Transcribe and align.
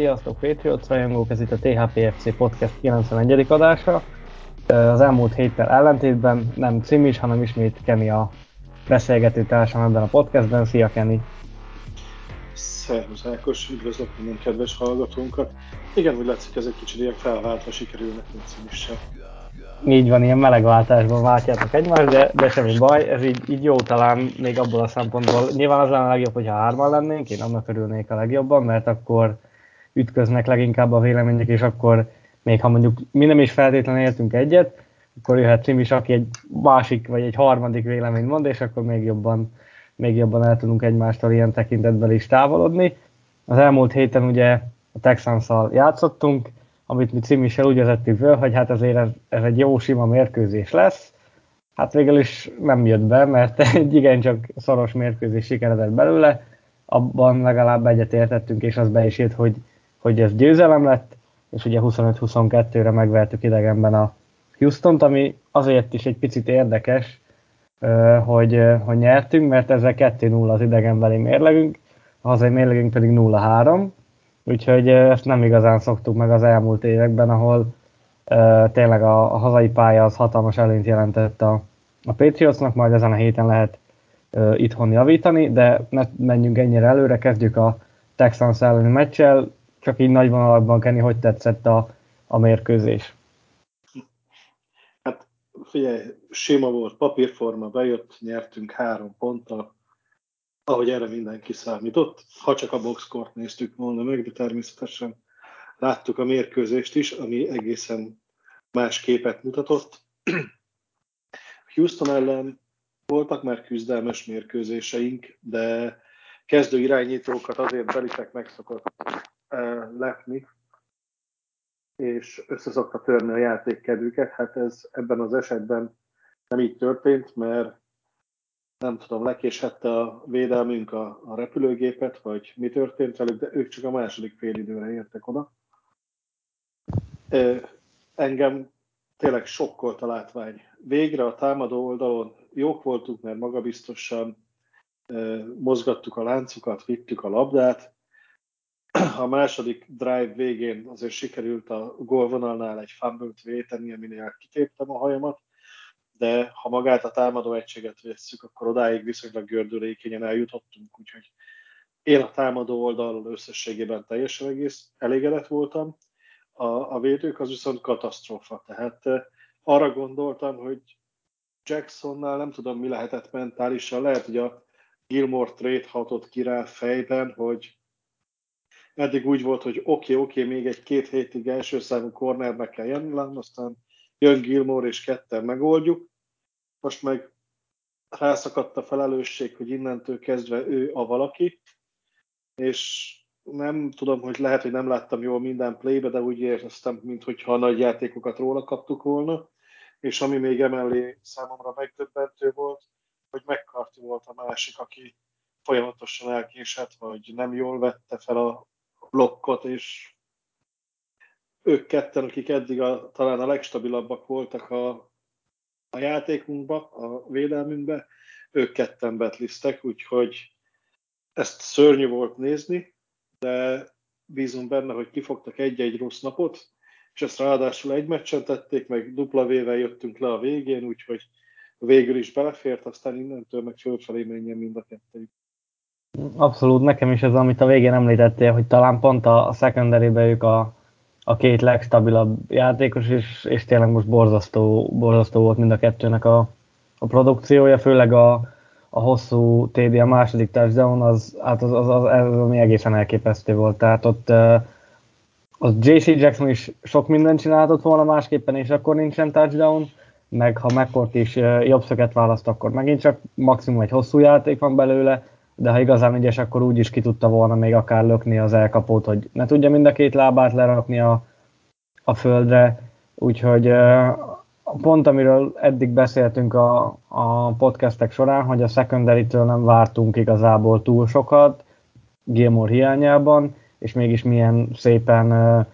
Sziasztok 0.00 0.38
Patriots 0.38 0.86
rajongók, 0.86 1.30
ez 1.30 1.40
itt 1.40 1.52
a 1.52 1.56
THPFC 1.56 2.36
Podcast 2.36 2.72
91. 2.80 3.46
adása. 3.48 4.02
Az 4.66 5.00
elmúlt 5.00 5.34
héttel 5.34 5.68
ellentétben 5.68 6.52
nem 6.56 6.82
Cim 6.82 7.06
is, 7.06 7.18
hanem 7.18 7.42
ismét 7.42 7.80
Kenny 7.84 8.10
a 8.10 8.30
beszélgető 8.88 9.44
társam 9.44 9.82
ebben 9.82 10.02
a 10.02 10.06
podcastben. 10.06 10.64
Szia 10.64 10.90
Kenny! 10.94 11.16
Szervusz 12.52 13.26
Ákos, 13.26 13.70
üdvözlök 13.70 14.08
minden 14.16 14.38
kedves 14.42 14.76
hallgatónkat. 14.76 15.50
Igen, 15.94 16.14
úgy 16.14 16.26
látszik, 16.26 16.56
ez 16.56 16.66
egy 16.66 16.74
kicsit 16.78 17.00
ilyen 17.00 17.14
felváltva 17.16 17.70
sikerülnek, 17.70 18.24
mint 18.32 18.46
Cim 18.46 18.64
is 18.70 18.78
sem. 18.78 18.96
Így 19.86 20.08
van, 20.08 20.22
ilyen 20.22 20.38
melegváltásban 20.38 21.22
váltjátok 21.22 21.74
egymást, 21.74 22.08
de, 22.08 22.30
de 22.34 22.48
semmi 22.48 22.78
baj, 22.78 23.08
ez 23.08 23.24
így, 23.24 23.50
így 23.50 23.62
jó 23.62 23.76
talán 23.76 24.30
még 24.38 24.58
abból 24.58 24.80
a 24.80 24.88
szempontból. 24.88 25.48
Nyilván 25.54 25.80
az 25.80 25.88
lenne 25.88 26.04
a 26.04 26.08
legjobb, 26.08 26.34
hogyha 26.34 26.54
hárman 26.54 26.90
lennénk, 26.90 27.30
én 27.30 27.42
annak 27.42 27.68
örülnék 27.68 28.10
a 28.10 28.14
legjobban, 28.14 28.62
mert 28.62 28.86
akkor 28.86 29.38
ütköznek 29.92 30.46
leginkább 30.46 30.92
a 30.92 31.00
vélemények, 31.00 31.48
és 31.48 31.62
akkor 31.62 32.10
még 32.42 32.60
ha 32.60 32.68
mondjuk 32.68 32.98
mi 33.10 33.26
nem 33.26 33.40
is 33.40 33.50
feltétlenül 33.50 34.02
értünk 34.02 34.32
egyet, 34.32 34.82
akkor 35.20 35.38
jöhet 35.38 35.64
Cim 35.64 35.80
is, 35.80 35.90
aki 35.90 36.12
egy 36.12 36.26
másik 36.62 37.08
vagy 37.08 37.22
egy 37.22 37.34
harmadik 37.34 37.84
véleményt 37.84 38.28
mond, 38.28 38.46
és 38.46 38.60
akkor 38.60 38.82
még 38.82 39.04
jobban, 39.04 39.52
még 39.94 40.16
jobban 40.16 40.44
el 40.44 40.56
tudunk 40.56 40.82
egymástól 40.82 41.32
ilyen 41.32 41.52
tekintetben 41.52 42.12
is 42.12 42.26
távolodni. 42.26 42.96
Az 43.44 43.58
elmúlt 43.58 43.92
héten 43.92 44.22
ugye 44.22 44.60
a 44.92 45.00
texans 45.00 45.48
játszottunk, 45.72 46.48
amit 46.86 47.12
mi 47.12 47.20
Cim 47.20 47.44
is 47.44 47.58
úgy 47.58 47.82
föl, 48.18 48.36
hogy 48.36 48.54
hát 48.54 48.70
azért 48.70 48.96
ez, 48.96 49.08
ez 49.28 49.42
egy 49.42 49.58
jó 49.58 49.78
sima 49.78 50.06
mérkőzés 50.06 50.70
lesz. 50.70 51.12
Hát 51.74 51.92
végül 51.92 52.18
is 52.18 52.50
nem 52.60 52.86
jött 52.86 53.00
be, 53.00 53.24
mert 53.24 53.60
egy 53.74 53.94
igencsak 53.94 54.46
szoros 54.56 54.92
mérkőzés 54.92 55.44
sikeredett 55.46 55.90
belőle, 55.90 56.44
abban 56.84 57.42
legalább 57.42 57.86
egyetértettünk, 57.86 58.62
és 58.62 58.76
az 58.76 58.88
be 58.88 59.06
is 59.06 59.18
jött, 59.18 59.32
hogy 59.32 59.56
hogy 60.00 60.20
ez 60.20 60.34
győzelem 60.34 60.84
lett, 60.84 61.16
és 61.50 61.64
ugye 61.64 61.80
25-22-re 61.82 62.90
megvertük 62.90 63.42
idegenben 63.42 63.94
a 63.94 64.12
Houston-t, 64.58 65.02
ami 65.02 65.36
azért 65.50 65.94
is 65.94 66.06
egy 66.06 66.16
picit 66.16 66.48
érdekes, 66.48 67.20
hogy, 68.24 68.60
hogy 68.84 68.98
nyertünk, 68.98 69.48
mert 69.48 69.70
ezzel 69.70 69.94
2-0 69.96 70.48
az 70.48 70.60
idegenbeli 70.60 71.16
mérlegünk, 71.16 71.78
a 72.20 72.28
hazai 72.28 72.48
mérlegünk 72.48 72.92
pedig 72.92 73.10
0-3, 73.14 73.86
úgyhogy 74.44 74.88
ezt 74.88 75.24
nem 75.24 75.42
igazán 75.42 75.78
szoktuk 75.78 76.16
meg 76.16 76.30
az 76.30 76.42
elmúlt 76.42 76.84
években, 76.84 77.30
ahol 77.30 77.74
tényleg 78.72 79.02
a, 79.02 79.34
a 79.34 79.36
hazai 79.36 79.68
pálya 79.68 80.04
az 80.04 80.16
hatalmas 80.16 80.58
előnyt 80.58 80.86
jelentett 80.86 81.42
a, 81.42 81.62
a 82.04 82.12
Patriotsnak, 82.12 82.74
majd 82.74 82.92
ezen 82.92 83.12
a 83.12 83.16
héten 83.16 83.46
lehet 83.46 83.78
itthon 84.54 84.92
javítani, 84.92 85.52
de 85.52 85.80
ne 85.88 86.02
menjünk 86.16 86.58
ennyire 86.58 86.86
előre, 86.86 87.18
kezdjük 87.18 87.56
a 87.56 87.78
Texans 88.16 88.62
elleni 88.62 88.88
meccsel, 88.88 89.50
csak 89.80 90.00
így 90.00 90.10
nagy 90.10 90.30
vonalakban 90.30 90.80
kenni, 90.80 90.98
hogy 90.98 91.18
tetszett 91.18 91.66
a, 91.66 91.94
a 92.26 92.38
mérkőzés? 92.38 93.14
Hát 95.02 95.26
figyelj, 95.64 96.02
sima 96.30 96.70
volt, 96.70 96.96
papírforma, 96.96 97.68
bejött, 97.68 98.16
nyertünk 98.20 98.72
három 98.72 99.16
ponttal, 99.18 99.74
ahogy 100.64 100.90
erre 100.90 101.08
mindenki 101.08 101.52
számított. 101.52 102.24
Ha 102.40 102.54
csak 102.54 102.72
a 102.72 102.80
boxkort 102.80 103.34
néztük 103.34 103.76
volna 103.76 104.02
meg, 104.02 104.22
de 104.22 104.30
természetesen 104.30 105.22
láttuk 105.78 106.18
a 106.18 106.24
mérkőzést 106.24 106.94
is, 106.94 107.12
ami 107.12 107.48
egészen 107.48 108.22
más 108.70 109.00
képet 109.00 109.42
mutatott. 109.42 110.02
Houston 111.74 112.10
ellen 112.10 112.60
voltak 113.06 113.42
már 113.42 113.62
küzdelmes 113.62 114.24
mérkőzéseink, 114.24 115.38
de 115.40 115.96
kezdő 116.46 116.78
irányítókat 116.78 117.58
azért 117.58 117.92
Belitek 117.92 118.32
megszokott 118.32 118.92
lepni, 119.98 120.46
és 121.96 122.44
összeszokta 122.48 123.02
törni 123.02 123.32
a 123.32 123.36
játékkedvüket. 123.36 124.30
Hát 124.30 124.56
ez 124.56 124.88
ebben 124.90 125.20
az 125.20 125.34
esetben 125.34 125.98
nem 126.48 126.60
így 126.60 126.76
történt, 126.76 127.36
mert 127.36 127.78
nem 128.78 128.98
tudom, 128.98 129.24
lekéshette 129.24 129.98
a 129.98 130.22
védelmünk 130.26 130.92
a, 130.92 131.20
a 131.24 131.34
repülőgépet, 131.34 132.18
vagy 132.18 132.52
mi 132.56 132.68
történt 132.68 133.16
velük, 133.16 133.40
de 133.40 133.48
ők 133.52 133.68
csak 133.68 133.84
a 133.84 133.90
második 133.90 134.38
fél 134.38 134.54
időre 134.54 134.92
értek 134.92 135.26
oda. 135.26 135.52
Engem 138.14 138.70
tényleg 139.16 139.46
sokkolt 139.46 140.02
a 140.02 140.06
látvány. 140.06 140.62
Végre 140.78 141.26
a 141.26 141.34
támadó 141.34 141.86
oldalon 141.86 142.34
jók 142.52 142.82
voltunk, 142.82 143.20
mert 143.20 143.38
magabiztosan 143.38 144.36
mozgattuk 145.58 146.16
a 146.16 146.22
láncukat, 146.22 146.84
vittük 146.84 147.24
a 147.24 147.28
labdát, 147.28 147.92
a 149.18 149.26
második 149.26 149.86
drive 149.88 150.32
végén 150.34 150.86
azért 150.86 151.12
sikerült 151.12 151.70
a 151.70 151.94
gólvonalnál 151.98 152.80
egy 152.80 152.90
fumble-t 152.90 153.42
véteni, 153.42 153.92
aminél 153.92 154.36
kitéptem 154.38 154.90
a 154.90 154.98
hajamat, 154.98 155.40
de 156.12 156.50
ha 156.54 156.68
magát 156.68 157.04
a 157.04 157.10
támadó 157.10 157.54
egységet 157.54 158.00
vesszük, 158.00 158.42
akkor 158.42 158.68
odáig 158.68 159.04
viszonylag 159.04 159.44
gördülékenyen 159.44 160.24
eljutottunk, 160.24 160.98
úgyhogy 160.98 161.32
én 162.02 162.20
a 162.20 162.30
támadó 162.30 162.84
oldalról 162.84 163.32
összességében 163.32 164.04
teljesen 164.08 164.48
egész 164.48 164.90
elégedett 164.96 165.46
voltam. 165.46 165.96
A, 166.52 166.66
a 166.66 167.00
védők 167.00 167.40
az 167.40 167.48
viszont 167.48 167.80
katasztrófa, 167.80 168.62
tehát 168.66 169.06
eh, 169.06 169.22
arra 169.62 169.92
gondoltam, 169.92 170.56
hogy 170.56 170.98
Jacksonnál 171.64 172.36
nem 172.36 172.50
tudom, 172.50 172.78
mi 172.78 172.88
lehetett 172.88 173.32
mentálisan, 173.32 174.02
lehet, 174.02 174.24
hogy 174.24 174.36
a 174.36 174.64
Gilmore 175.06 175.50
trade 175.50 175.88
hatott 175.88 176.28
ki 176.28 176.42
rá 176.42 176.64
fejben, 176.64 177.32
hogy 177.32 177.79
eddig 178.94 179.26
úgy 179.26 179.42
volt, 179.42 179.62
hogy 179.62 179.80
oké, 179.84 180.14
okay, 180.14 180.16
oké, 180.16 180.42
okay, 180.42 180.54
még 180.54 180.66
egy-két 180.66 181.08
hétig 181.08 181.48
első 181.48 181.80
számú 181.80 182.12
cornernek 182.12 182.70
kell 182.70 182.86
jönni, 182.86 183.36
aztán 183.36 183.76
jön 184.18 184.40
Gilmore 184.40 184.86
és 184.86 185.04
ketten 185.04 185.44
megoldjuk. 185.44 186.08
Most 186.80 187.02
meg 187.02 187.32
rászakadt 188.08 188.76
a 188.76 188.82
felelősség, 188.82 189.56
hogy 189.56 189.68
innentől 189.68 190.18
kezdve 190.18 190.66
ő 190.66 190.90
a 190.92 191.06
valaki, 191.06 191.60
és 192.54 193.14
nem 193.42 193.90
tudom, 193.90 194.20
hogy 194.20 194.38
lehet, 194.38 194.62
hogy 194.62 194.70
nem 194.70 194.88
láttam 194.88 195.22
jól 195.22 195.40
minden 195.40 195.78
playbe, 195.78 196.08
de 196.08 196.20
úgy 196.20 196.38
éreztem, 196.38 197.00
mintha 197.02 197.52
a 197.52 197.56
nagy 197.56 197.78
játékokat 197.78 198.38
róla 198.38 198.64
kaptuk 198.64 199.02
volna, 199.02 199.50
és 200.00 200.20
ami 200.20 200.36
még 200.36 200.60
emellé 200.60 201.18
számomra 201.22 201.72
megdöbbentő 201.76 202.52
volt, 202.54 202.82
hogy 203.30 203.42
McCarthy 203.44 204.00
volt 204.00 204.26
a 204.26 204.32
másik, 204.46 204.78
aki 204.78 205.16
folyamatosan 205.62 206.32
elkésett, 206.32 206.94
vagy 206.98 207.32
nem 207.34 207.54
jól 207.54 207.78
vette 207.78 208.18
fel 208.18 208.36
a 208.36 208.66
blokkot, 209.10 209.64
és 209.64 210.14
ők 211.62 211.86
ketten, 211.86 212.24
akik 212.24 212.48
eddig 212.48 212.80
a, 212.80 213.10
talán 213.10 213.40
a 213.40 213.46
legstabilabbak 213.46 214.26
voltak 214.26 214.70
a, 214.70 214.88
a 215.90 215.98
játékunkba, 215.98 216.88
a 216.90 217.30
védelmünkbe, 217.30 218.06
ők 218.50 218.72
ketten 218.72 219.16
betlisztek, 219.16 219.84
úgyhogy 219.84 220.52
ezt 221.32 221.60
szörnyű 221.60 222.08
volt 222.08 222.36
nézni, 222.36 222.94
de 223.38 223.88
bízunk 224.24 224.68
benne, 224.68 224.92
hogy 224.92 225.10
kifogtak 225.10 225.58
egy-egy 225.58 225.98
rossz 225.98 226.20
napot, 226.20 226.68
és 227.14 227.22
ezt 227.22 227.38
ráadásul 227.38 227.92
egy 227.92 228.06
meccsen 228.06 228.44
tették, 228.44 228.86
meg 228.86 229.14
dupla 229.14 229.46
vével 229.46 229.76
jöttünk 229.76 230.18
le 230.18 230.32
a 230.32 230.38
végén, 230.38 230.84
úgyhogy 230.84 231.22
végül 231.78 232.16
is 232.16 232.32
belefért, 232.32 232.86
aztán 232.86 233.16
innentől 233.16 233.62
meg 233.62 233.78
fölfelé 233.78 234.22
menjen 234.22 234.56
mind 234.56 234.76
a 234.76 234.82
kettőjük. 234.82 235.30
Abszolút, 236.36 236.82
nekem 236.82 237.12
is 237.12 237.22
ez, 237.22 237.34
amit 237.34 237.60
a 237.60 237.66
végén 237.66 237.92
említettél, 237.92 238.52
hogy 238.52 238.64
talán 238.64 239.00
pont 239.00 239.26
a, 239.26 239.52
secondary 239.54 240.06
ők 240.06 240.42
a, 240.42 240.72
a 241.24 241.36
két 241.36 241.60
legstabilabb 241.62 242.36
játékos, 242.48 243.08
és, 243.08 243.44
és 243.44 243.64
tényleg 243.64 243.88
most 243.88 244.08
borzasztó, 244.08 244.90
borzasztó 244.92 245.40
volt 245.40 245.58
mind 245.58 245.70
a 245.70 245.78
kettőnek 245.78 246.24
a, 246.24 246.48
a 246.98 247.06
produkciója, 247.06 247.78
főleg 247.78 248.12
a, 248.12 248.32
a 248.88 249.00
hosszú 249.00 249.70
TD, 249.70 249.94
a 249.94 250.06
második 250.06 250.50
touchdown, 250.50 251.02
az, 251.02 251.38
hát 251.42 251.62
az, 251.62 251.72
az, 251.72 251.88
az, 251.88 252.04
az, 252.04 252.38
ami 252.38 252.58
egészen 252.58 252.94
elképesztő 252.94 253.54
volt. 253.54 253.78
Tehát 253.78 254.04
ott 254.04 254.32
az 255.58 255.74
JC 255.80 256.06
Jackson 256.06 256.48
is 256.48 256.70
sok 256.82 257.08
mindent 257.08 257.40
csinálhatott 257.40 257.82
volna 257.82 258.04
másképpen, 258.04 258.56
és 258.56 258.70
akkor 258.70 258.94
nincsen 258.94 259.32
touchdown, 259.32 259.90
meg 260.28 260.58
ha 260.58 260.80
McCourt 260.80 261.14
is 261.14 261.36
jobb 261.62 261.84
szöget 261.84 262.12
választ, 262.12 262.48
akkor 262.48 262.70
megint 262.70 263.00
csak 263.00 263.18
maximum 263.34 263.80
egy 263.80 263.90
hosszú 263.90 264.18
játék 264.18 264.58
van 264.58 264.76
belőle, 264.76 265.22
de 265.60 265.70
ha 265.70 265.80
igazán 265.80 266.14
ügyes, 266.14 266.38
akkor 266.38 266.62
úgy 266.62 266.78
is 266.78 266.90
ki 266.90 267.00
tudta 267.00 267.28
volna 267.28 267.54
még 267.54 267.74
akár 267.74 268.04
lökni 268.04 268.38
az 268.38 268.52
elkapót, 268.52 269.04
hogy 269.04 269.30
ne 269.32 269.46
tudja 269.46 269.70
mind 269.70 269.86
a 269.86 269.92
két 269.92 270.14
lábát 270.14 270.52
lerakni 270.52 271.00
a, 271.00 271.24
a 272.04 272.14
földre, 272.14 272.80
úgyhogy 273.14 273.72
pont 274.80 275.06
amiről 275.06 275.52
eddig 275.60 275.90
beszéltünk 275.90 276.54
a, 276.54 276.96
a 277.08 277.52
podcastek 277.52 278.12
során, 278.12 278.44
hogy 278.44 278.62
a 278.62 278.68
secondary 278.68 279.26
nem 279.30 279.64
vártunk 279.64 280.16
igazából 280.16 280.82
túl 280.82 281.06
sokat, 281.06 281.64
Gilmore 282.24 282.72
hiányában, 282.72 283.54
és 283.78 283.92
mégis 283.92 284.22
milyen 284.22 284.68
szépen 284.74 285.66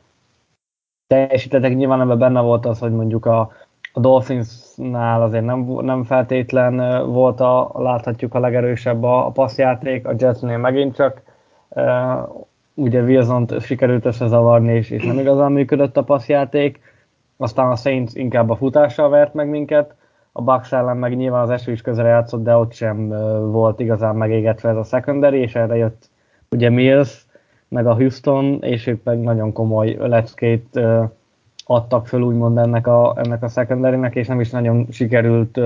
teljesítettek. 1.07 1.77
Nyilván 1.77 2.01
ebben 2.01 2.19
benne 2.19 2.41
volt 2.41 2.67
az, 2.67 2.79
hogy 2.79 2.93
mondjuk 2.93 3.27
a, 3.27 3.53
a 3.97 4.01
Dolphinsnál 4.01 5.23
azért 5.23 5.45
nem, 5.45 5.61
nem 5.81 6.05
feltétlen 6.05 7.07
volt 7.07 7.41
a, 7.41 7.71
láthatjuk 7.75 8.35
a 8.35 8.41
legerősebb 8.41 9.03
a, 9.03 9.27
a 9.27 9.31
passzjáték, 9.31 10.07
a 10.07 10.15
Jetsnél 10.19 10.59
megint 10.59 10.95
csak. 10.95 11.23
Uh, 11.69 12.45
ugye 12.75 13.03
wilson 13.03 13.47
sikerült 13.61 14.05
összezavarni, 14.05 14.73
és, 14.73 14.91
és 14.91 15.05
nem 15.05 15.19
igazán 15.19 15.53
működött 15.53 15.97
a 15.97 16.05
passzjáték, 16.05 16.81
aztán 17.37 17.71
a 17.71 17.77
Saints 17.77 18.15
inkább 18.15 18.51
a 18.51 18.57
futással 18.57 19.09
vert 19.09 19.35
meg 19.35 19.49
minket, 19.49 19.95
a 20.33 20.43
Bucks 20.43 20.73
ellen 20.73 20.97
meg 20.97 21.17
nyilván 21.17 21.43
az 21.43 21.51
eső 21.51 21.73
is 21.73 21.81
közre 21.81 22.09
játszott, 22.09 22.43
de 22.43 22.57
ott 22.57 22.73
sem 22.73 23.09
volt 23.51 23.81
igazán 23.81 24.17
megégetve 24.17 24.69
ez 24.69 24.77
a 24.77 24.83
secondary, 24.83 25.39
és 25.39 25.55
erre 25.55 25.77
jött 25.77 26.11
ugye 26.51 26.71
Mills, 26.71 27.27
meg 27.69 27.87
a 27.87 27.95
Houston, 27.95 28.63
és 28.63 28.87
ők 28.87 29.05
meg 29.05 29.21
nagyon 29.21 29.53
komoly 29.53 29.97
leckét 29.99 30.81
adtak 31.69 32.07
föl 32.07 32.23
úgymond 32.23 32.59
ennek 32.59 32.87
a, 32.87 33.15
ennek 33.17 33.43
a 33.43 33.49
secondary 33.49 34.09
és 34.11 34.27
nem 34.27 34.41
is 34.41 34.51
nagyon 34.51 34.87
sikerült 34.91 35.61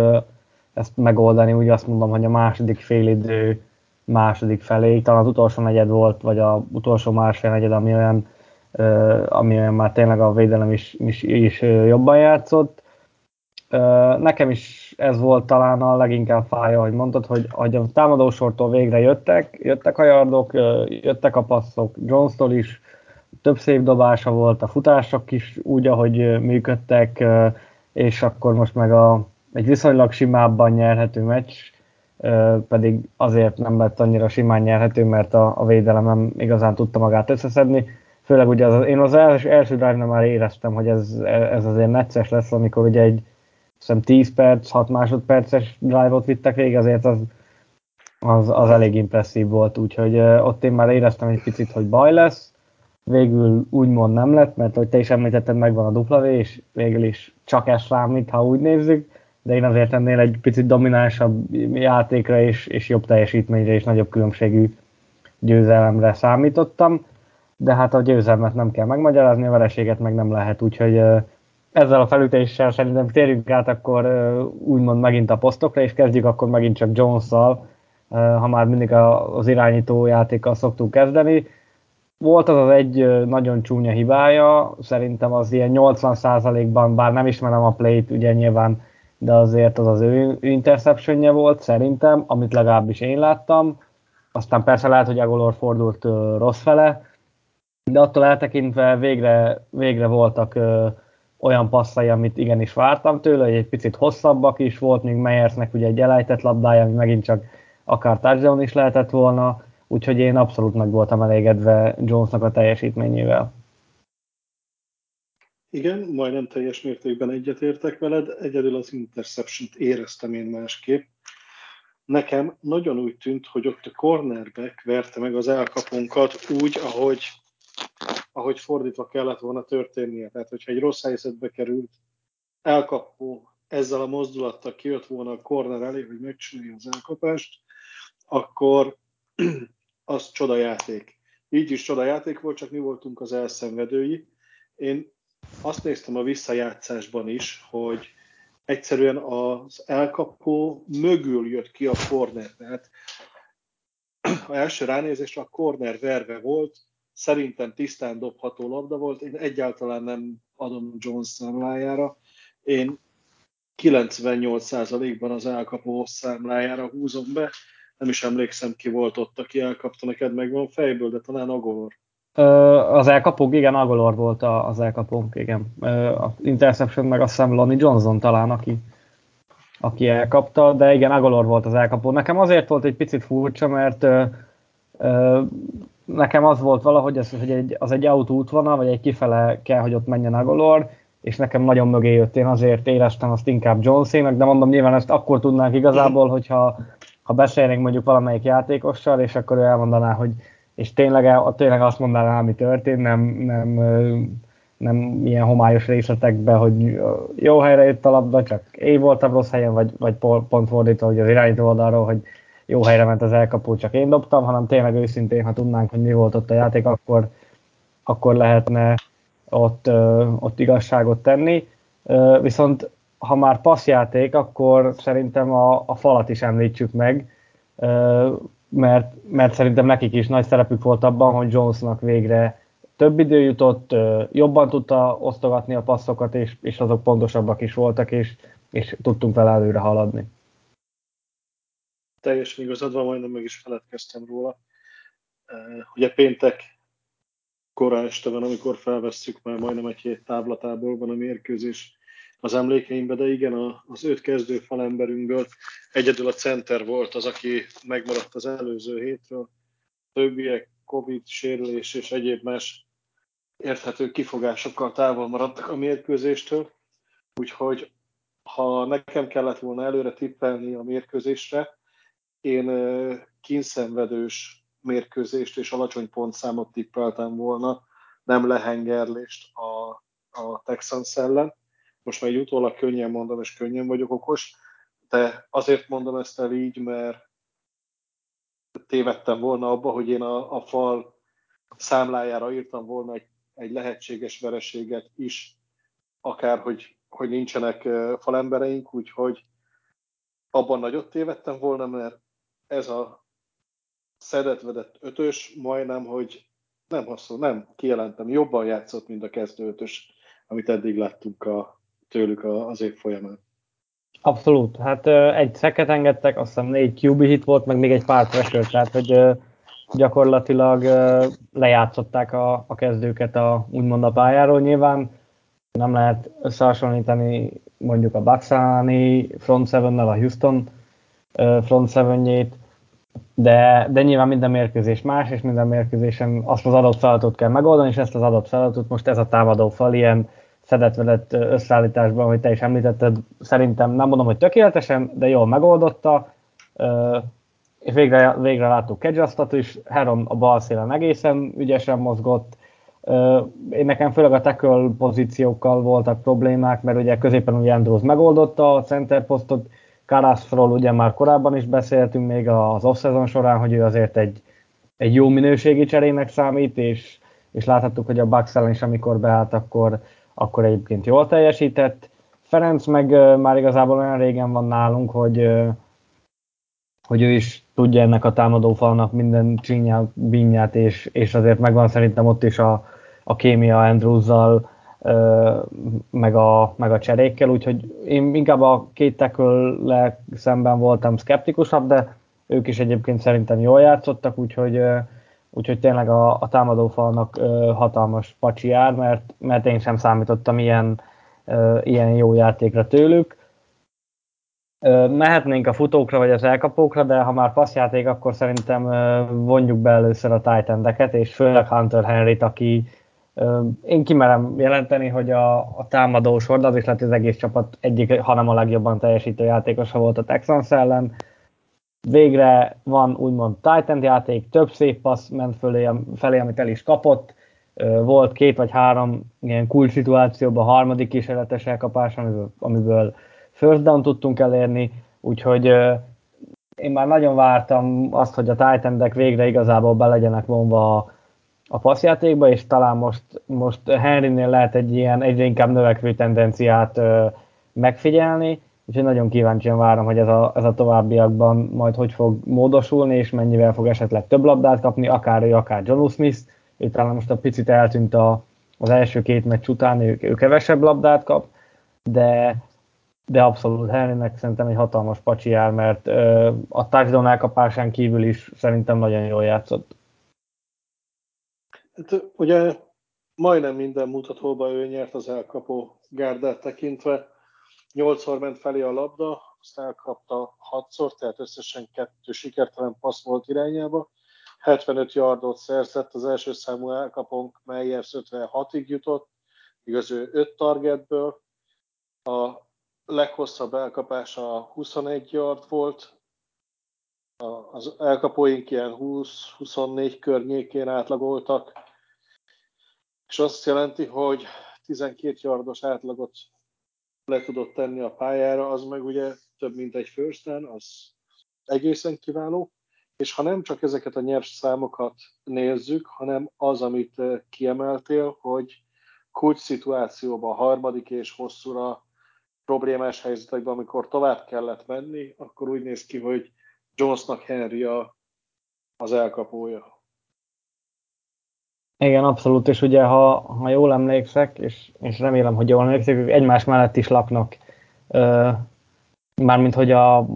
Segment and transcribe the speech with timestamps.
[0.75, 3.61] ezt megoldani, úgy azt mondom, hogy a második félidő
[4.05, 8.27] második felé, talán az utolsó negyed volt, vagy a utolsó másfél negyed, ami olyan,
[9.29, 12.83] ami olyan már tényleg a védelem is, is, is jobban játszott.
[14.19, 18.99] Nekem is ez volt talán a leginkább fája, hogy mondtad, hogy, hogy a támadósortól végre
[18.99, 20.53] jöttek, jöttek a yardok,
[20.87, 22.81] jöttek a passzok, Jones-tól is
[23.43, 27.25] több szép dobása volt, a futások is úgy, ahogy működtek,
[27.93, 31.53] és akkor most meg a, egy viszonylag simábban nyerhető meccs,
[32.69, 37.31] pedig azért nem lett annyira simán nyerhető, mert a, a védelem nem igazán tudta magát
[37.31, 37.87] összeszedni.
[38.23, 41.11] Főleg ugye az, én az első, első drive már éreztem, hogy ez,
[41.53, 43.23] ez azért necces lesz, amikor ugye egy
[43.79, 47.19] hiszem 10 perc, 6 másodperces drive-ot vittek végig, azért az,
[48.19, 52.50] az, az elég impresszív volt, úgyhogy ott én már éreztem egy picit, hogy baj lesz.
[53.11, 57.35] Végül úgymond nem lett, mert hogy te is említetted, megvan a W, és végül is
[57.45, 59.11] csak ez számít, ha úgy nézzük,
[59.43, 64.75] de én azért ennél egy picit dominánsabb játékra és, és jobb teljesítményre és nagyobb különbségű
[65.39, 67.05] győzelemre számítottam,
[67.57, 71.03] de hát a győzelmet nem kell megmagyarázni, a vereséget meg nem lehet, úgyhogy
[71.73, 74.07] ezzel a felütéssel szerintem térjünk át akkor
[74.59, 77.67] úgymond megint a posztokra, és kezdjük akkor megint csak Jones-szal,
[78.09, 81.47] ha már mindig az irányító játékkal szoktunk kezdeni.
[82.25, 87.73] Volt az az egy nagyon csúnya hibája, szerintem az ilyen 80%-ban, bár nem ismerem a
[87.73, 88.83] play-t, ugye nyilván,
[89.19, 93.79] de azért az az ő interceptionje volt, szerintem, amit legalábbis én láttam.
[94.33, 96.05] Aztán persze lehet, hogy Agolor fordult
[96.39, 97.03] rossz fele,
[97.91, 100.59] de attól eltekintve végre, végre voltak
[101.39, 105.87] olyan passzai, amit igenis vártam tőle, hogy egy picit hosszabbak is volt, még Meyersnek ugye
[105.87, 107.45] egy elejtett labdája, ami megint csak
[107.85, 113.53] akár touchdown is lehetett volna, úgyhogy én abszolút meg voltam elégedve Jonesnak a teljesítményével.
[115.71, 121.07] Igen, majdnem teljes mértékben egyetértek veled, egyedül az interception-t éreztem én másképp.
[122.05, 127.23] Nekem nagyon úgy tűnt, hogy ott a cornerback verte meg az elkapunkat úgy, ahogy
[128.33, 130.29] ahogy fordítva kellett volna történnie.
[130.29, 131.91] Tehát, hogyha egy rossz helyzetbe került,
[132.63, 137.61] elkapó ezzel a mozdulattal kijött volna a corner elé, hogy megcsinálja az elkapást,
[138.27, 138.99] akkor
[140.11, 141.19] az csodajáték.
[141.49, 144.27] Így is csodajáték volt, csak mi voltunk az elszenvedői.
[144.77, 145.13] Én
[145.61, 148.07] azt néztem a visszajátszásban is, hogy
[148.65, 152.51] egyszerűen az elkapó mögül jött ki a corner.
[152.57, 152.91] Tehát
[154.49, 156.79] a első ránézésre a corner verve volt,
[157.13, 162.19] szerintem tisztán dobható labda volt, én egyáltalán nem adom Jones számlájára,
[162.63, 162.99] én
[163.83, 167.51] 98%-ban az elkapó számlájára húzom be,
[168.01, 171.93] nem is emlékszem ki volt ott, aki elkapta neked megvan fejből, de talán Agolor.
[172.93, 175.75] Az elkapók, igen, Agolor volt az elkapónk, igen.
[176.19, 178.77] Az Interception meg azt hiszem Lonnie Johnson talán, aki,
[179.81, 182.11] aki elkapta, de igen, Agolor volt az elkapó.
[182.11, 184.07] Nekem azért volt egy picit furcsa, mert
[186.05, 189.95] nekem az volt valahogy, az, hogy egy, az egy autóútvonal, vagy egy kifele kell, hogy
[189.95, 190.89] ott menjen a golor,
[191.21, 195.11] és nekem nagyon mögé jött, én azért éreztem azt inkább Jonesének, de mondom, nyilván ezt
[195.11, 196.79] akkor tudnánk igazából, hogyha
[197.23, 200.31] ha beszélnénk mondjuk valamelyik játékossal, és akkor ő elmondaná, hogy
[200.75, 203.69] és tényleg, tényleg azt mondaná, ami történt, nem, nem,
[204.77, 207.01] nem ilyen homályos részletekben, hogy
[207.37, 210.15] jó helyre jött a labda, csak én voltam rossz helyen, vagy, vagy
[210.49, 212.23] pont fordítva, hogy az irányító oldalról, hogy
[212.67, 216.13] jó helyre ment az elkapó, csak én dobtam, hanem tényleg őszintén, ha tudnánk, hogy mi
[216.13, 217.29] volt ott a játék, akkor,
[218.03, 218.95] akkor lehetne
[219.49, 219.91] ott,
[220.39, 221.69] ott igazságot tenni.
[222.41, 227.33] Viszont ha már passzjáték, akkor szerintem a, a falat is említsük meg,
[228.69, 232.61] mert, mert szerintem nekik is nagy szerepük volt abban, hogy Jonesnak végre
[232.97, 233.95] több idő jutott,
[234.33, 238.37] jobban tudta osztogatni a passzokat, és, és azok pontosabbak is voltak, és
[238.71, 240.25] és tudtunk vele előre haladni.
[242.21, 244.59] Teljesen igazad van, majdnem meg is feledkeztem róla.
[245.95, 246.63] Ugye péntek
[247.73, 251.99] korán este van, amikor felvesszük, már majdnem egy hét távlatából van a mérkőzés
[252.41, 255.47] az emlékeimben, de igen, az öt kezdő falemberünkből
[255.93, 259.49] egyedül a center volt az, aki megmaradt az előző hétről.
[260.13, 262.87] Többiek Covid, sérülés és egyéb más
[263.57, 266.71] érthető kifogásokkal távol maradtak a mérkőzéstől,
[267.35, 267.93] úgyhogy
[268.43, 271.79] ha nekem kellett volna előre tippelni a mérkőzésre,
[272.41, 272.67] én
[273.41, 277.83] kínszenvedős mérkőzést és alacsony pontszámot tippeltem volna,
[278.25, 279.89] nem lehengerlést a,
[280.41, 281.55] a Texans ellen.
[282.11, 284.55] Most már egy utólag könnyen mondom, és könnyen vagyok okos,
[285.09, 287.29] de azért mondom ezt el így, mert
[288.87, 291.21] tévedtem volna abba, hogy én a, a fal
[291.77, 295.57] számlájára írtam volna egy, egy lehetséges vereséget is,
[296.21, 297.89] akár hogy, hogy nincsenek
[298.21, 299.45] falembereink, úgyhogy
[300.51, 302.21] abban nagyot tévedtem volna, mert
[302.67, 303.25] ez a
[304.17, 306.49] szedetvedett ötös majdnem, hogy
[306.89, 310.15] nem hosszú, nem, kijelentem, jobban játszott, mint a kezdő ötös,
[310.47, 311.80] amit eddig láttunk a,
[312.11, 313.39] tőlük az év folyamán.
[314.23, 314.77] Abszolút.
[314.77, 318.65] Hát egy szeket engedtek, azt hiszem négy QB hit volt, meg még egy pár pressure,
[318.71, 319.39] tehát hogy
[319.93, 320.83] gyakorlatilag
[321.53, 324.61] lejátszották a, a kezdőket a, úgymond a pályáról.
[324.61, 325.11] Nyilván
[325.73, 330.69] nem lehet összehasonlítani mondjuk a Baxani front 7 a Houston
[331.63, 331.93] front
[332.27, 332.55] 7
[333.35, 337.89] de, de nyilván minden mérkőzés más, és minden mérkőzésen azt az adott feladatot kell megoldani,
[337.89, 340.29] és ezt az adott feladatot most ez a támadó fal ilyen
[340.79, 346.33] szedett összeállításban, hogy te is említetted, szerintem nem mondom, hogy tökéletesen, de jól megoldotta,
[347.81, 352.57] és végre, végre láttuk Kedjasztat is, Heron a bal szélen egészen ügyesen mozgott,
[353.71, 358.83] én nekem főleg a tackle pozíciókkal voltak problémák, mert ugye középen ugye Andrews megoldotta a
[358.83, 359.67] center posztot,
[360.05, 364.43] Karaszról ugye már korábban is beszéltünk még az off-season során, hogy ő azért egy,
[364.97, 367.19] egy jó minőségi cserének számít, és,
[367.51, 370.01] és láthattuk, hogy a Bucks ellen is, amikor beállt, akkor,
[370.41, 372.11] akkor egyébként jól teljesített.
[372.41, 375.51] Ferenc meg már igazából olyan régen van nálunk, hogy,
[377.09, 382.27] hogy ő is tudja ennek a támadófalnak minden csinyát, bínyát, és, és azért megvan szerintem
[382.27, 382.87] ott is a,
[383.25, 384.69] a kémia Andrews-zal,
[386.11, 392.17] meg a, meg a cserékkel, úgyhogy én inkább a két tackle szemben voltam szkeptikusabb, de
[392.47, 394.81] ők is egyébként szerintem jól játszottak, úgyhogy,
[395.51, 397.37] úgyhogy tényleg a, a támadófalnak
[397.75, 401.01] hatalmas pacsi jár, mert, mert én sem számítottam ilyen,
[401.83, 403.39] ilyen jó játékra tőlük.
[405.11, 408.83] Mehetnénk a futókra vagy az elkapókra, de ha már passzjáték, akkor szerintem
[409.45, 412.85] vonjuk be először a titan és főleg Hunter Henryt, aki,
[413.85, 418.21] én kimerem jelenteni, hogy a, a támadó sor, az is hogy az egész csapat egyik,
[418.21, 421.13] hanem a legjobban teljesítő játékosa volt a Texans ellen.
[422.09, 427.35] Végre van úgymond Titan játék, több szép passz ment fölé, felé, amit el is kapott.
[428.03, 433.15] Volt két vagy három ilyen kulcs szituációban, harmadik kísérletes elkapás, amiből, amiből
[433.51, 434.91] first down tudtunk elérni,
[435.21, 435.65] úgyhogy
[436.75, 441.13] én már nagyon vártam azt, hogy a Titan végre igazából be legyenek vonva a
[441.73, 447.01] a passzjátékba, és talán most, most Henrynél lehet egy ilyen egyre inkább növekvő tendenciát
[447.73, 448.61] megfigyelni,
[448.91, 453.31] úgyhogy nagyon kíváncsian várom, hogy ez a, ez a továbbiakban majd hogy fog módosulni, és
[453.31, 456.39] mennyivel fog esetleg több labdát kapni, akár ő, akár John Smith,
[456.77, 458.45] ő talán most a picit eltűnt a,
[458.79, 461.47] az első két meccs után, ő, ő kevesebb labdát kap,
[462.03, 462.57] de,
[463.27, 468.51] de abszolút Henrynek szerintem egy hatalmas pacsi jár, mert ö, a touchdown elkapásán kívül is
[468.57, 469.97] szerintem nagyon jól játszott.
[471.95, 472.73] Hát, ugye
[473.35, 477.30] majdnem minden mutatóban ő nyert az elkapó gárdát tekintve.
[477.93, 484.11] Nyolcszor ment felé a labda, azt elkapta hatszor, tehát összesen kettő sikertelen passz volt irányába.
[484.59, 489.29] 75 yardot szerzett, az első számú elkapónk Meyers 56-ig jutott,
[489.85, 491.43] igaz ő 5 targetből.
[492.23, 492.51] A
[493.05, 496.19] leghosszabb elkapása 21 yard volt,
[497.73, 501.73] az elkapóink ilyen 20-24 környékén átlagoltak,
[503.29, 504.45] és azt jelenti, hogy
[504.83, 506.33] 12 yardos átlagot
[507.31, 511.13] le tudott tenni a pályára, az meg ugye több mint egy first down, az
[511.65, 512.73] egészen kiváló,
[513.17, 518.83] és ha nem csak ezeket a nyers számokat nézzük, hanem az, amit eh, kiemeltél, hogy
[519.31, 522.05] kulcs szituációban, harmadik és hosszúra
[522.65, 526.53] problémás helyzetekben, amikor tovább kellett menni, akkor úgy néz ki, hogy
[526.95, 528.17] Jonesnak Henry a,
[528.97, 530.00] az elkapója.
[532.01, 536.31] Igen, abszolút, és ugye ha, ha jól emlékszek, és, és remélem, hogy jól emlékszek, ők
[536.31, 537.57] egymás mellett is laknak
[539.43, 540.27] mármint hogy a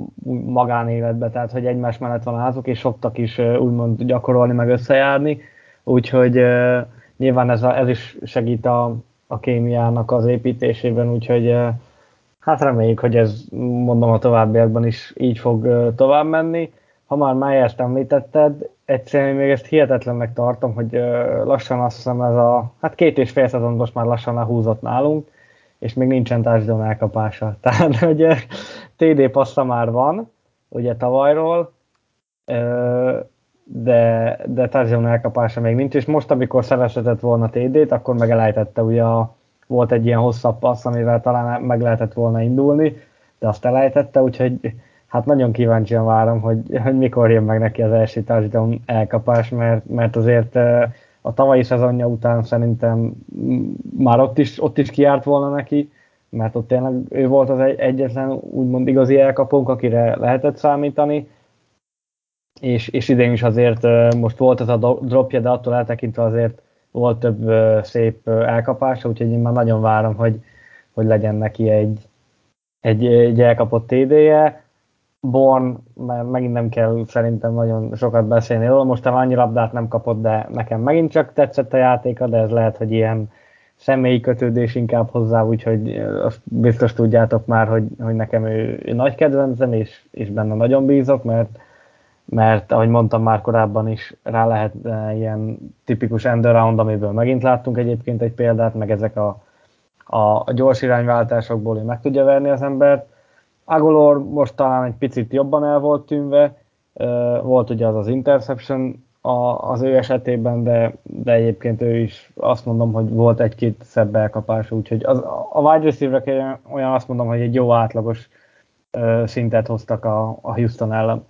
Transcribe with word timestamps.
magánéletbe, 0.47 1.31
tehát 1.31 1.53
hogy 1.53 1.67
egymás 1.67 1.99
mellett 1.99 2.23
van 2.23 2.39
házuk, 2.39 2.67
és 2.67 2.79
szoktak 2.79 3.19
is 3.19 3.39
úgymond 3.39 4.03
gyakorolni, 4.03 4.53
meg 4.53 4.69
összejárni, 4.69 5.41
úgyhogy 5.85 6.41
nyilván 7.17 7.51
ez, 7.51 7.63
a, 7.63 7.79
ez 7.79 7.89
is 7.89 8.19
segít 8.23 8.67
a, 8.67 8.97
a 9.27 9.39
kémiának 9.39 10.11
az 10.11 10.27
építésében, 10.27 11.11
úgyhogy 11.11 11.57
hát 12.39 12.61
reméljük, 12.61 13.01
hogy 13.01 13.17
ez 13.17 13.45
mondom 13.85 14.11
a 14.11 14.19
továbbiakban 14.19 14.87
is 14.87 15.13
így 15.17 15.39
fog 15.39 15.93
tovább 15.97 16.27
menni. 16.27 16.73
Ha 17.07 17.17
már 17.17 17.35
Myers-t 17.35 17.81
említetted, 17.81 18.69
egyszerűen 18.85 19.35
még 19.35 19.51
ezt 19.51 19.67
hihetetlennek 19.67 20.33
tartom, 20.33 20.75
hogy 20.75 20.93
lassan 21.45 21.81
azt 21.81 21.97
hiszem 21.97 22.23
ez 22.23 22.35
a, 22.35 22.73
hát 22.81 22.95
két 22.95 23.19
és 23.19 23.31
fél 23.31 23.49
szezon 23.49 23.73
most 23.73 23.95
már 23.95 24.05
lassan 24.05 24.35
lehúzott 24.35 24.83
nálunk, 24.83 25.29
és 25.79 25.95
még 25.95 26.09
nincsen 26.09 26.43
társadalom 26.43 26.81
elkapása. 26.81 27.57
Tehát, 27.61 27.97
hogy 27.97 28.27
TD 28.97 29.29
passza 29.29 29.65
már 29.65 29.91
van, 29.91 30.31
ugye 30.69 30.97
tavalyról, 30.97 31.73
de, 33.65 34.39
de 34.47 34.69
társadalom 34.69 35.07
elkapása 35.07 35.61
még 35.61 35.75
nincs, 35.75 35.95
és 35.95 36.05
most, 36.05 36.31
amikor 36.31 36.65
szerezhetett 36.65 37.21
volna 37.21 37.51
TD-t, 37.51 37.93
akkor 37.93 38.15
meg 38.15 38.31
elejtette, 38.31 38.83
ugye 38.83 39.03
volt 39.67 39.93
egy 39.93 40.07
ilyen 40.07 40.19
hosszabb 40.19 40.59
passz, 40.59 40.85
amivel 40.85 41.21
talán 41.21 41.63
meg 41.63 41.81
lehetett 41.81 42.13
volna 42.13 42.41
indulni, 42.41 42.97
de 43.39 43.49
azt 43.49 43.65
elejtette, 43.65 44.23
úgyhogy 44.23 44.75
hát 45.15 45.25
nagyon 45.25 45.53
kíváncsian 45.53 46.05
várom, 46.05 46.41
hogy, 46.41 46.79
hogy 46.83 46.99
mikor 46.99 47.31
jön 47.31 47.43
meg 47.43 47.59
neki 47.59 47.83
az 47.83 47.93
első 47.93 48.23
társadalom 48.23 48.83
elkapás, 48.87 49.49
mert, 49.49 49.89
mert 49.89 50.17
azért 50.17 50.57
a 51.21 51.35
tavalyi 51.35 51.63
szezonja 51.63 52.07
után 52.07 52.43
szerintem 52.43 53.13
már 53.99 54.21
ott 54.21 54.39
is, 54.39 54.63
ott 54.63 54.79
is 54.79 54.91
kiárt 54.91 55.25
volna 55.25 55.55
neki, 55.55 55.93
mert 56.29 56.55
ott 56.55 56.69
tényleg 56.69 56.93
ő 57.11 57.27
volt 57.27 57.51
az 57.51 57.59
egyetlen 57.77 58.31
úgymond 58.31 58.89
igazi 58.89 59.19
elkapónk, 59.19 59.69
akire 59.69 60.17
lehetett 60.17 60.57
számítani, 60.57 61.29
és, 62.61 62.89
és 62.89 63.09
idén 63.09 63.33
is 63.33 63.43
azért 63.43 63.83
most 64.17 64.37
volt 64.37 64.61
ez 64.61 64.69
a 64.69 64.99
dropja, 65.01 65.41
de 65.41 65.49
attól 65.49 65.75
eltekintve 65.75 66.23
azért 66.23 66.63
volt 66.91 67.19
több 67.19 67.51
szép 67.85 68.29
elkapása, 68.29 69.09
úgyhogy 69.09 69.31
én 69.31 69.39
már 69.39 69.53
nagyon 69.53 69.81
várom, 69.81 70.15
hogy, 70.15 70.45
hogy 70.93 71.07
legyen 71.07 71.35
neki 71.35 71.71
egy, 71.71 71.99
egy, 72.81 73.07
egy 73.07 73.41
elkapott 73.41 73.87
TD-je. 73.87 74.64
Born, 75.31 75.77
mert 75.95 76.31
megint 76.31 76.53
nem 76.53 76.69
kell 76.69 77.05
szerintem 77.07 77.53
nagyon 77.53 77.95
sokat 77.95 78.27
beszélni 78.27 78.67
róla, 78.67 78.85
most 78.85 79.07
annyi 79.07 79.35
labdát 79.35 79.73
nem 79.73 79.89
kapott, 79.89 80.23
de 80.23 80.49
nekem 80.53 80.81
megint 80.81 81.11
csak 81.11 81.33
tetszett 81.33 81.73
a 81.73 81.77
játéka, 81.77 82.27
de 82.27 82.37
ez 82.37 82.51
lehet, 82.51 82.77
hogy 82.77 82.93
ilyen 82.93 83.31
személyi 83.77 84.21
kötődés 84.21 84.75
inkább 84.75 85.11
hozzá, 85.11 85.43
úgyhogy 85.43 85.97
azt 86.25 86.41
biztos 86.45 86.93
tudjátok 86.93 87.47
már, 87.47 87.69
hogy, 87.69 87.85
hogy 88.01 88.15
nekem 88.15 88.47
ő, 88.47 88.81
ő 88.85 88.93
nagy 88.93 89.15
kedvencem, 89.15 89.73
és, 89.73 90.03
és 90.11 90.31
benne 90.31 90.55
nagyon 90.55 90.87
bízok, 90.87 91.25
mert, 91.25 91.59
mert 92.25 92.73
ahogy 92.73 92.89
mondtam 92.89 93.23
már 93.23 93.41
korábban 93.41 93.89
is, 93.89 94.15
rá 94.23 94.47
lehet 94.47 94.75
ilyen 95.15 95.59
tipikus 95.85 96.25
endaround, 96.25 96.79
amiből 96.79 97.11
megint 97.11 97.43
láttunk 97.43 97.79
egyébként 97.79 98.23
egy 98.23 98.33
példát, 98.33 98.75
meg 98.75 98.91
ezek 98.91 99.17
a, 99.17 99.43
a, 100.05 100.19
a 100.19 100.53
gyors 100.55 100.83
irányváltásokból 100.83 101.79
ő 101.79 101.83
meg 101.83 102.01
tudja 102.01 102.25
verni 102.25 102.49
az 102.49 102.63
embert, 102.63 103.13
Agolor 103.65 104.25
most 104.25 104.57
talán 104.57 104.85
egy 104.85 104.97
picit 104.99 105.33
jobban 105.33 105.65
el 105.65 105.79
volt 105.79 106.07
tűnve, 106.07 106.63
volt 107.43 107.71
ugye 107.71 107.87
az 107.87 107.97
az 107.97 108.09
interception 108.09 109.05
az 109.57 109.83
ő 109.83 109.97
esetében, 109.97 110.63
de, 110.63 110.97
de 111.03 111.33
egyébként 111.33 111.83
ő 111.83 111.97
is 111.97 112.33
azt 112.35 112.65
mondom, 112.65 112.93
hogy 112.93 113.11
volt 113.11 113.41
egy-két 113.41 113.83
szebb 113.83 114.15
elkapás, 114.15 114.71
úgyhogy 114.71 115.05
az, 115.05 115.19
a 115.53 115.61
wide 115.61 115.85
receiver 115.85 116.61
olyan 116.71 116.93
azt 116.93 117.09
mondom, 117.09 117.27
hogy 117.27 117.41
egy 117.41 117.55
jó 117.55 117.73
átlagos 117.73 118.29
szintet 119.25 119.67
hoztak 119.67 120.05
a, 120.05 120.29
a 120.29 120.55
Houston 120.55 120.93
ellen. 120.93 121.27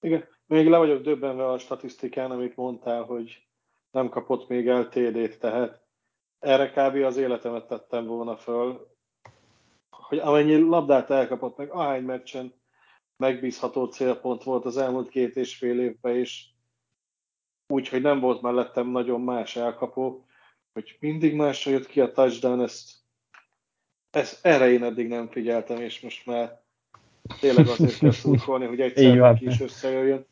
Igen, 0.00 0.24
még 0.46 0.68
le 0.68 0.78
vagyok 0.78 1.02
döbbenve 1.02 1.50
a 1.50 1.58
statisztikán, 1.58 2.30
amit 2.30 2.56
mondtál, 2.56 3.02
hogy 3.02 3.46
nem 3.90 4.08
kapott 4.08 4.48
még 4.48 4.68
el 4.68 4.88
TD-t, 4.88 5.40
tehát 5.40 5.82
erre 6.38 6.70
kb. 6.70 7.04
az 7.04 7.16
életemet 7.16 7.66
tettem 7.66 8.06
volna 8.06 8.36
föl, 8.36 8.86
hogy 10.08 10.18
amennyi 10.18 10.56
labdát 10.56 11.10
elkapott 11.10 11.56
meg, 11.56 11.70
ahány 11.70 12.02
meccsen 12.02 12.54
megbízható 13.16 13.84
célpont 13.84 14.42
volt 14.42 14.64
az 14.64 14.76
elmúlt 14.76 15.08
két 15.08 15.36
és 15.36 15.56
fél 15.56 15.80
évben 15.80 16.16
is, 16.16 16.54
úgyhogy 17.66 18.02
nem 18.02 18.20
volt 18.20 18.42
mellettem 18.42 18.86
nagyon 18.86 19.20
más 19.20 19.56
elkapó, 19.56 20.26
hogy 20.72 20.96
mindig 21.00 21.34
másra 21.34 21.70
jött 21.70 21.86
ki 21.86 22.00
a 22.00 22.12
touchdown, 22.12 22.60
ezt, 22.60 22.90
ezt 24.10 24.46
erre 24.46 24.70
én 24.70 24.82
eddig 24.82 25.08
nem 25.08 25.28
figyeltem, 25.28 25.80
és 25.80 26.00
most 26.00 26.26
már 26.26 26.60
tényleg 27.40 27.66
azért 27.66 27.98
kell 27.98 28.10
szurkolni, 28.22 28.66
hogy 28.66 28.80
egyszer 28.80 29.16
neki 29.16 29.46
is 29.46 29.60
összejöjjön. 29.60 30.26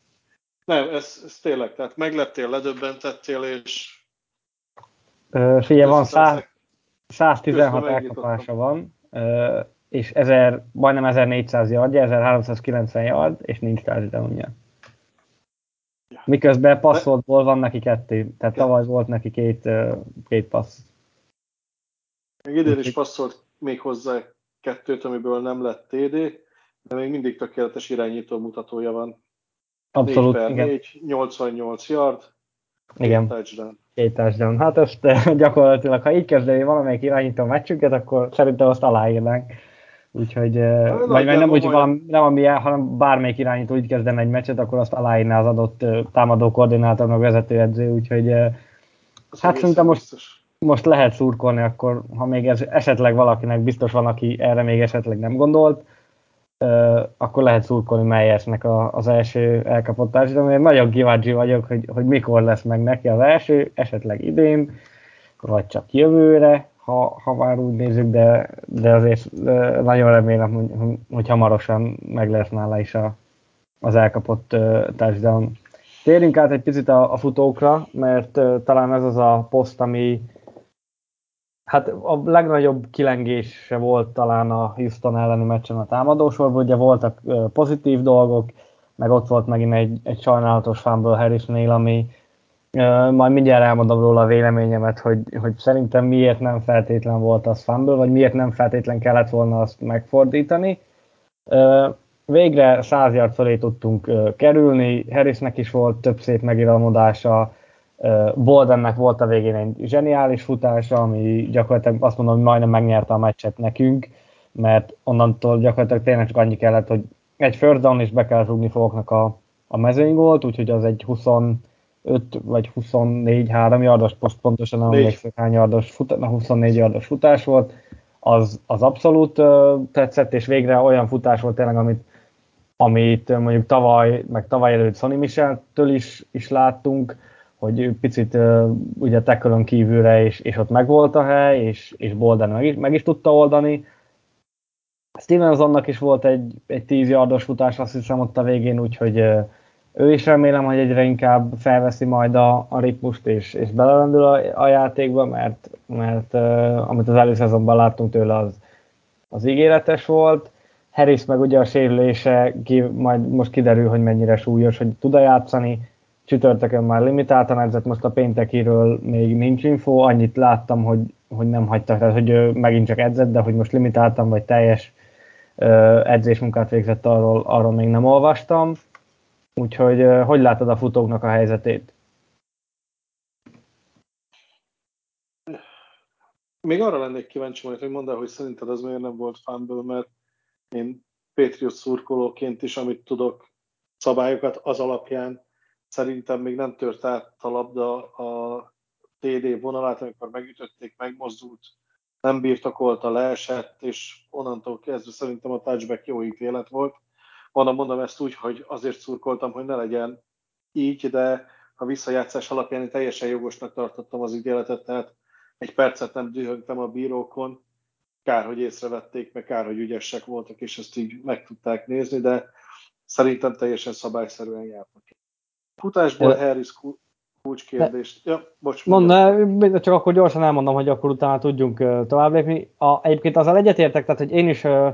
Nem, 0.65 0.89
ez, 0.89 1.23
ez 1.25 1.39
tényleg, 1.41 1.75
tehát 1.75 1.97
meglettél, 1.97 2.49
ledöbbentettél, 2.49 3.43
és... 3.43 4.01
Figyelj, 5.61 5.91
van 5.91 6.05
100, 6.05 6.45
116 7.07 7.87
elkapása 7.87 8.55
van, 8.55 8.96
és 9.89 10.11
1000, 10.11 10.65
majdnem 10.73 11.05
1400 11.05 11.71
yardja, 11.71 12.03
1390 12.03 13.05
yard, 13.05 13.41
és 13.43 13.59
nincs 13.59 13.83
touchdownja. 13.83 14.49
Miközben 16.25 16.81
passzoltból 16.81 17.45
van 17.45 17.59
neki 17.59 17.79
kettő, 17.79 18.35
tehát 18.39 18.55
tavaly 18.55 18.85
volt 18.85 19.07
neki 19.07 19.31
két, 19.31 19.69
két 20.29 20.49
passz. 20.49 20.79
Még 22.45 22.57
idén 22.57 22.79
is 22.79 22.93
passzolt 22.93 23.45
még 23.59 23.81
hozzá 23.81 24.23
kettőt, 24.61 25.05
amiből 25.05 25.41
nem 25.41 25.63
lett 25.63 25.89
TD, 25.89 26.41
de 26.83 26.95
még 26.95 27.11
mindig 27.11 27.39
tökéletes 27.39 27.91
irányító 27.91 28.39
mutatója 28.39 28.93
van. 28.93 29.23
Abszolút, 29.91 30.35
4 30.35 30.43
per 30.43 30.51
igen. 30.51 30.67
4, 30.67 31.01
88 31.07 31.89
yard, 31.89 32.23
igen. 32.97 33.29
touchdown. 33.29 33.79
Két 33.97 34.15
touchdown. 34.15 34.59
Hát 34.59 34.79
ezt 34.79 35.07
gyakorlatilag, 35.37 36.03
ha 36.03 36.13
így 36.13 36.25
kezdeni 36.25 36.63
valamelyik 36.63 37.03
irányító 37.03 37.45
meccsünket, 37.45 37.93
akkor 37.93 38.29
szerintem 38.33 38.69
azt 38.69 38.83
aláírnánk. 38.83 39.53
Úgyhogy, 40.11 40.53
Na, 40.53 41.07
vagy 41.07 41.25
nem 41.25 41.51
úgy, 41.51 41.65
valami, 41.65 42.03
nem 42.07 42.23
ami, 42.23 42.45
hanem 42.45 42.99
bármelyik 42.99 43.39
irányító 43.39 43.75
úgy 43.75 43.87
kezdene 43.87 44.21
egy 44.21 44.29
meccset, 44.29 44.59
akkor 44.59 44.79
azt 44.79 44.93
aláírná 44.93 45.41
az 45.41 45.47
adott 45.47 45.85
támadó 46.13 46.51
koordinátor, 46.51 47.07
meg 47.07 47.19
vezetőedző, 47.19 47.91
úgyhogy 47.91 48.33
Azt 49.31 49.43
hát 49.43 49.57
szerintem 49.57 49.87
most, 49.87 50.15
most 50.59 50.85
lehet 50.85 51.13
szurkolni, 51.13 51.63
akkor 51.63 52.03
ha 52.17 52.27
még 52.27 52.49
ez 52.49 52.63
esetleg 52.71 53.15
valakinek 53.15 53.61
biztos 53.61 53.93
van, 53.93 54.07
aki 54.07 54.37
erre 54.41 54.63
még 54.63 54.81
esetleg 54.81 55.19
nem 55.19 55.37
gondolt, 55.37 55.85
akkor 57.17 57.43
lehet 57.43 57.63
szurkolni 57.63 58.07
Meyersnek 58.07 58.65
az 58.91 59.09
első 59.09 59.63
elkapott 59.65 60.13
társadalom. 60.13 60.51
Én 60.51 60.61
nagyon 60.61 60.91
kíváncsi 60.91 61.33
vagyok, 61.33 61.67
hogy, 61.67 61.89
hogy 61.93 62.05
mikor 62.05 62.43
lesz 62.43 62.63
meg 62.63 62.83
neki 62.83 63.09
az 63.09 63.21
első, 63.21 63.71
esetleg 63.75 64.25
idén, 64.25 64.71
vagy 65.41 65.67
csak 65.67 65.93
jövőre, 65.93 66.69
ha, 66.77 67.21
ha 67.25 67.35
már 67.35 67.59
úgy 67.59 67.75
nézzük, 67.75 68.11
de, 68.11 68.51
de 68.67 68.95
azért 68.95 69.33
nagyon 69.83 70.11
remélem, 70.11 70.53
hogy, 70.55 70.99
hogy 71.11 71.29
hamarosan 71.29 71.99
meg 72.09 72.31
lesz 72.31 72.49
nála 72.49 72.81
is 72.81 72.95
a, 72.95 73.15
az 73.81 73.95
elkapott 73.95 74.57
touchdown. 74.97 75.53
Térjünk 76.05 76.37
át 76.37 76.51
egy 76.51 76.63
picit 76.63 76.89
a, 76.89 77.13
a 77.13 77.17
futókra, 77.17 77.87
mert 77.93 78.41
talán 78.65 78.95
ez 78.95 79.03
az 79.03 79.17
a 79.17 79.47
poszt, 79.51 79.81
ami 79.81 80.23
hát 81.67 81.89
a 81.89 82.23
legnagyobb 82.25 82.87
kilengése 82.91 83.77
volt 83.77 84.09
talán 84.09 84.51
a 84.51 84.73
Houston 84.77 85.19
elleni 85.19 85.45
meccsen 85.45 85.77
a 85.77 85.87
támadósorban, 85.87 86.63
ugye 86.63 86.75
voltak 86.75 87.21
pozitív 87.53 88.03
dolgok, 88.03 88.51
meg 88.95 89.11
ott 89.11 89.27
volt 89.27 89.47
megint 89.47 89.75
egy, 89.75 90.01
egy 90.03 90.21
sajnálatos 90.21 90.81
fumble 90.81 91.17
Harrisnél, 91.17 91.71
ami, 91.71 92.07
majd 93.11 93.33
mindjárt 93.33 93.65
elmondom 93.65 94.01
róla 94.01 94.21
a 94.21 94.27
véleményemet, 94.27 94.99
hogy, 94.99 95.19
hogy 95.41 95.57
szerintem 95.57 96.05
miért 96.05 96.41
nem 96.41 96.61
feltétlen 96.61 97.21
volt 97.21 97.47
az 97.47 97.63
fumble, 97.63 97.95
vagy 97.95 98.11
miért 98.13 98.33
nem 98.33 98.51
feltétlen 98.51 98.99
kellett 98.99 99.31
volna 99.31 99.61
azt 99.61 99.81
megfordítani. 99.81 100.79
Végre 102.25 102.83
100 102.83 103.15
yard 103.15 103.35
fölé 103.35 103.57
tudtunk 103.57 104.11
kerülni, 104.37 105.05
Harrisnek 105.13 105.57
is 105.59 105.71
volt 105.71 105.97
több 105.97 106.21
szép 106.21 106.43
megiramodása, 106.43 107.53
Boldennek 108.35 108.97
volt 108.97 109.21
a 109.21 109.27
végén 109.27 109.55
egy 109.55 109.89
zseniális 109.89 110.43
futása, 110.43 110.97
ami 110.97 111.49
gyakorlatilag 111.51 112.05
azt 112.05 112.17
mondom, 112.17 112.35
hogy 112.35 112.45
majdnem 112.45 112.69
megnyerte 112.69 113.15
a 113.15 113.19
meccset 113.19 113.59
nekünk, 113.59 114.09
mert 114.53 114.95
onnantól 115.05 115.59
gyakorlatilag 115.59 116.03
tényleg 116.03 116.27
csak 116.27 116.37
annyi 116.37 116.57
kellett, 116.57 116.89
hogy 116.89 117.03
egy 117.37 117.57
first 117.57 117.81
down 117.81 118.01
és 118.01 118.11
be 118.11 118.27
kell 118.27 118.45
rúgni 118.45 118.69
fogoknak 118.69 119.11
a, 119.11 119.39
a 119.67 119.77
mezőny 119.77 120.15
volt, 120.15 120.45
úgyhogy 120.45 120.71
az 120.71 120.85
egy 120.85 121.03
20 121.03 121.27
5 122.03 122.41
vagy 122.43 122.69
24 122.69 123.49
3 123.51 123.83
yardos, 123.83 124.15
post 124.15 124.41
pontosan 124.41 124.79
nem 124.79 124.93
emlékszem 124.93 125.31
hány 125.37 125.53
yardos 125.53 125.91
futás, 125.91 126.19
24 126.19 126.75
yardos 126.75 127.07
futás 127.07 127.45
volt, 127.45 127.73
az, 128.19 128.61
az 128.67 128.83
abszolút 128.83 129.39
uh, 129.39 129.81
tetszett, 129.93 130.35
és 130.35 130.47
végre 130.47 130.79
olyan 130.79 131.07
futás 131.09 131.41
volt 131.41 131.55
tényleg, 131.55 131.77
amit, 131.77 132.05
amit 132.77 133.39
mondjuk 133.39 133.67
tavaly, 133.67 134.25
meg 134.29 134.47
tavaly 134.49 134.73
előtt 134.73 134.97
Sonny 134.97 135.15
Michel-től 135.15 135.95
is, 135.95 136.27
is 136.31 136.49
láttunk, 136.49 137.17
hogy 137.59 137.91
picit 138.01 138.39
ugye 138.99 139.23
tekölön 139.23 139.65
kívülre, 139.65 140.25
és, 140.25 140.41
és 140.41 140.57
ott 140.57 140.71
megvolt 140.71 141.15
a 141.15 141.25
hely, 141.25 141.65
és, 141.65 141.95
és 141.97 142.15
Bolden 142.15 142.51
meg 142.51 142.65
is, 142.65 142.75
meg 142.75 142.95
is 142.95 143.03
tudta 143.03 143.35
oldani. 143.35 143.85
Stevensonnak 145.19 145.87
is 145.87 145.99
volt 145.99 146.25
egy, 146.25 146.55
egy 146.67 146.85
10 146.85 147.09
yardos 147.09 147.45
futás, 147.45 147.79
azt 147.79 147.93
hiszem 147.93 148.21
ott 148.21 148.39
a 148.39 148.43
végén, 148.43 148.81
úgyhogy 148.81 149.23
ő 149.99 150.13
is 150.13 150.27
remélem, 150.27 150.65
hogy 150.65 150.79
egyre 150.79 151.03
inkább 151.03 151.53
felveszi 151.59 152.05
majd 152.05 152.35
a, 152.35 152.67
a 152.69 152.81
ritmust, 152.81 153.27
és, 153.27 153.55
és 153.55 153.71
belelendül 153.71 154.25
a, 154.25 154.63
a 154.63 154.67
játékba, 154.69 155.25
mert, 155.25 155.71
mert 155.87 156.35
uh, 156.35 156.91
amit 156.91 157.09
az 157.09 157.15
előszezonban 157.15 157.77
láttunk 157.77 158.11
tőle, 158.11 158.37
az, 158.37 158.55
az 159.29 159.47
ígéretes 159.47 160.07
volt. 160.07 160.51
Harris 160.91 161.25
meg 161.25 161.41
ugye 161.41 161.59
a 161.59 161.65
sérülése, 161.65 162.55
ki, 162.65 162.81
majd 162.81 163.29
most 163.29 163.51
kiderül, 163.51 163.89
hogy 163.89 164.03
mennyire 164.03 164.37
súlyos, 164.37 164.79
hogy 164.79 164.89
tud-e 164.89 165.21
játszani. 165.21 165.89
Csütörtökön 166.27 166.85
már 166.85 167.03
limitáltan 167.03 167.61
edzett, 167.61 167.85
most 167.85 168.05
a 168.05 168.11
péntekiről 168.11 168.99
még 169.03 169.37
nincs 169.37 169.65
info, 169.65 169.99
annyit 169.99 170.37
láttam, 170.37 170.85
hogy, 170.85 171.01
hogy 171.29 171.49
nem 171.49 171.67
hagytak, 171.67 171.99
tehát 171.99 172.13
hogy 172.13 172.53
megint 172.55 172.87
csak 172.87 172.99
edzett, 172.99 173.33
de 173.33 173.41
hogy 173.41 173.55
most 173.55 173.73
limitáltan 173.73 174.29
vagy 174.29 174.45
teljes 174.45 174.93
edzésmunkát 176.05 176.71
végzett, 176.71 177.07
arról, 177.07 177.43
arról 177.47 177.73
még 177.73 177.89
nem 177.89 178.05
olvastam. 178.05 178.73
Úgyhogy 179.55 180.07
hogy 180.25 180.41
látod 180.41 180.69
a 180.69 180.77
futóknak 180.77 181.23
a 181.23 181.29
helyzetét? 181.29 181.95
Még 186.61 186.81
arra 186.81 186.99
lennék 186.99 187.27
kíváncsi 187.27 187.67
majd, 187.67 187.79
hogy 187.79 187.91
mondd 187.91 188.11
hogy 188.11 188.29
szerinted 188.29 188.69
az 188.69 188.81
miért 188.81 189.01
nem 189.01 189.17
volt 189.17 189.39
fánből, 189.39 189.83
mert 189.83 190.09
én 190.69 191.05
Patriot 191.35 191.73
szurkolóként 191.73 192.63
is, 192.63 192.77
amit 192.77 193.05
tudok 193.05 193.49
szabályokat, 193.97 194.57
az 194.57 194.81
alapján 194.81 195.46
szerintem 195.89 196.41
még 196.41 196.55
nem 196.55 196.77
tört 196.77 197.05
át 197.05 197.35
a 197.39 197.49
labda 197.49 198.11
a 198.11 198.75
TD 199.21 199.61
vonalát, 199.61 200.03
amikor 200.03 200.31
megütötték, 200.31 200.95
megmozdult, 200.97 201.61
nem 202.21 202.41
birtokolta, 202.41 203.11
leesett, 203.11 203.83
és 203.83 204.27
onnantól 204.31 204.79
kezdve 204.79 205.13
szerintem 205.13 205.51
a 205.51 205.61
touchback 205.61 206.07
jó 206.07 206.23
ítélet 206.23 206.69
volt. 206.69 206.95
Mondom, 207.53 207.75
mondom 207.75 208.01
ezt 208.01 208.21
úgy, 208.21 208.35
hogy 208.35 208.65
azért 208.69 208.99
szurkoltam, 208.99 209.53
hogy 209.53 209.65
ne 209.65 209.77
legyen 209.77 210.23
így, 210.73 211.11
de 211.11 211.47
a 211.77 211.85
visszajátszás 211.85 212.51
alapján 212.51 212.83
én 212.83 212.91
teljesen 212.91 213.29
jogosnak 213.29 213.75
tartottam 213.75 214.21
az 214.21 214.35
ítéletet, 214.35 214.85
tehát 214.85 215.15
egy 215.59 215.75
percet 215.75 216.15
nem 216.15 216.33
dühöngtem 216.33 216.79
a 216.79 216.89
bírókon, 216.89 217.65
kár, 218.23 218.47
hogy 218.47 218.59
észrevették, 218.59 219.33
meg 219.33 219.45
kár, 219.45 219.65
hogy 219.65 219.79
ügyesek 219.79 220.25
voltak, 220.25 220.61
és 220.61 220.79
ezt 220.79 220.97
így 220.97 221.23
meg 221.23 221.45
tudták 221.45 221.87
nézni, 221.87 222.21
de 222.21 222.51
szerintem 223.05 223.53
teljesen 223.57 223.93
szabályszerűen 223.93 224.65
jártak. 224.65 225.16
Futásból 225.77 226.31
ja. 226.31 226.37
Harris 226.37 226.73
kulcskérdést. 227.43 228.27
Ja, 228.27 228.41
bocs. 228.59 228.87
Mondd, 228.87 229.79
csak 229.81 229.95
akkor 229.95 230.13
gyorsan 230.13 230.43
elmondom, 230.43 230.75
hogy 230.75 230.89
akkor 230.89 231.11
utána 231.11 231.39
tudjunk 231.39 232.07
tovább 232.07 232.33
lépni. 232.33 232.71
A, 232.79 232.99
egyébként 233.03 233.37
azzal 233.37 233.57
egyetértek, 233.57 234.05
tehát 234.05 234.21
hogy 234.21 234.31
én 234.31 234.49
is 234.49 234.65
uh, 234.65 234.89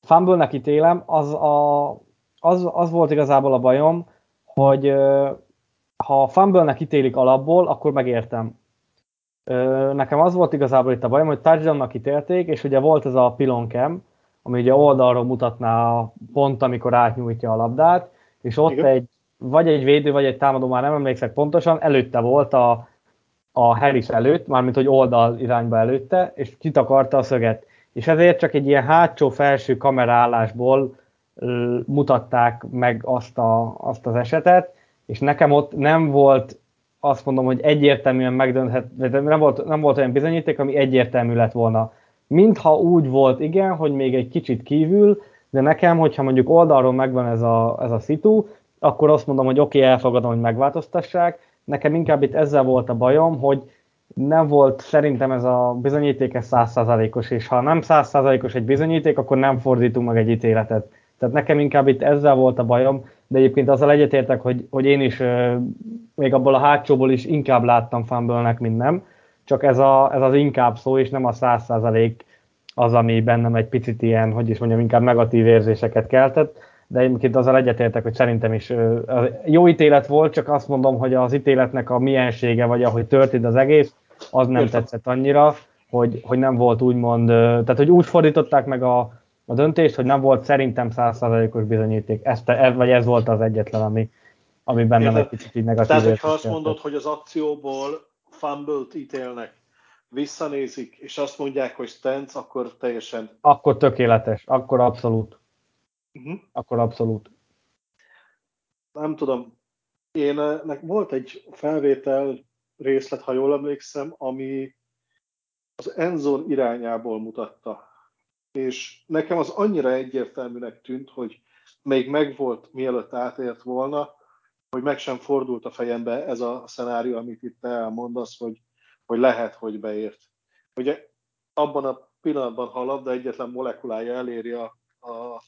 fumble-nek 0.00 0.52
ítélem, 0.52 1.02
az, 1.06 1.34
a, 1.34 1.90
az, 2.38 2.68
az 2.72 2.90
volt 2.90 3.10
igazából 3.10 3.52
a 3.52 3.58
bajom, 3.58 4.06
hogy 4.44 4.90
uh, 4.90 5.28
ha 6.04 6.28
fumble-nek 6.28 6.80
ítélik 6.80 7.16
alapból, 7.16 7.68
akkor 7.68 7.92
megértem 7.92 8.58
nekem 9.92 10.20
az 10.20 10.34
volt 10.34 10.52
igazából 10.52 10.92
itt 10.92 11.04
a 11.04 11.08
bajom, 11.08 11.26
hogy 11.26 11.40
touchdownnak 11.40 11.94
ítélték, 11.94 12.48
és 12.48 12.64
ugye 12.64 12.78
volt 12.78 13.06
ez 13.06 13.14
a 13.14 13.34
cam, 13.68 14.04
ami 14.42 14.60
ugye 14.60 14.74
oldalról 14.74 15.24
mutatná 15.24 15.90
a 15.90 16.12
pont, 16.32 16.62
amikor 16.62 16.94
átnyújtja 16.94 17.52
a 17.52 17.56
labdát, 17.56 18.10
és 18.40 18.56
ott 18.56 18.70
Igen. 18.70 18.84
egy, 18.84 19.08
vagy 19.42 19.68
egy 19.68 19.84
védő, 19.84 20.12
vagy 20.12 20.24
egy 20.24 20.36
támadó, 20.36 20.68
már 20.68 20.82
nem 20.82 20.94
emlékszek 20.94 21.32
pontosan, 21.32 21.82
előtte 21.82 22.18
volt 22.20 22.54
a, 22.54 22.88
a 23.52 23.78
Harris 23.78 24.08
előtt, 24.08 24.46
mármint 24.46 24.74
hogy 24.74 24.88
oldal 24.88 25.38
irányba 25.38 25.78
előtte, 25.78 26.32
és 26.34 26.56
kitakarta 26.58 27.18
a 27.18 27.22
szöget. 27.22 27.66
És 27.92 28.06
ezért 28.06 28.38
csak 28.38 28.54
egy 28.54 28.66
ilyen 28.66 28.84
hátsó-felső 28.84 29.76
kameraállásból 29.76 30.94
mutatták 31.86 32.64
meg 32.70 33.02
azt, 33.04 33.38
a, 33.38 33.74
azt 33.78 34.06
az 34.06 34.14
esetet, 34.14 34.74
és 35.06 35.18
nekem 35.18 35.50
ott 35.50 35.76
nem 35.76 36.10
volt 36.10 36.58
azt 37.00 37.24
mondom, 37.24 37.44
hogy 37.44 37.60
egyértelműen 37.60 38.32
megdönthet, 38.32 38.96
nem 38.96 39.38
volt, 39.38 39.64
nem 39.64 39.80
volt 39.80 39.98
olyan 39.98 40.12
bizonyíték, 40.12 40.58
ami 40.58 40.76
egyértelmű 40.76 41.34
lett 41.34 41.52
volna. 41.52 41.92
Mintha 42.26 42.76
úgy 42.76 43.08
volt, 43.08 43.40
igen, 43.40 43.76
hogy 43.76 43.92
még 43.92 44.14
egy 44.14 44.28
kicsit 44.28 44.62
kívül, 44.62 45.22
de 45.50 45.60
nekem, 45.60 45.98
hogyha 45.98 46.22
mondjuk 46.22 46.48
oldalról 46.48 46.92
megvan 46.92 47.26
ez 47.26 47.42
a, 47.42 47.78
ez 47.82 47.90
a 47.90 47.98
szitu, 47.98 48.46
akkor 48.80 49.10
azt 49.10 49.26
mondom, 49.26 49.44
hogy 49.44 49.60
oké, 49.60 49.78
okay, 49.78 49.90
elfogadom, 49.90 50.30
hogy 50.30 50.40
megváltoztassák. 50.40 51.38
Nekem 51.64 51.94
inkább 51.94 52.22
itt 52.22 52.34
ezzel 52.34 52.62
volt 52.62 52.88
a 52.88 52.94
bajom, 52.94 53.38
hogy 53.38 53.62
nem 54.14 54.46
volt 54.46 54.80
szerintem 54.80 55.32
ez 55.32 55.44
a 55.44 55.78
bizonyíték 55.82 56.34
ez 56.34 56.46
százszázalékos, 56.46 57.30
és 57.30 57.46
ha 57.46 57.60
nem 57.60 57.80
százszázalékos 57.80 58.54
egy 58.54 58.64
bizonyíték, 58.64 59.18
akkor 59.18 59.36
nem 59.36 59.58
fordítunk 59.58 60.06
meg 60.06 60.16
egy 60.16 60.30
ítéletet. 60.30 60.92
Tehát 61.18 61.34
nekem 61.34 61.58
inkább 61.58 61.88
itt 61.88 62.02
ezzel 62.02 62.34
volt 62.34 62.58
a 62.58 62.64
bajom, 62.64 63.04
de 63.26 63.38
egyébként 63.38 63.68
azzal 63.68 63.90
egyetértek, 63.90 64.40
hogy, 64.40 64.66
hogy 64.70 64.84
én 64.84 65.00
is 65.00 65.22
még 66.14 66.34
abból 66.34 66.54
a 66.54 66.58
hátsóból 66.58 67.10
is 67.10 67.24
inkább 67.24 67.62
láttam 67.62 68.04
fumble 68.04 68.56
mint 68.58 68.76
nem, 68.76 69.02
csak 69.44 69.62
ez, 69.62 69.78
a, 69.78 70.14
ez 70.14 70.20
az 70.22 70.34
inkább 70.34 70.78
szó, 70.78 70.98
és 70.98 71.10
nem 71.10 71.24
a 71.24 71.32
száz 71.32 71.64
százalék 71.64 72.24
az, 72.74 72.94
ami 72.94 73.20
bennem 73.20 73.54
egy 73.54 73.68
picit 73.68 74.02
ilyen, 74.02 74.32
hogy 74.32 74.48
is 74.48 74.58
mondjam, 74.58 74.80
inkább 74.80 75.02
negatív 75.02 75.46
érzéseket 75.46 76.06
keltett, 76.06 76.58
de 76.92 77.00
egyébként 77.00 77.36
azzal 77.36 77.56
egyetértek, 77.56 78.02
hogy 78.02 78.14
szerintem 78.14 78.52
is 78.52 78.72
jó 79.44 79.68
ítélet 79.68 80.06
volt, 80.06 80.32
csak 80.32 80.48
azt 80.48 80.68
mondom, 80.68 80.98
hogy 80.98 81.14
az 81.14 81.32
ítéletnek 81.32 81.90
a 81.90 81.98
miensége, 81.98 82.64
vagy 82.64 82.82
ahogy 82.82 83.06
történt 83.06 83.44
az 83.44 83.54
egész, 83.54 83.94
az 84.30 84.46
nem 84.46 84.62
Értem. 84.62 84.80
tetszett 84.80 85.06
annyira, 85.06 85.54
hogy, 85.90 86.20
hogy 86.22 86.38
nem 86.38 86.56
volt 86.56 86.82
úgymond, 86.82 87.26
tehát 87.28 87.76
hogy 87.76 87.90
úgy 87.90 88.06
fordították 88.06 88.66
meg 88.66 88.82
a, 88.82 88.98
a 89.44 89.54
döntést, 89.54 89.94
hogy 89.94 90.04
nem 90.04 90.20
volt 90.20 90.44
szerintem 90.44 90.90
százszázalékos 90.90 91.64
bizonyíték. 91.64 92.20
Ez, 92.24 92.42
ez, 92.44 92.74
vagy 92.74 92.90
ez 92.90 93.04
volt 93.04 93.28
az 93.28 93.40
egyetlen, 93.40 93.82
ami, 93.82 94.10
ami 94.64 94.84
bennem 94.84 95.16
egy 95.16 95.28
kicsit 95.28 95.54
így 95.54 95.64
negatív. 95.64 95.88
Tehát, 95.88 96.04
hogyha 96.04 96.28
azt 96.28 96.48
mondod, 96.48 96.78
hogy 96.78 96.94
az 96.94 97.06
akcióból 97.06 97.88
fumble 98.30 98.82
ítélnek, 98.94 99.52
visszanézik, 100.08 100.96
és 100.96 101.18
azt 101.18 101.38
mondják, 101.38 101.76
hogy 101.76 101.88
stance, 101.88 102.38
akkor 102.38 102.76
teljesen... 102.80 103.30
Akkor 103.40 103.76
tökéletes, 103.76 104.44
akkor 104.46 104.80
abszolút. 104.80 105.39
Uh-huh. 106.12 106.40
Akkor 106.52 106.78
abszolút. 106.78 107.30
Nem 108.92 109.16
tudom. 109.16 109.58
Én, 110.10 110.34
nek 110.64 110.80
volt 110.80 111.12
egy 111.12 111.48
felvétel 111.52 112.48
részlet, 112.76 113.22
ha 113.22 113.32
jól 113.32 113.52
emlékszem, 113.52 114.14
ami 114.18 114.76
az 115.74 115.96
Enzon 115.96 116.50
irányából 116.50 117.20
mutatta 117.20 117.90
és 118.52 119.02
nekem 119.06 119.38
az 119.38 119.48
annyira 119.48 119.92
egyértelműnek 119.92 120.80
tűnt, 120.80 121.10
hogy 121.10 121.42
még 121.82 122.08
megvolt, 122.08 122.72
mielőtt 122.72 123.14
átért 123.14 123.62
volna, 123.62 124.14
hogy 124.70 124.82
meg 124.82 124.98
sem 124.98 125.16
fordult 125.16 125.64
a 125.64 125.70
fejembe 125.70 126.26
ez 126.26 126.40
a 126.40 126.64
szenárió, 126.66 127.16
amit 127.16 127.42
itt 127.42 127.64
elmondasz, 127.64 128.38
hogy, 128.38 128.62
hogy 129.04 129.18
lehet, 129.18 129.54
hogy 129.54 129.80
beért. 129.80 130.18
Ugye 130.74 131.08
abban 131.52 131.84
a 131.84 132.10
pillanatban, 132.20 132.68
ha 132.68 132.80
a 132.80 132.84
labda 132.84 133.10
egyetlen 133.10 133.50
molekulája 133.50 134.14
eléri 134.14 134.50
a, 134.50 134.64
a 135.00 135.42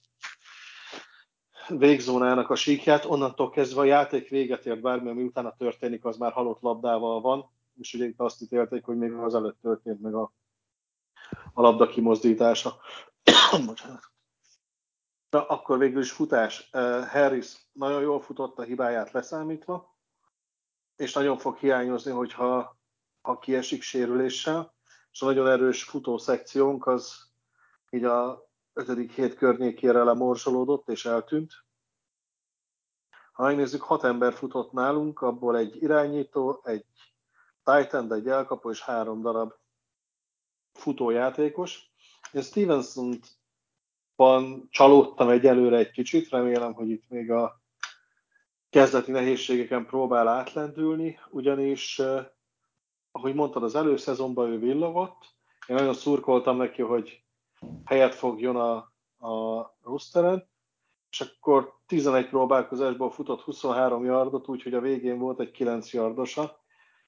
végzónának 1.79 2.51
a 2.51 2.55
síkját, 2.55 3.05
onnantól 3.05 3.51
kezdve 3.51 3.81
a 3.81 3.85
játék 3.85 4.29
véget 4.29 4.67
ért, 4.67 4.81
bármi, 4.81 5.11
ami 5.11 5.23
utána 5.23 5.57
történik, 5.57 6.05
az 6.05 6.17
már 6.17 6.33
halott 6.33 6.61
labdával 6.61 7.21
van, 7.21 7.51
és 7.81 7.95
ugye 7.95 8.05
itt 8.05 8.21
azt 8.21 8.43
ítélték, 8.43 8.85
hogy 8.85 8.97
még 8.97 9.13
az 9.13 9.35
előtt 9.35 9.61
történt 9.61 10.01
meg 10.01 10.15
a 10.15 10.33
a 11.53 11.61
labda 11.61 11.87
kimozdítása. 11.87 12.77
Bocsánat. 13.67 14.11
Na, 15.31 15.47
akkor 15.47 15.79
végül 15.79 16.01
is 16.01 16.13
futás. 16.13 16.71
Harris 17.09 17.57
nagyon 17.73 18.01
jól 18.01 18.21
futott 18.21 18.59
a 18.59 18.63
hibáját 18.63 19.11
leszámítva, 19.11 19.97
és 20.97 21.13
nagyon 21.13 21.39
fog 21.39 21.57
hiányozni, 21.57 22.11
hogyha 22.11 22.81
ha 23.21 23.39
kiesik 23.39 23.83
sérüléssel, 23.83 24.75
és 25.13 25.23
a 25.23 25.25
nagyon 25.25 25.49
erős 25.49 25.85
futó 25.85 26.19
szekciónk 26.19 26.87
az 26.87 27.31
így 27.91 28.05
a 28.05 28.51
ötödik 28.73 29.13
hét 29.13 29.35
környékére 29.35 30.03
lemorzsolódott 30.03 30.89
és 30.89 31.05
eltűnt. 31.05 31.53
Ha 33.33 33.43
megnézzük, 33.43 33.83
hat 33.83 34.05
ember 34.05 34.33
futott 34.33 34.73
nálunk, 34.73 35.21
abból 35.21 35.57
egy 35.57 35.83
irányító, 35.83 36.61
egy 36.65 36.85
titan, 37.65 38.13
egy 38.13 38.29
elkapó 38.29 38.71
és 38.71 38.83
három 38.83 39.23
darab 39.23 39.53
futójátékos. 40.73 41.91
Én 42.33 42.43
stevenson 42.43 43.19
van 44.17 44.69
csalódtam 44.71 45.29
egyelőre 45.29 45.77
egy 45.77 45.91
kicsit, 45.91 46.29
remélem, 46.29 46.73
hogy 46.73 46.91
itt 46.91 47.09
még 47.09 47.31
a 47.31 47.61
kezdeti 48.71 49.11
nehézségeken 49.11 49.87
próbál 49.87 50.29
átlendülni, 50.29 51.19
ugyanis, 51.31 51.99
eh, 51.99 52.27
ahogy 53.11 53.35
mondtad, 53.35 53.63
az 53.63 53.75
előszezonban 53.75 54.51
ő 54.51 54.59
villogott, 54.59 55.35
én 55.67 55.77
nagyon 55.77 55.95
szurkoltam 55.95 56.57
neki, 56.57 56.83
hogy 56.83 57.22
helyet 57.85 58.15
fogjon 58.15 58.57
a, 58.57 58.77
a 59.29 59.77
rosteren, 59.83 60.51
és 61.11 61.21
akkor 61.21 61.81
11 61.87 62.29
próbálkozásból 62.29 63.11
futott 63.11 63.41
23 63.41 64.05
yardot, 64.05 64.49
úgyhogy 64.49 64.75
a 64.75 64.81
végén 64.81 65.19
volt 65.19 65.41
egy 65.41 65.51
9 65.51 65.93
yardosa, 65.93 66.61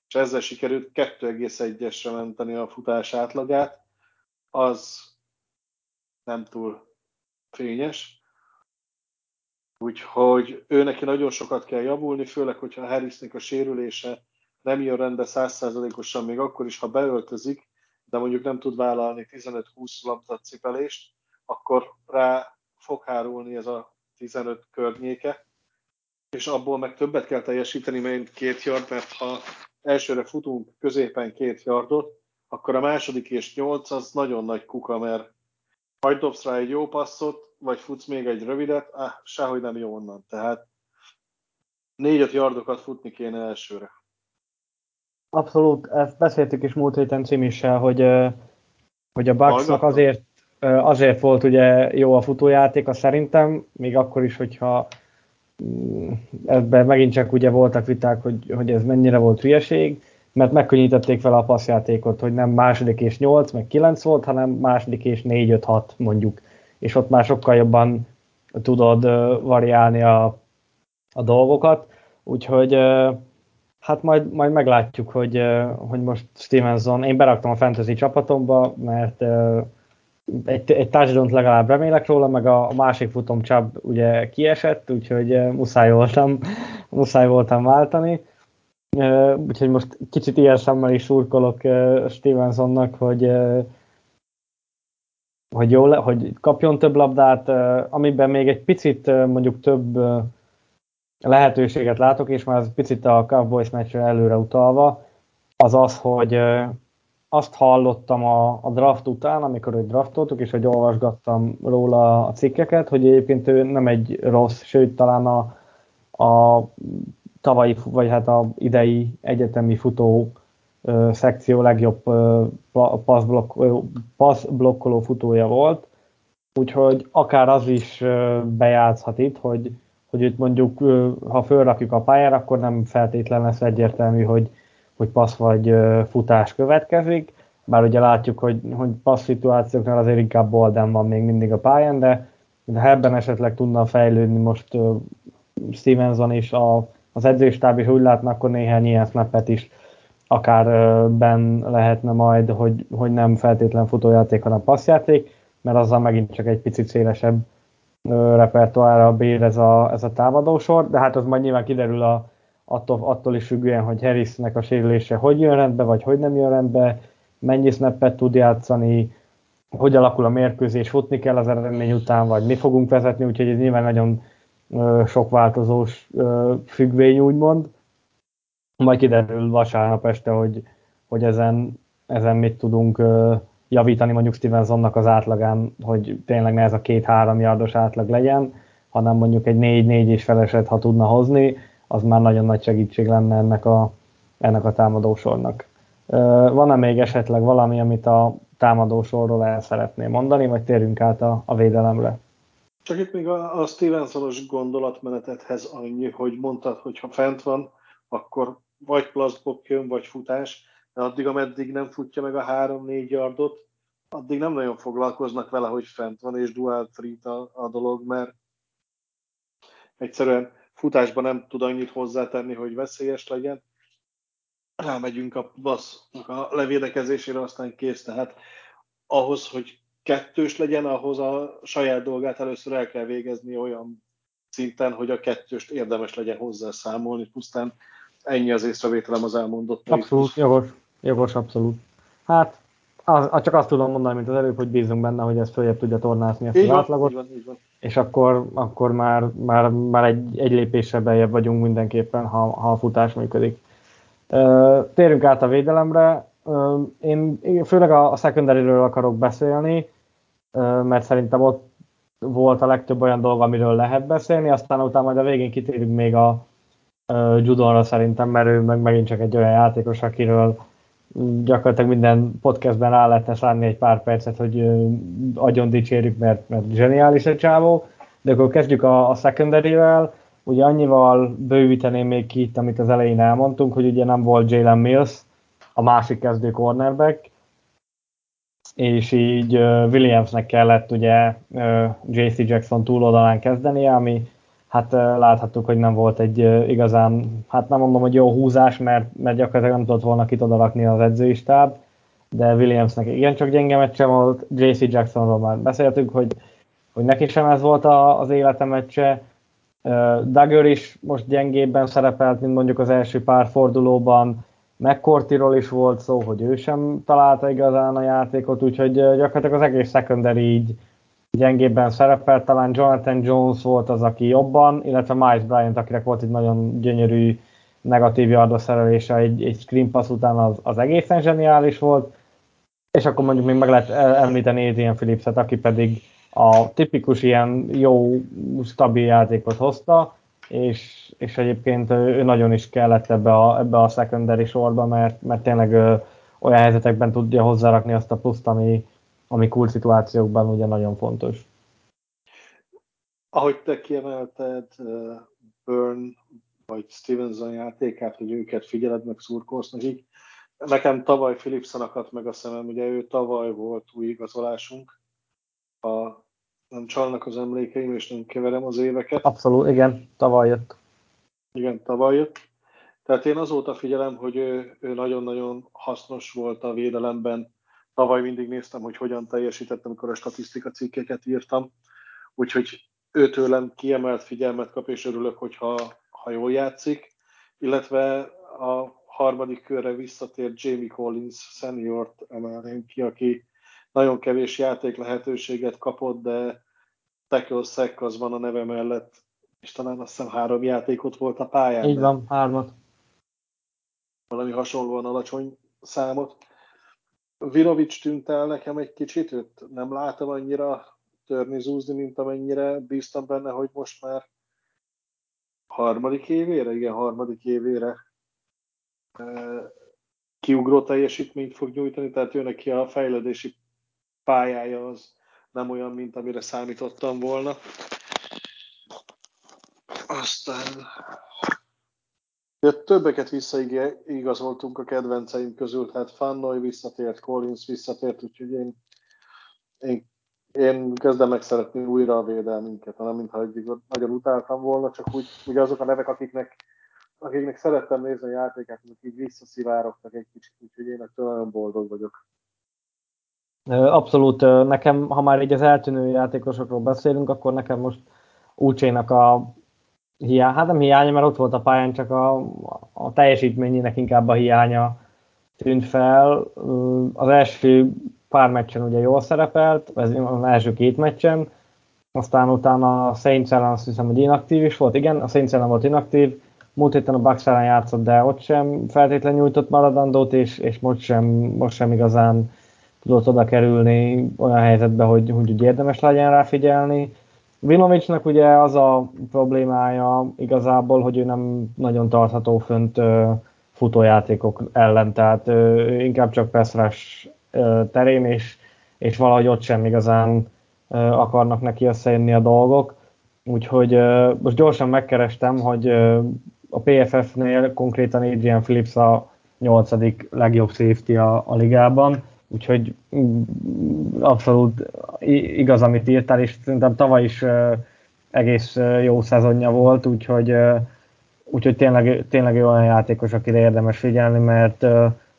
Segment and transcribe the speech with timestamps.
[0.07, 3.83] és ezzel sikerült 2,1-esre menteni a futás átlagát,
[4.51, 5.01] az
[6.25, 6.95] nem túl
[7.51, 8.23] fényes.
[9.79, 14.23] Úgyhogy ő neki nagyon sokat kell javulni, főleg, hogyha Harrisnek a sérülése
[14.61, 17.69] nem jön rendbe százszázalékosan, még akkor is, ha beöltözik,
[18.15, 21.13] de mondjuk nem tud vállalni 15-20 labdat cipelést,
[21.45, 25.47] akkor rá fog hárulni ez a 15 környéke,
[26.31, 29.39] és abból meg többet kell teljesíteni, mint két yard, mert ha
[29.83, 35.33] elsőre futunk középen két yardot, akkor a második és nyolc az nagyon nagy kuka, mert
[36.01, 39.95] majd dobsz rá egy jó passzot, vagy futsz még egy rövidet, ah, sehogy nem jó
[39.95, 40.25] onnan.
[40.29, 40.69] Tehát
[41.95, 43.91] négy-öt yardokat futni kéne elsőre.
[45.35, 48.07] Abszolút, ezt beszéltük is múlt héten Cimissel, hogy,
[49.13, 50.23] hogy a Bucksnak azért,
[50.61, 54.89] azért volt ugye jó a futójátéka szerintem, még akkor is, hogyha
[55.65, 56.11] mm,
[56.47, 61.35] ebben megint csak ugye voltak viták, hogy, hogy ez mennyire volt hülyeség, mert megkönnyítették fel
[61.35, 66.41] a passzjátékot, hogy nem második és 8, meg 9 volt, hanem második és 4-5-6 mondjuk,
[66.79, 68.07] és ott már sokkal jobban
[68.63, 69.03] tudod
[69.43, 70.25] variálni a,
[71.13, 71.87] a dolgokat,
[72.23, 72.77] úgyhogy
[73.85, 75.43] hát majd, majd meglátjuk, hogy,
[75.77, 79.25] hogy most Stevenson, én beraktam a fantasy csapatomba, mert
[80.45, 85.53] egy, egy touchdown legalább remélek róla, meg a, a másik futom Chubb ugye kiesett, úgyhogy
[85.53, 86.39] muszáj voltam,
[86.89, 88.25] muszáj voltam váltani.
[89.37, 91.61] Úgyhogy most kicsit ilyen szemmel is szurkolok
[92.09, 93.31] Stevensonnak, hogy,
[95.55, 97.49] hogy, jó, hogy kapjon több labdát,
[97.93, 99.99] amiben még egy picit mondjuk több
[101.29, 105.03] lehetőséget látok, és már ez picit a Cowboys meccsre előre utalva,
[105.57, 106.39] az az, hogy
[107.29, 112.89] azt hallottam a, a draft után, amikor őt draftoltuk, és hogy olvasgattam róla a cikkeket,
[112.89, 115.39] hogy egyébként ő nem egy rossz, sőt talán a,
[116.25, 116.63] a
[117.41, 120.33] tavalyi, vagy hát a idei egyetemi futó
[120.83, 122.45] ö, szekció legjobb ö,
[124.17, 125.87] passzblokkoló futója volt,
[126.55, 129.71] úgyhogy akár az is ö, bejátszhat itt, hogy,
[130.15, 130.79] hogy itt mondjuk,
[131.29, 134.51] ha fölrakjuk a pályára, akkor nem feltétlen lesz egyértelmű, hogy,
[134.97, 135.75] hogy passz vagy
[136.11, 137.33] futás következik,
[137.65, 141.99] bár ugye látjuk, hogy, hogy passz szituációknál azért inkább Bolden van még mindig a pályán,
[141.99, 142.29] de,
[142.65, 144.95] de ha ebben esetleg tudna fejlődni most ö,
[145.73, 149.71] Stevenson is a az edzőstáb is úgy látna, akkor néhány ilyen snappet is
[150.27, 150.67] akár
[151.11, 156.59] ben lehetne majd, hogy, hogy nem feltétlen futójáték, hanem passzjáték, mert azzal megint csak egy
[156.59, 157.39] picit szélesebb
[158.11, 162.29] repertoárra bír ez a, ez a támadósor, de hát az majd nyilván kiderül a,
[162.65, 166.51] attól, attól is függően, hogy Harrisnek a sérülése hogy jön rendbe, vagy hogy nem jön
[166.51, 167.01] rendbe,
[167.39, 169.13] mennyi snappet tud játszani,
[169.69, 173.59] hogy alakul a mérkőzés, futni kell az eredmény után, vagy mi fogunk vezetni, úgyhogy ez
[173.59, 174.23] nyilván nagyon
[175.07, 176.11] sok változós
[176.67, 177.71] függvény, úgymond.
[178.77, 180.63] Majd kiderül vasárnap este, hogy,
[181.09, 183.03] hogy ezen, ezen mit tudunk
[183.69, 188.53] javítani mondjuk Stevensonnak az átlagán, hogy tényleg ne ez a két-három yardos átlag legyen,
[188.89, 193.37] hanem mondjuk egy négy-négy és feleset, ha tudna hozni, az már nagyon nagy segítség lenne
[193.37, 193.93] ennek a,
[194.39, 195.67] ennek a támadósornak.
[196.53, 201.55] Van-e még esetleg valami, amit a támadósorról el szeretném mondani, vagy térjünk át a, a
[201.55, 202.19] védelemre?
[202.83, 207.71] Csak itt még a, a Stevensonos gondolatmenetethez annyi, hogy mondtad, hogy ha fent van,
[208.09, 213.65] akkor vagy plastbok jön, vagy futás, addig, ameddig nem futja meg a 3-4 yardot,
[214.09, 218.35] addig nem nagyon foglalkoznak vele, hogy fent van, és dual treat a, a dolog, mert
[219.97, 223.63] egyszerűen futásban nem tud annyit hozzátenni, hogy veszélyes legyen.
[224.77, 228.03] Rámegyünk a bassznak a levédekezésére, aztán kész.
[228.03, 228.35] Tehát
[229.07, 234.05] ahhoz, hogy kettős legyen, ahhoz a saját dolgát először el kell végezni olyan
[234.49, 237.75] szinten, hogy a kettőst érdemes legyen hozzá számolni, pusztán
[238.23, 239.89] ennyi az észrevételem az elmondott.
[239.89, 240.69] Abszolút, jogos,
[241.05, 241.81] jogos, abszolút.
[242.27, 242.59] Hát,
[243.05, 245.99] az, csak azt tudom mondani, mint az előbb, hogy bízunk benne, hogy ez följebb tudja
[245.99, 247.59] tornázni ezt így az van, átlagot, így van, így van.
[247.79, 252.77] és akkor, akkor már, már, már egy, egy lépéssel beljebb vagyunk mindenképpen, ha, ha a
[252.77, 253.63] futás működik.
[254.95, 256.29] Térjünk át a védelemre.
[257.01, 259.87] Én főleg a, a secondary akarok beszélni
[260.83, 261.73] mert szerintem ott
[262.19, 266.15] volt a legtöbb olyan dolog, amiről lehet beszélni, aztán utána majd a végén kitérünk még
[266.15, 266.47] a
[267.43, 270.59] Judonra szerintem, mert ő meg megint csak egy olyan játékos, akiről
[271.45, 274.71] gyakorlatilag minden podcastben rá lehetne szállni egy pár percet, hogy
[275.35, 277.87] agyon dicsérjük, mert, mert zseniális a csávó.
[278.21, 280.15] De akkor kezdjük a, a secondary-vel.
[280.43, 284.79] Ugye annyival bővíteném még ki itt, amit az elején elmondtunk, hogy ugye nem volt Jalen
[284.79, 285.21] Mills,
[285.73, 287.31] a másik kezdő cornerback,
[288.75, 289.57] és így
[289.91, 291.35] Williamsnek kellett ugye
[292.11, 294.27] JC Jackson túloldalán kezdenie, ami
[294.75, 299.37] hát láthattuk, hogy nem volt egy igazán, hát nem mondom, hogy jó húzás, mert, mert
[299.37, 301.77] gyakorlatilag nem tudott volna kit odarakni az edzői stáb,
[302.31, 306.37] de Williamsnek igencsak gyenge meccse volt, JC Jacksonról már beszéltünk, hogy,
[306.93, 309.23] hogy neki sem ez volt a, az élete meccse,
[310.25, 314.45] Dagger is most gyengébben szerepelt, mint mondjuk az első pár fordulóban,
[314.77, 319.91] McCourtyról is volt szó, hogy ő sem találta igazán a játékot, úgyhogy gyakorlatilag az egész
[319.91, 320.75] secondary így
[321.37, 326.31] gyengébben szerepelt, talán Jonathan Jones volt az, aki jobban, illetve Miles Bryant, akinek volt egy
[326.31, 327.39] nagyon gyönyörű
[327.81, 332.15] negatív yarda szerelése egy, egy screen pass után az, az egészen zseniális volt,
[332.99, 338.21] és akkor mondjuk még meg lehet említeni Adrian Phillipset, aki pedig a tipikus ilyen jó,
[338.65, 340.17] stabil játékot hozta,
[340.49, 345.43] és, és egyébként ő nagyon is kellett ebbe a, ebbe a secondary sorba, mert, mert
[345.43, 345.73] tényleg
[346.39, 348.85] olyan helyzetekben tudja hozzárakni azt a pluszt, ami,
[349.29, 351.47] ami cool szituációkban ugye nagyon fontos.
[353.31, 355.17] Ahogy te kiemelted uh,
[355.65, 356.17] Burn
[356.67, 360.07] vagy Stevenson játékát, hogy őket figyeled, meg szurkolsz nekik,
[360.57, 365.01] nekem tavaly Philipson akadt meg a szemem, ugye ő tavaly volt új igazolásunk,
[365.81, 366.23] a
[366.69, 369.25] nem csalnak az emlékeim, és nem keverem az éveket.
[369.25, 370.77] Abszolút, igen, tavaly jött.
[371.53, 372.39] Igen, tavaly jött.
[373.03, 377.54] Tehát én azóta figyelem, hogy ő, ő nagyon-nagyon hasznos volt a védelemben.
[377.95, 381.73] Tavaly mindig néztem, hogy hogyan teljesítettem, amikor a statisztika cikkeket írtam.
[382.35, 387.13] Úgyhogy őtőlem kiemelt figyelmet kap, és örülök, hogyha ha jól játszik.
[387.59, 388.21] Illetve
[388.59, 393.47] a harmadik körre visszatért Jamie Collins seniort emelném ki, aki
[393.93, 396.63] nagyon kevés játék lehetőséget kapott, de
[397.29, 399.23] tackle sack az van a neve mellett,
[399.61, 401.85] és talán azt hiszem három játékot volt a pályán.
[401.85, 402.73] Így van, hármat.
[404.29, 406.37] Valami hasonlóan alacsony számot.
[407.51, 410.87] Virovics tűnt el nekem egy kicsit, őt nem látom annyira
[411.27, 414.29] törni, zúzni, mint amennyire bíztam benne, hogy most már
[415.67, 417.97] harmadik évére, igen, harmadik évére
[420.41, 423.57] kiugró teljesítményt fog nyújtani, tehát ő neki a fejlődési
[424.25, 425.15] pályája az
[425.51, 427.57] nem olyan, mint amire számítottam volna.
[430.07, 430.87] Aztán
[432.73, 438.77] többeket visszaigazoltunk a kedvenceim közül, tehát Fannoy visszatért, Collins visszatért, úgyhogy én,
[439.79, 440.11] én,
[440.53, 445.27] én kezdem meg szeretni újra a védelminket, hanem mintha eddig nagyon utáltam volna, csak úgy,
[445.47, 446.57] ugye azok a nevek, akiknek,
[447.19, 452.27] akiknek szerettem nézni a játékát, azok így visszaszivárogtak egy kicsit, úgyhogy én nagyon boldog vagyok.
[453.71, 458.01] Abszolút, nekem, ha már így az eltűnő játékosokról beszélünk, akkor nekem most
[458.55, 459.55] Úcsénak a
[460.25, 462.37] hiány, hát nem hiánya, mert ott volt a pályán, csak a,
[462.93, 464.97] a teljesítményének inkább a hiánya
[465.57, 466.45] tűnt fel.
[467.13, 467.93] Az első
[468.29, 471.49] pár meccsen ugye jól szerepelt, az első két meccsen,
[472.13, 475.69] aztán utána a Saints ellen azt hiszem, hogy inaktív is volt, igen, a Saints ellen
[475.69, 476.41] volt inaktív,
[476.73, 481.01] múlt héten a Bucks ellen játszott, de ott sem feltétlenül nyújtott maradandót, és, és most,
[481.01, 481.25] sem,
[481.59, 482.51] most sem igazán
[483.03, 487.15] tudott oda kerülni olyan helyzetbe, hogy, hogy érdemes legyen rá figyelni.
[487.67, 493.01] Vinovicsnak ugye az a problémája igazából, hogy ő nem nagyon tartható fönt
[493.73, 495.47] futójátékok ellen, tehát
[495.99, 497.29] inkább csak Peszrás
[497.93, 498.57] terén, és,
[498.99, 500.49] és valahogy ott sem igazán
[501.11, 502.95] akarnak neki összejönni a dolgok.
[503.45, 503.99] Úgyhogy
[504.39, 505.89] most gyorsan megkerestem, hogy
[506.71, 513.43] a PFF-nél konkrétan Adrian Phillips a nyolcadik legjobb safety a, a ligában, Úgyhogy mm,
[514.21, 514.85] abszolút
[515.57, 517.45] igaz, amit írtál, és szerintem tavaly is
[518.31, 520.55] egész jó szezonja volt, úgyhogy,
[521.45, 524.87] úgyhogy tényleg, tényleg olyan játékos, akire érdemes figyelni, mert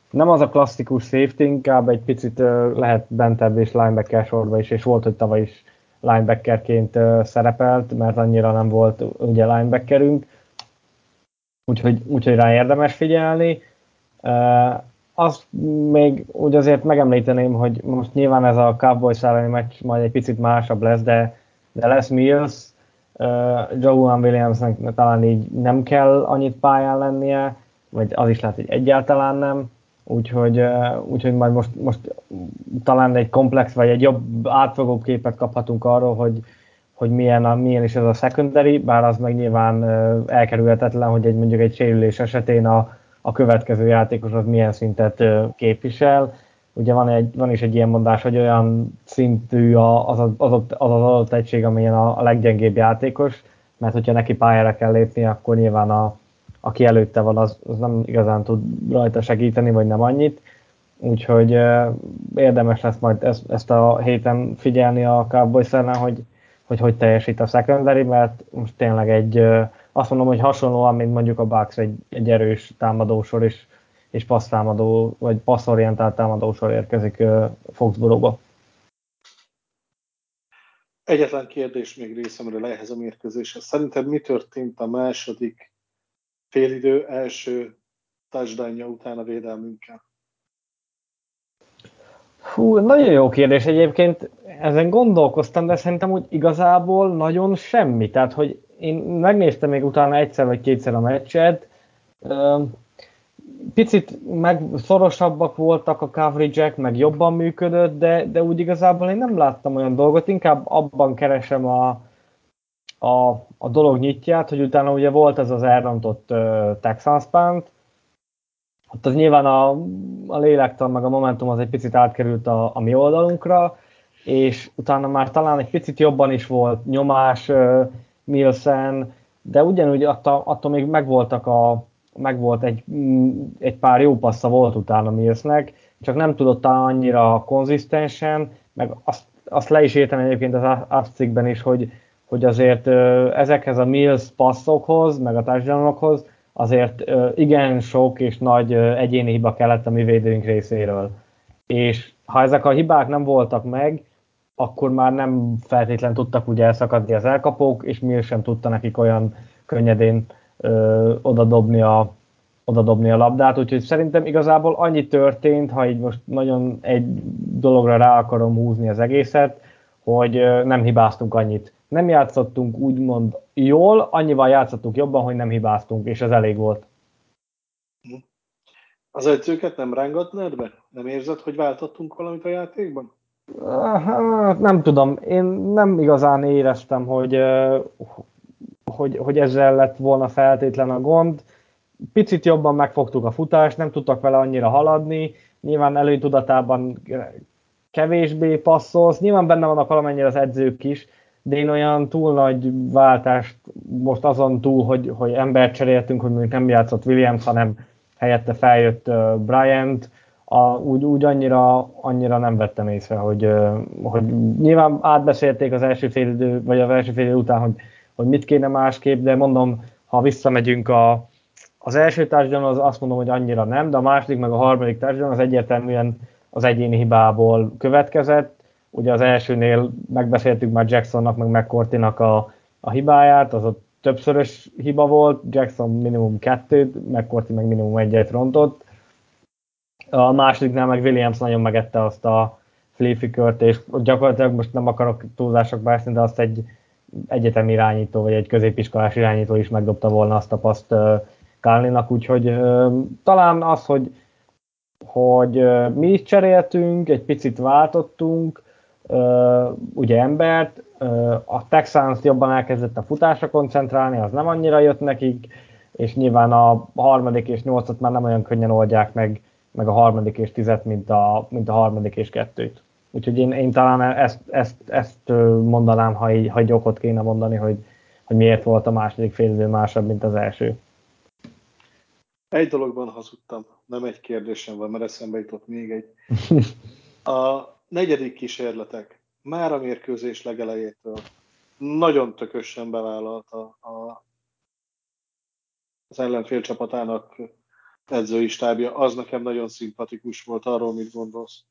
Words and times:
nem 0.09 0.29
az 0.29 0.41
a 0.41 0.49
klasszikus 0.49 1.03
safety, 1.03 1.39
inkább 1.39 1.89
egy 1.89 1.99
picit 1.99 2.39
lehet 2.75 3.05
bentebb 3.07 3.57
és 3.57 3.71
linebacker 3.71 4.25
sorba 4.25 4.59
is, 4.59 4.69
és 4.69 4.83
volt, 4.83 5.03
hogy 5.03 5.13
tavaly 5.13 5.41
is 5.41 5.63
linebackerként 5.99 6.99
szerepelt, 7.23 7.97
mert 7.97 8.17
annyira 8.17 8.51
nem 8.51 8.69
volt 8.69 9.03
ugye 9.17 9.45
linebackerünk, 9.45 10.25
úgyhogy, 11.65 12.01
úgyhogy 12.05 12.35
rá 12.35 12.53
érdemes 12.53 12.93
figyelni 12.93 13.61
azt 15.15 15.45
még 15.91 16.25
úgy 16.31 16.55
azért 16.55 16.83
megemlíteném, 16.83 17.53
hogy 17.53 17.81
most 17.83 18.13
nyilván 18.13 18.45
ez 18.45 18.57
a 18.57 18.75
Cowboys 18.77 19.23
elleni 19.23 19.47
meccs 19.47 19.81
majd 19.81 20.03
egy 20.03 20.11
picit 20.11 20.39
másabb 20.39 20.81
lesz, 20.81 21.01
de, 21.01 21.37
de 21.71 21.87
lesz 21.87 22.07
Mills, 22.07 22.65
uh, 23.13 23.27
Joe 23.79 24.15
Williamsnek 24.15 24.93
talán 24.95 25.23
így 25.23 25.51
nem 25.51 25.83
kell 25.83 26.23
annyit 26.23 26.55
pályán 26.55 26.97
lennie, 26.97 27.55
vagy 27.89 28.11
az 28.15 28.29
is 28.29 28.39
lehet, 28.39 28.55
hogy 28.55 28.69
egyáltalán 28.69 29.35
nem, 29.35 29.71
úgyhogy, 30.03 30.59
uh, 30.59 31.07
úgyhogy 31.07 31.33
majd 31.33 31.53
most, 31.53 31.69
most 31.81 32.15
talán 32.83 33.15
egy 33.15 33.29
komplex, 33.29 33.73
vagy 33.73 33.89
egy 33.89 34.01
jobb 34.01 34.47
átfogó 34.47 35.01
képet 35.01 35.35
kaphatunk 35.35 35.85
arról, 35.85 36.15
hogy, 36.15 36.39
hogy 36.93 37.09
milyen, 37.09 37.45
a, 37.45 37.55
milyen 37.55 37.83
is 37.83 37.95
ez 37.95 38.03
a 38.03 38.13
secondary, 38.13 38.77
bár 38.77 39.03
az 39.03 39.17
meg 39.17 39.35
nyilván 39.35 39.83
uh, 39.83 40.23
elkerülhetetlen, 40.25 41.09
hogy 41.09 41.25
egy 41.25 41.35
mondjuk 41.35 41.61
egy 41.61 41.75
sérülés 41.75 42.19
esetén 42.19 42.65
a, 42.65 42.97
a 43.27 43.31
következő 43.31 43.87
játékos 43.87 44.31
az 44.31 44.45
milyen 44.45 44.71
szintet 44.71 45.23
képvisel. 45.55 46.33
Ugye 46.73 46.93
van, 46.93 47.09
egy, 47.09 47.35
van 47.35 47.51
is 47.51 47.61
egy 47.61 47.75
ilyen 47.75 47.89
mondás, 47.89 48.21
hogy 48.21 48.37
olyan 48.37 48.97
szintű 49.03 49.75
az 49.75 50.19
az, 50.19 50.29
az, 50.37 50.51
az, 50.51 50.61
adott 50.77 51.33
egység, 51.33 51.65
amilyen 51.65 51.93
a, 51.93 52.17
a 52.17 52.23
leggyengébb 52.23 52.75
játékos, 52.75 53.43
mert 53.77 53.93
hogyha 53.93 54.11
neki 54.11 54.35
pályára 54.35 54.75
kell 54.75 54.91
lépni, 54.91 55.25
akkor 55.25 55.55
nyilván 55.55 55.89
a, 55.89 56.17
aki 56.59 56.85
előtte 56.85 57.21
van, 57.21 57.37
az, 57.37 57.59
az 57.67 57.77
nem 57.77 58.01
igazán 58.05 58.43
tud 58.43 58.91
rajta 58.91 59.21
segíteni, 59.21 59.71
vagy 59.71 59.87
nem 59.87 60.01
annyit. 60.01 60.41
úgyhogy 60.97 61.57
érdemes 62.35 62.81
lesz 62.81 62.99
majd 62.99 63.23
ezt, 63.23 63.51
ezt 63.51 63.71
a 63.71 63.97
héten 63.97 64.55
figyelni 64.57 65.05
a 65.05 65.25
Cowboys 65.29 65.73
ellen, 65.73 65.95
hogy, 65.95 66.23
hogy 66.65 66.79
hogy 66.79 66.95
teljesít 66.95 67.39
a 67.39 67.45
secondary, 67.45 68.03
mert 68.03 68.43
most 68.49 68.73
tényleg 68.77 69.09
egy, 69.09 69.45
azt 69.97 70.09
mondom, 70.09 70.27
hogy 70.27 70.39
hasonlóan, 70.39 70.95
mint 70.95 71.13
mondjuk 71.13 71.39
a 71.39 71.45
Bucks, 71.45 71.77
egy, 71.77 71.95
egy 72.09 72.29
erős 72.29 72.73
támadósor 72.77 73.43
is, 73.43 73.67
és 74.09 74.25
passztámadó, 74.25 75.15
vagy 75.19 75.37
passzorientált 75.37 76.15
támadósor 76.15 76.71
érkezik 76.71 77.23
Foxborough-ba. 77.71 78.39
Egyetlen 81.03 81.47
kérdés 81.47 81.95
még 81.95 82.15
részemről 82.15 82.65
ehhez 82.65 82.89
a 82.89 82.95
mérkőzéshez. 82.95 83.63
Szerinted 83.63 84.07
mi 84.07 84.19
történt 84.19 84.79
a 84.79 84.87
második 84.87 85.71
félidő 86.49 87.05
első 87.07 87.77
touchdownja 88.29 88.85
után 88.85 89.17
a 89.17 89.23
védelmünkkel? 89.23 90.03
Hú, 92.53 92.77
nagyon 92.77 93.11
jó 93.11 93.29
kérdés 93.29 93.65
egyébként. 93.65 94.29
Ezen 94.59 94.89
gondolkoztam, 94.89 95.65
de 95.65 95.75
szerintem 95.75 96.11
úgy 96.11 96.25
igazából 96.29 97.15
nagyon 97.15 97.55
semmi. 97.55 98.09
Tehát, 98.09 98.33
hogy 98.33 98.64
én 98.85 98.95
megnéztem 98.95 99.69
még 99.69 99.85
utána 99.85 100.15
egyszer 100.15 100.45
vagy 100.45 100.61
kétszer 100.61 100.95
a 100.95 100.99
meccset, 100.99 101.67
picit 103.73 104.17
meg 104.39 104.61
szorosabbak 104.75 105.55
voltak 105.55 106.01
a 106.01 106.09
coverage 106.09 106.73
meg 106.77 106.97
jobban 106.97 107.33
működött, 107.33 107.99
de, 107.99 108.25
de 108.25 108.43
úgy 108.43 108.59
igazából 108.59 109.09
én 109.09 109.17
nem 109.17 109.37
láttam 109.37 109.75
olyan 109.75 109.95
dolgot, 109.95 110.27
inkább 110.27 110.61
abban 110.65 111.15
keresem 111.15 111.65
a, 111.65 111.89
a, 112.99 113.29
a 113.57 113.69
dolog 113.69 113.99
nyitját, 113.99 114.49
hogy 114.49 114.61
utána 114.61 114.91
ugye 114.91 115.09
volt 115.09 115.39
ez 115.39 115.49
az 115.49 115.63
elrontott 115.63 116.31
uh, 116.31 116.79
Texans 116.79 117.25
Punt, 117.25 117.71
ott 118.93 119.05
az 119.05 119.15
nyilván 119.15 119.45
a, 119.45 119.69
a 120.27 120.37
lélektan 120.37 120.91
meg 120.91 121.03
a 121.03 121.09
momentum 121.09 121.49
az 121.49 121.59
egy 121.59 121.69
picit 121.69 121.95
átkerült 121.95 122.47
a, 122.47 122.75
a 122.75 122.79
mi 122.79 122.93
oldalunkra, 122.93 123.77
és 124.23 124.69
utána 124.75 125.07
már 125.07 125.31
talán 125.31 125.59
egy 125.59 125.69
picit 125.69 125.99
jobban 125.99 126.31
is 126.31 126.47
volt 126.47 126.85
nyomás 126.85 127.49
uh, 127.49 127.91
Milsen, 128.25 129.13
de 129.41 129.63
ugyanúgy 129.63 130.03
attól, 130.03 130.41
attól 130.45 130.71
még 130.71 130.85
megvoltak 130.85 131.47
a, 131.47 131.85
meg 132.17 132.39
volt 132.39 132.63
egy, 132.63 132.83
mm, 132.91 133.41
egy 133.59 133.75
pár 133.75 134.01
jó 134.01 134.17
passza 134.17 134.49
volt 134.49 134.75
utána 134.75 135.11
Millsnek, 135.11 135.73
csak 136.01 136.15
nem 136.15 136.35
tudott 136.35 136.65
annyira 136.65 137.43
konzisztensen, 137.45 138.51
meg 138.73 138.91
azt, 139.03 139.23
azt 139.45 139.69
le 139.69 139.83
is 139.83 139.95
értem 139.95 140.19
egyébként 140.19 140.53
az 140.53 140.77
Aszcikben 140.87 141.47
is, 141.47 141.61
hogy, 141.61 141.91
hogy 142.25 142.45
azért 142.45 142.87
ezekhez 143.35 143.77
a 143.77 143.85
Mills 143.85 144.31
passzokhoz, 144.35 145.19
meg 145.19 145.35
a 145.35 145.43
társadalmakhoz 145.43 146.25
azért 146.53 147.03
igen 147.35 147.79
sok 147.79 148.19
és 148.19 148.37
nagy 148.37 148.73
egyéni 148.73 149.31
hiba 149.31 149.53
kellett 149.53 149.87
a 149.87 149.91
mi 149.91 150.03
védőink 150.03 150.45
részéről. 150.45 151.11
És 151.67 152.11
ha 152.25 152.41
ezek 152.41 152.65
a 152.65 152.69
hibák 152.69 153.07
nem 153.07 153.23
voltak 153.23 153.63
meg, 153.63 154.03
akkor 154.55 154.91
már 154.91 155.13
nem 155.13 155.55
feltétlen 155.61 156.13
tudtak 156.13 156.47
ugye 156.47 156.65
elszakadni 156.65 157.13
az 157.13 157.25
elkapók, 157.25 157.83
és 157.83 157.99
mi 157.99 158.21
sem 158.21 158.41
tudta 158.41 158.69
nekik 158.69 158.97
olyan 158.97 159.35
könnyedén 159.65 160.25
ö, 160.57 161.15
oda, 161.21 161.43
dobni 161.43 161.81
a, 161.81 161.99
a 162.63 163.17
labdát, 163.17 163.57
úgyhogy 163.57 163.81
szerintem 163.81 164.25
igazából 164.25 164.75
annyi 164.75 165.07
történt, 165.07 165.71
ha 165.71 165.87
így 165.87 165.99
most 165.99 166.19
nagyon 166.23 166.77
egy 166.81 167.05
dologra 167.59 167.97
rá 167.97 168.19
akarom 168.19 168.55
húzni 168.55 168.89
az 168.89 168.99
egészet, 168.99 169.61
hogy 169.99 170.33
nem 170.63 170.83
hibáztunk 170.83 171.33
annyit. 171.33 171.73
Nem 171.87 172.09
játszottunk 172.09 172.77
úgymond 172.77 173.37
jól, 173.53 174.07
annyival 174.11 174.49
játszottunk 174.49 174.95
jobban, 174.95 175.23
hogy 175.23 175.35
nem 175.35 175.49
hibáztunk, 175.49 176.07
és 176.07 176.21
ez 176.21 176.31
elég 176.31 176.57
volt. 176.57 176.85
Az 179.11 179.27
edzőket 179.27 179.77
nem 179.77 179.93
rángatnád 179.93 180.55
be? 180.55 180.71
Nem 180.89 181.07
érzed, 181.07 181.39
hogy 181.39 181.55
váltottunk 181.55 182.15
valamit 182.15 182.45
a 182.45 182.49
játékban? 182.49 183.14
Hát, 184.05 184.59
nem 184.59 184.81
tudom, 184.81 185.17
én 185.27 185.43
nem 185.43 185.99
igazán 185.99 186.43
éreztem, 186.43 187.05
hogy, 187.05 187.39
hogy, 188.85 189.17
hogy 189.17 189.39
ezzel 189.39 189.75
lett 189.75 189.97
volna 189.97 190.27
feltétlen 190.27 190.89
a 190.89 191.01
gond. 191.01 191.43
Picit 192.13 192.45
jobban 192.45 192.75
megfogtuk 192.75 193.25
a 193.25 193.31
futást, 193.31 193.77
nem 193.77 193.91
tudtak 193.91 194.21
vele 194.21 194.37
annyira 194.37 194.69
haladni, 194.69 195.31
nyilván 195.61 195.97
előtudatában 195.97 197.01
kevésbé 197.91 198.57
passzolsz, 198.57 199.19
nyilván 199.19 199.47
benne 199.47 199.65
vannak 199.65 199.87
valamennyire 199.87 200.25
az 200.25 200.35
edzők 200.35 200.83
is, 200.83 201.07
de 201.41 201.55
én 201.55 201.69
olyan 201.69 202.09
túl 202.09 202.33
nagy 202.33 202.91
váltást 202.91 203.57
most 203.99 204.23
azon 204.23 204.61
túl, 204.61 204.83
hogy, 204.83 205.11
hogy 205.17 205.33
embert 205.33 205.73
cseréltünk, 205.73 206.21
hogy 206.21 206.31
mondjuk 206.31 206.51
nem 206.51 206.69
játszott 206.69 207.05
Williams, 207.05 207.45
hanem 207.45 207.77
helyette 208.17 208.53
feljött 208.53 209.11
Bryant, 209.37 210.09
a, 210.55 210.77
úgy, 210.77 211.03
úgy 211.03 211.25
annyira, 211.25 211.89
annyira 212.01 212.37
nem 212.37 212.57
vettem 212.57 212.87
észre, 212.87 213.15
hogy, 213.15 213.49
hogy 214.03 214.23
nyilván 214.59 214.99
átbeszélték 215.01 215.71
az 215.71 215.81
első 215.81 216.07
fél 216.07 216.27
idő, 216.27 216.63
vagy 216.63 216.79
az 216.79 216.89
első 216.89 217.11
fél 217.11 217.25
idő 217.25 217.35
után, 217.35 217.59
hogy 217.59 217.73
hogy 218.15 218.25
mit 218.25 218.45
kéne 218.45 218.67
másképp, 218.67 219.23
de 219.23 219.35
mondom, 219.35 219.83
ha 220.05 220.21
visszamegyünk 220.21 220.89
a, 220.89 221.27
az 221.77 221.95
első 221.95 222.27
társadalom, 222.27 222.69
az 222.69 222.77
azt 222.77 222.99
mondom, 222.99 223.17
hogy 223.17 223.29
annyira 223.29 223.63
nem, 223.63 223.89
de 223.89 223.97
a 223.97 224.01
második 224.01 224.39
meg 224.39 224.51
a 224.51 224.55
harmadik 224.55 224.99
társadalom 224.99 225.31
az 225.31 225.39
egyértelműen 225.39 226.19
az 226.49 226.63
egyéni 226.63 226.97
hibából 226.97 227.73
következett. 227.77 228.59
Ugye 228.89 229.13
az 229.13 229.21
elsőnél 229.21 229.91
megbeszéltük 230.13 230.71
már 230.71 230.85
Jacksonnak, 230.87 231.37
meg 231.37 231.47
McCourtinak 231.47 232.19
a, 232.19 232.53
a 232.79 232.89
hibáját, 232.89 233.53
az 233.53 233.65
ott 233.65 233.83
többszörös 234.01 234.69
hiba 234.77 235.07
volt, 235.07 235.43
Jackson 235.49 236.01
minimum 236.01 236.39
kettőt, 236.39 237.11
McCourty 237.11 237.53
meg 237.53 237.65
minimum 237.65 237.97
egyet 237.97 238.31
rontott. 238.31 238.84
A 240.09 240.31
másodiknál 240.31 240.85
meg 240.85 241.03
Williams 241.03 241.37
nagyon 241.37 241.61
megette 241.61 242.03
azt 242.03 242.25
a 242.25 242.59
flifikört, 242.95 243.61
és 243.61 243.79
gyakorlatilag 244.03 244.53
most 244.53 244.73
nem 244.73 244.87
akarok 244.87 245.23
túlzásokba 245.35 245.91
esni, 245.91 246.13
de 246.13 246.21
azt 246.21 246.39
egy 246.39 246.63
egyetemi 247.27 247.71
irányító, 247.71 248.21
vagy 248.21 248.33
egy 248.33 248.47
középiskolás 248.47 249.15
irányító 249.15 249.55
is 249.55 249.69
megdobta 249.69 250.09
volna 250.09 250.35
azt 250.35 250.51
a 250.51 250.57
paszt 250.57 250.93
Kálninak, 251.59 252.11
úgyhogy 252.11 252.55
talán 253.23 253.63
az, 253.63 253.85
hogy, 253.85 254.15
hogy 255.05 255.65
mi 255.93 256.11
is 256.11 256.23
cseréltünk, 256.23 257.09
egy 257.09 257.21
picit 257.21 257.57
váltottunk, 257.57 258.63
ugye 259.93 260.21
embert, 260.21 260.83
a 261.45 261.67
Texans 261.67 262.19
jobban 262.23 262.51
elkezdett 262.51 262.97
a 262.97 263.03
futásra 263.03 263.49
koncentrálni, 263.49 264.17
az 264.17 264.31
nem 264.31 264.47
annyira 264.47 264.79
jött 264.79 264.99
nekik, 264.99 265.47
és 265.91 266.15
nyilván 266.15 266.51
a 266.51 266.87
harmadik 266.95 267.47
és 267.47 267.63
nyolcat 267.63 267.99
már 267.99 268.11
nem 268.11 268.23
olyan 268.23 268.41
könnyen 268.41 268.71
oldják 268.71 269.13
meg, 269.13 269.41
meg 269.75 269.87
a 269.87 269.91
harmadik 269.91 270.37
és 270.37 270.51
tizet, 270.51 270.85
mint 270.85 271.09
a, 271.09 271.47
mint 271.49 271.69
a 271.69 271.73
harmadik 271.73 272.15
és 272.15 272.29
kettőt. 272.29 272.83
Úgyhogy 273.11 273.37
én, 273.37 273.51
én 273.51 273.71
talán 273.71 274.01
ezt, 274.01 274.39
ezt, 274.49 274.89
ezt 274.89 275.27
mondanám, 275.63 276.13
ha, 276.13 276.33
így, 276.33 276.49
ha 276.49 276.59
egy 276.59 276.71
okot 276.71 276.99
kéne 276.99 277.21
mondani, 277.21 277.55
hogy, 277.55 277.85
hogy 278.23 278.35
miért 278.35 278.63
volt 278.63 278.87
a 278.87 278.91
második 278.91 279.33
félidő 279.33 279.67
másabb, 279.67 280.05
mint 280.05 280.23
az 280.23 280.35
első. 280.35 280.79
Egy 282.49 282.67
dologban 282.67 283.09
hazudtam, 283.09 283.65
nem 283.85 284.03
egy 284.03 284.19
kérdésem 284.19 284.77
van, 284.77 284.89
mert 284.89 285.03
eszembe 285.03 285.39
jutott 285.39 285.67
még 285.67 285.91
egy. 285.91 286.13
A 287.33 287.73
negyedik 287.87 288.33
kísérletek 288.33 289.19
már 289.41 289.71
a 289.71 289.77
mérkőzés 289.77 290.43
legelejétől 290.43 291.19
nagyon 291.77 292.35
tökösen 292.35 292.91
bevállalta 292.91 293.59
a, 293.61 294.25
az 296.07 296.19
ellenfél 296.19 296.61
csapatának 296.61 297.35
edzői 298.11 298.47
stábja. 298.47 298.95
Az 298.95 299.15
nekem 299.15 299.41
nagyon 299.41 299.67
szimpatikus 299.67 300.43
volt, 300.43 300.65
arról 300.65 300.93
mit 300.93 301.13
gondolsz? 301.13 301.63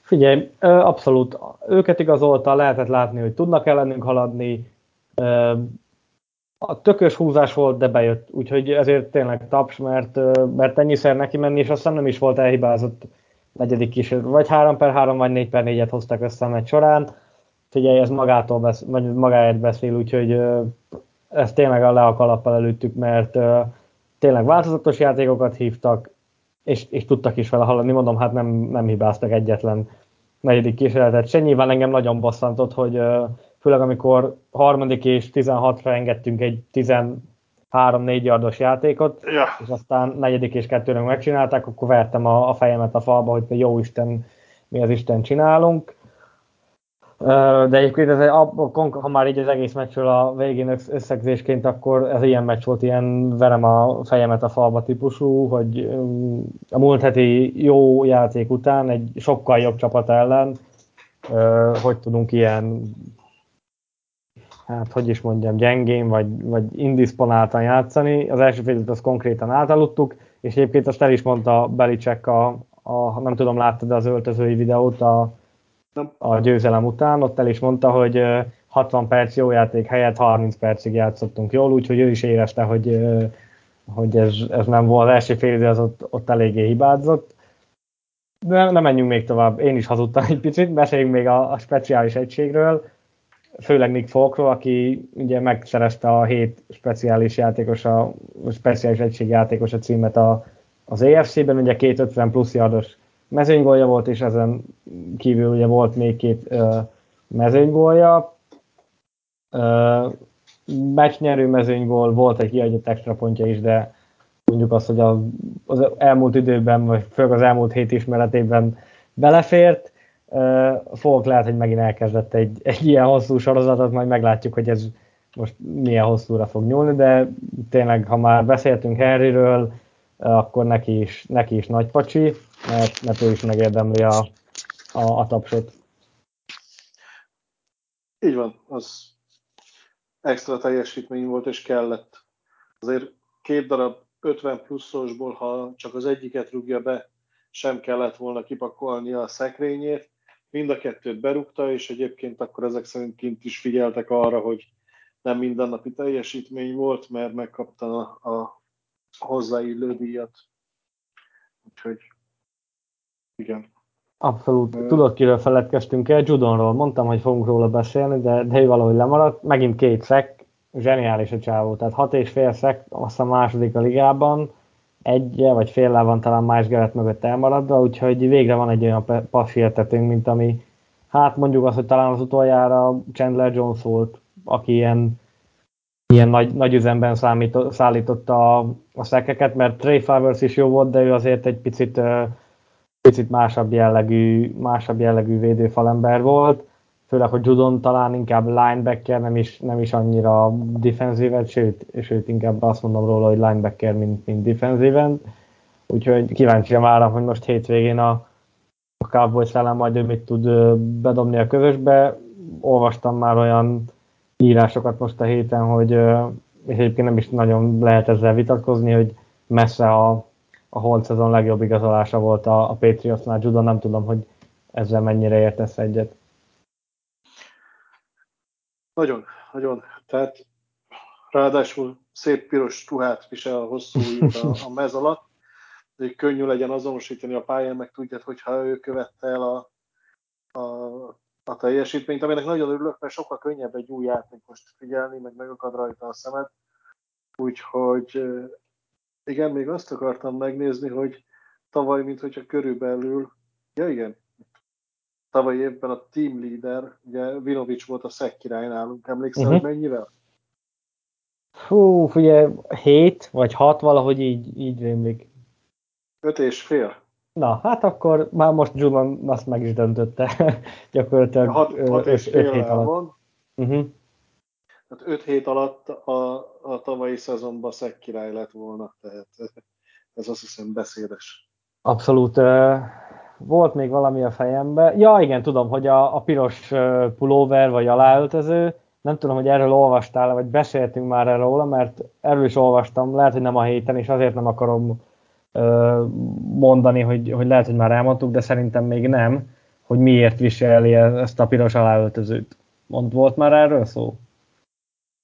Figyelj, 0.00 0.50
abszolút. 0.60 1.38
Őket 1.68 1.98
igazolta, 1.98 2.54
lehetett 2.54 2.88
látni, 2.88 3.20
hogy 3.20 3.32
tudnak 3.32 3.66
ellenünk 3.66 4.02
haladni. 4.02 4.72
A 6.58 6.80
tökös 6.80 7.14
húzás 7.14 7.54
volt, 7.54 7.78
de 7.78 7.88
bejött. 7.88 8.28
Úgyhogy 8.30 8.70
ezért 8.70 9.10
tényleg 9.10 9.48
taps, 9.48 9.76
mert, 9.76 10.18
mert 10.56 10.78
ennyiszer 10.78 11.16
neki 11.16 11.36
menni, 11.36 11.60
és 11.60 11.68
aztán 11.68 11.92
nem 11.92 12.06
is 12.06 12.18
volt 12.18 12.38
elhibázott 12.38 13.02
negyedik 13.52 13.88
kísérlet. 13.88 14.30
Vagy 14.30 14.48
3 14.48 14.76
per 14.76 14.92
3, 14.92 15.16
vagy 15.16 15.30
4 15.30 15.48
per 15.48 15.64
4-et 15.66 15.88
hoztak 15.90 16.20
össze 16.20 16.46
a 16.46 16.48
meccs 16.48 16.66
során. 16.66 17.08
Figyelj, 17.70 17.98
ez 17.98 18.10
magától 18.10 18.58
besz, 18.58 18.84
vagy 18.86 19.14
magáért 19.14 19.58
beszél, 19.58 19.96
úgyhogy 19.96 20.40
ezt 21.28 21.54
tényleg 21.54 21.80
le 21.80 22.06
a 22.06 22.14
kalappal 22.14 22.54
előttük, 22.54 22.94
mert 22.94 23.38
tényleg 24.24 24.44
változatos 24.44 24.98
játékokat 24.98 25.56
hívtak, 25.56 26.10
és, 26.62 26.86
és 26.90 27.04
tudtak 27.04 27.36
is 27.36 27.48
vele 27.48 27.64
haladni, 27.64 27.92
mondom, 27.92 28.18
hát 28.18 28.32
nem, 28.32 28.46
nem 28.46 28.86
hibáztak 28.86 29.30
egyetlen 29.30 29.88
negyedik 30.40 30.74
kísérletet 30.74 31.28
se. 31.28 31.40
Nyilván 31.40 31.70
engem 31.70 31.90
nagyon 31.90 32.20
bosszantott, 32.20 32.74
hogy 32.74 33.00
főleg 33.58 33.80
amikor 33.80 34.36
harmadik 34.50 35.04
és 35.04 35.30
16-ra 35.32 35.86
engedtünk 35.86 36.40
egy 36.40 36.62
13-4 36.72 38.22
yardos 38.22 38.58
játékot, 38.58 39.20
ja. 39.24 39.44
és 39.62 39.68
aztán 39.68 40.16
negyedik 40.18 40.54
és 40.54 40.66
kettőnek 40.66 41.04
megcsinálták, 41.04 41.66
akkor 41.66 41.88
vertem 41.88 42.26
a, 42.26 42.48
a 42.48 42.54
fejemet 42.54 42.94
a 42.94 43.00
falba, 43.00 43.30
hogy 43.30 43.44
te 43.44 43.54
jó 43.54 43.78
Isten, 43.78 44.24
mi 44.68 44.82
az 44.82 44.90
Isten 44.90 45.22
csinálunk. 45.22 45.93
De 47.68 47.76
egyébként 47.76 48.08
ez, 48.08 48.28
ha 48.90 49.08
már 49.08 49.26
így 49.26 49.38
az 49.38 49.48
egész 49.48 49.72
meccsről 49.72 50.08
a 50.08 50.34
végén 50.36 50.68
összegzésként, 50.68 51.64
akkor 51.64 52.10
ez 52.10 52.22
ilyen 52.22 52.44
meccs 52.44 52.64
volt, 52.64 52.82
ilyen 52.82 53.36
verem 53.38 53.64
a 53.64 54.04
fejemet 54.04 54.42
a 54.42 54.48
falba 54.48 54.82
típusú, 54.82 55.46
hogy 55.46 55.90
a 56.70 56.78
múlt 56.78 57.00
heti 57.00 57.62
jó 57.64 58.04
játék 58.04 58.50
után 58.50 58.90
egy 58.90 59.10
sokkal 59.16 59.58
jobb 59.58 59.76
csapat 59.76 60.08
ellen, 60.08 60.54
hogy 61.82 61.98
tudunk 61.98 62.32
ilyen, 62.32 62.82
hát 64.66 64.92
hogy 64.92 65.08
is 65.08 65.20
mondjam, 65.20 65.56
gyengén 65.56 66.08
vagy, 66.08 66.42
vagy 66.42 66.64
indisponáltan 66.78 67.62
játszani. 67.62 68.28
Az 68.28 68.40
első 68.40 68.62
fél 68.62 68.82
azt 68.86 69.02
konkrétan 69.02 69.50
átaludtuk, 69.50 70.14
és 70.40 70.56
egyébként 70.56 70.86
azt 70.86 71.02
el 71.02 71.12
is 71.12 71.22
mondta 71.22 71.66
Belicek 71.66 72.26
a, 72.26 72.46
a 72.82 73.20
nem 73.20 73.34
tudom, 73.34 73.56
láttad 73.56 73.90
az 73.90 74.06
öltözői 74.06 74.54
videót 74.54 75.00
a, 75.00 75.32
a 76.18 76.38
győzelem 76.38 76.84
után, 76.84 77.22
ott 77.22 77.38
el 77.38 77.48
is 77.48 77.58
mondta, 77.58 77.90
hogy 77.90 78.22
60 78.66 79.08
perc 79.08 79.36
jó 79.36 79.50
játék 79.50 79.86
helyett 79.86 80.16
30 80.16 80.56
percig 80.56 80.92
játszottunk 80.92 81.52
jól, 81.52 81.72
úgyhogy 81.72 81.98
ő 81.98 82.10
is 82.10 82.22
érezte, 82.22 82.62
hogy, 82.62 83.00
hogy 83.94 84.16
ez, 84.16 84.34
ez 84.50 84.66
nem 84.66 84.86
volt. 84.86 85.08
Az 85.08 85.14
első 85.14 85.34
fél 85.34 85.54
idő 85.54 85.66
az 85.66 85.78
ott, 85.78 86.06
ott 86.10 86.30
eléggé 86.30 86.66
hibázott. 86.66 87.34
De 88.46 88.70
nem 88.70 88.82
menjünk 88.82 89.08
még 89.08 89.24
tovább, 89.24 89.60
én 89.60 89.76
is 89.76 89.86
hazudtam 89.86 90.24
egy 90.28 90.40
picit, 90.40 90.72
beszéljünk 90.72 91.12
még 91.12 91.26
a, 91.26 91.52
a 91.52 91.58
speciális 91.58 92.16
egységről, 92.16 92.84
főleg 93.60 93.90
Nick 93.90 94.08
Folkról, 94.08 94.48
aki 94.48 95.08
ugye 95.12 95.40
megszerezte 95.40 96.08
a 96.08 96.24
hét 96.24 96.62
speciális 96.68 97.36
játékos, 97.36 97.84
a, 97.84 98.12
speciális 98.50 98.98
egység 98.98 99.28
játékos 99.28 99.72
a 99.72 99.78
címet 99.78 100.16
a, 100.16 100.44
az 100.84 101.02
EFC-ben, 101.02 101.56
ugye 101.56 101.76
két 101.76 101.98
50 101.98 102.30
plusz 102.30 102.54
yardos 102.54 102.96
mezőnygólja 103.34 103.86
volt, 103.86 104.08
és 104.08 104.20
ezen 104.20 104.64
kívül 105.16 105.54
ugye 105.54 105.66
volt 105.66 105.96
még 105.96 106.16
két 106.16 106.46
uh, 106.50 106.74
mezőnygólja. 107.26 108.36
Uh, 109.50 110.12
meccsnyerő 110.94 111.46
mezőnygól, 111.46 112.12
volt 112.12 112.40
egy 112.40 112.50
kiadott 112.50 112.88
extra 112.88 113.14
pontja 113.14 113.46
is, 113.46 113.60
de 113.60 113.94
mondjuk 114.44 114.72
azt, 114.72 114.86
hogy 114.86 115.00
az, 115.66 115.90
elmúlt 115.96 116.34
időben, 116.34 116.86
vagy 116.86 117.06
főleg 117.10 117.32
az 117.32 117.42
elmúlt 117.42 117.72
hét 117.72 117.92
ismeretében 117.92 118.78
belefért. 119.14 119.92
Uh, 120.26 120.82
Fogok 120.92 121.24
lehet, 121.24 121.44
hogy 121.44 121.56
megint 121.56 121.80
elkezdett 121.80 122.34
egy, 122.34 122.58
egy 122.62 122.86
ilyen 122.86 123.04
hosszú 123.04 123.38
sorozatot, 123.38 123.92
majd 123.92 124.08
meglátjuk, 124.08 124.54
hogy 124.54 124.68
ez 124.68 124.86
most 125.36 125.54
milyen 125.82 126.04
hosszúra 126.04 126.46
fog 126.46 126.64
nyúlni, 126.64 126.96
de 126.96 127.28
tényleg, 127.70 128.06
ha 128.06 128.16
már 128.16 128.44
beszéltünk 128.44 128.96
Harryről, 128.96 129.72
akkor 130.16 130.64
neki 130.64 131.00
is, 131.00 131.24
neki 131.28 131.56
is 131.56 131.66
nagy 131.66 131.90
pacsi 131.90 132.34
mert, 132.66 133.02
mert 133.02 133.20
ő 133.20 133.30
is 133.30 133.40
megérdemli 133.40 134.02
a, 134.02 134.18
a, 134.92 135.18
a 135.18 135.26
tapsot. 135.26 135.72
Így 138.18 138.34
van, 138.34 138.60
az 138.68 139.12
extra 140.20 140.58
teljesítmény 140.58 141.26
volt, 141.26 141.46
és 141.46 141.62
kellett. 141.62 142.24
Azért 142.78 143.12
két 143.42 143.66
darab 143.66 143.96
50 144.20 144.62
pluszosból, 144.62 145.32
ha 145.32 145.72
csak 145.76 145.94
az 145.94 146.04
egyiket 146.04 146.50
rúgja 146.50 146.80
be, 146.80 147.10
sem 147.50 147.80
kellett 147.80 148.16
volna 148.16 148.42
kipakolni 148.42 149.12
a 149.12 149.28
szekrényét. 149.28 150.10
Mind 150.50 150.70
a 150.70 150.78
kettőt 150.78 151.20
berúgta, 151.20 151.72
és 151.72 151.90
egyébként 151.90 152.40
akkor 152.40 152.64
ezek 152.64 152.84
szerint 152.84 153.16
kint 153.16 153.44
is 153.44 153.58
figyeltek 153.60 154.10
arra, 154.10 154.40
hogy 154.40 154.64
nem 155.22 155.38
mindennapi 155.38 155.92
teljesítmény 155.92 156.74
volt, 156.74 157.08
mert 157.08 157.32
megkapta 157.32 158.02
a, 158.12 158.62
hozzáillő 159.18 159.94
díjat. 159.94 160.30
Úgyhogy 161.68 161.98
igen. 163.36 163.72
Abszolút. 164.18 164.86
Tudod, 164.86 165.12
kiről 165.12 165.38
feledkeztünk 165.38 166.08
el? 166.08 166.22
Judonról. 166.24 166.72
Mondtam, 166.72 167.06
hogy 167.06 167.20
fogunk 167.20 167.46
róla 167.46 167.68
beszélni, 167.68 168.20
de, 168.20 168.44
de 168.44 168.60
ő 168.60 168.66
valahogy 168.66 168.94
lemaradt. 168.94 169.42
Megint 169.42 169.76
két 169.76 170.02
szek, 170.02 170.44
zseniális 170.72 171.32
a 171.32 171.38
csávó. 171.38 171.76
Tehát 171.76 171.94
hat 171.94 172.14
és 172.14 172.30
fél 172.30 172.52
szek, 172.52 172.84
azt 172.88 173.20
a 173.20 173.24
második 173.24 173.76
a 173.76 173.80
ligában, 173.80 174.50
egy 175.04 175.36
vagy 175.36 175.70
fél 175.70 175.90
van 175.90 176.20
talán 176.20 176.44
más 176.44 176.66
Gerett 176.66 176.94
mögött 176.94 177.24
elmaradva, 177.24 177.80
úgyhogy 177.80 178.28
végre 178.28 178.54
van 178.54 178.70
egy 178.70 178.82
olyan 178.82 179.04
passértetünk, 179.30 180.08
mint 180.08 180.26
ami, 180.26 180.64
hát 181.08 181.36
mondjuk 181.36 181.66
azt, 181.66 181.74
hogy 181.74 181.86
talán 181.86 182.12
az 182.12 182.20
utoljára 182.20 183.02
Chandler 183.12 183.54
Jones 183.54 183.82
volt, 183.82 184.20
aki 184.44 184.72
ilyen, 184.72 185.20
ilyen 186.12 186.28
nagy, 186.28 186.54
nagy 186.54 186.74
üzemben 186.74 187.14
számított, 187.14 187.72
szállította 187.72 188.58
a, 188.58 188.74
a 188.94 189.04
szekeket, 189.04 189.54
mert 189.54 189.78
Trey 189.78 190.00
Flowers 190.00 190.42
is 190.42 190.56
jó 190.56 190.68
volt, 190.68 190.90
de 190.90 191.02
ő 191.02 191.12
azért 191.12 191.46
egy 191.46 191.56
picit 191.56 192.00
picit 193.08 193.30
másabb 193.30 193.72
jellegű, 193.72 194.54
másabb 194.58 195.00
jellegű 195.00 195.38
védőfalember 195.38 196.22
volt, 196.22 196.62
főleg, 197.06 197.28
hogy 197.28 197.46
Judon 197.46 197.80
talán 197.80 198.14
inkább 198.14 198.46
linebacker, 198.46 199.20
nem 199.20 199.36
is, 199.36 199.58
nem 199.58 199.80
is 199.80 199.92
annyira 199.92 200.52
defensíven, 200.56 201.44
sőt, 201.44 201.86
sőt, 202.02 202.28
inkább 202.28 202.62
azt 202.62 202.82
mondom 202.82 203.06
róla, 203.06 203.28
hogy 203.28 203.38
linebacker, 203.38 203.94
mint, 203.94 204.26
mint 204.26 204.42
defensíven. 204.42 205.20
Úgyhogy 205.86 206.32
kíváncsi 206.32 206.74
várom, 206.74 207.12
hogy 207.12 207.22
most 207.22 207.44
hétvégén 207.44 207.98
a, 207.98 208.10
a 208.96 209.06
Cowboys 209.08 209.54
ellen 209.54 209.76
majd 209.76 209.96
ő 209.96 210.02
mit 210.02 210.24
tud 210.24 210.76
bedobni 210.76 211.38
a 211.38 211.46
közösbe. 211.46 212.18
Olvastam 212.60 213.18
már 213.18 213.36
olyan 213.36 213.84
írásokat 214.44 214.98
most 214.98 215.20
a 215.20 215.24
héten, 215.24 215.64
hogy 215.64 215.90
és 216.66 216.76
egyébként 216.76 217.08
nem 217.08 217.16
is 217.16 217.28
nagyon 217.28 217.78
lehet 217.78 218.08
ezzel 218.08 218.34
vitatkozni, 218.34 218.92
hogy 218.92 219.16
messze 219.46 219.92
a 219.92 220.32
a 220.76 220.78
holt 220.78 221.04
szezon 221.04 221.30
legjobb 221.30 221.62
igazolása 221.62 222.18
volt 222.18 222.46
a, 222.46 222.70
a 222.70 222.74
Patriotsnál. 222.74 223.38
Judon 223.42 223.64
nem 223.64 223.80
tudom, 223.80 224.04
hogy 224.04 224.26
ezzel 224.72 225.00
mennyire 225.00 225.38
értesz 225.38 225.78
egyet. 225.78 226.14
Nagyon, 228.94 229.24
nagyon. 229.52 229.82
Tehát 230.06 230.46
ráadásul 231.30 231.98
szép 232.12 232.48
piros 232.48 232.84
tuhát 232.84 233.28
visel 233.28 233.56
a 233.56 233.64
hosszú 233.64 234.00
a, 234.20 234.56
a 234.64 234.72
mez 234.72 234.94
alatt, 234.94 235.22
hogy 235.96 236.14
könnyű 236.14 236.44
legyen 236.44 236.70
azonosítani 236.70 237.34
a 237.34 237.42
pályán, 237.42 237.76
meg 237.76 237.90
tudjad, 237.90 238.22
hogyha 238.22 238.64
ő 238.64 238.76
követte 238.76 239.26
el 239.26 239.42
a, 239.42 239.70
a, 240.58 240.62
a 241.44 241.56
teljesítményt, 241.56 242.22
aminek 242.22 242.44
nagyon 242.44 242.68
örülök, 242.68 242.98
mert 242.98 243.12
sokkal 243.12 243.38
könnyebb 243.38 243.74
egy 243.74 243.88
új 243.88 244.04
játékost 244.04 244.74
figyelni, 244.76 245.18
meg 245.18 245.34
megakad 245.36 245.74
rajta 245.74 246.06
a 246.06 246.12
szemed. 246.12 246.46
Úgyhogy 247.36 248.22
igen, 249.24 249.50
még 249.50 249.68
azt 249.68 249.92
akartam 249.92 250.36
megnézni, 250.36 250.88
hogy 250.88 251.24
tavaly, 251.70 252.02
mint 252.02 252.20
hogyha 252.20 252.46
körülbelül, 252.46 253.32
ja 253.74 253.88
igen, 253.88 254.16
tavaly 255.30 255.56
évben 255.56 255.90
a 255.90 256.02
team 256.10 256.40
leader, 256.40 256.98
ugye 257.02 257.40
Vinovics 257.40 257.86
volt 257.86 258.04
a 258.04 258.08
szek 258.08 258.36
király 258.36 258.68
nálunk, 258.68 259.06
emlékszel, 259.08 259.44
uh-huh. 259.44 259.60
hogy 259.60 259.70
mennyivel? 259.70 260.12
Fú, 261.50 262.10
ugye 262.14 262.48
7 262.82 263.26
vagy 263.26 263.52
6, 263.52 263.80
valahogy 263.80 264.20
így, 264.20 264.58
így 264.58 264.80
rémlik. 264.80 265.28
5 266.20 266.38
és 266.38 266.62
fél. 266.62 267.03
Na, 267.34 267.60
hát 267.62 267.84
akkor 267.84 268.28
már 268.32 268.52
most 268.52 268.72
Juman 268.74 269.28
azt 269.28 269.46
meg 269.46 269.62
is 269.62 269.72
döntötte. 269.72 270.30
Gyakorlatilag 270.92 271.48
6 271.88 272.06
és 272.06 272.28
fél 272.28 272.62
alatt. 272.62 272.84
Van. 272.84 273.16
Uh-huh. 273.54 273.86
Tehát 274.88 275.06
5 275.06 275.22
hét 275.22 275.46
alatt 275.46 275.88
a, 275.88 276.34
a 276.62 276.80
tavalyi 276.82 277.16
szezonban 277.16 277.70
szek 277.70 277.98
király 277.98 278.32
lett 278.32 278.50
volna, 278.50 278.94
tehát 279.00 279.26
ez 280.14 280.28
azt 280.28 280.40
hiszem 280.40 280.72
beszédes. 280.72 281.50
Abszolút. 281.82 282.40
Volt 283.38 283.74
még 283.74 283.90
valami 283.90 284.24
a 284.24 284.30
fejembe. 284.30 284.94
Ja, 284.96 285.18
igen, 285.20 285.42
tudom, 285.42 285.68
hogy 285.68 285.86
a, 285.86 286.16
a 286.16 286.20
piros 286.20 286.72
pulóver 287.18 287.70
vagy 287.70 287.86
aláöltöző, 287.86 288.74
nem 289.00 289.18
tudom, 289.18 289.36
hogy 289.36 289.48
erről 289.48 289.72
olvastál, 289.72 290.34
vagy 290.34 290.44
beszéltünk 290.44 291.08
már 291.08 291.28
erről 291.28 291.64
mert 291.64 292.02
erről 292.20 292.44
is 292.44 292.56
olvastam, 292.56 293.16
lehet, 293.16 293.32
hogy 293.32 293.42
nem 293.42 293.56
a 293.56 293.62
héten, 293.62 293.96
és 293.96 294.08
azért 294.08 294.34
nem 294.34 294.46
akarom 294.46 295.00
mondani, 296.54 297.00
hogy, 297.00 297.30
hogy 297.30 297.46
lehet, 297.46 297.66
hogy 297.66 297.74
már 297.74 297.90
elmondtuk, 297.90 298.30
de 298.30 298.40
szerintem 298.40 298.84
még 298.84 299.08
nem, 299.08 299.48
hogy 299.82 299.98
miért 299.98 300.38
viseli 300.38 300.94
ezt 300.94 301.40
a 301.40 301.46
piros 301.46 301.74
aláöltözőt. 301.74 302.56
Mond, 302.86 303.12
volt 303.12 303.36
már 303.36 303.52
erről 303.52 303.84
szó? 303.84 304.14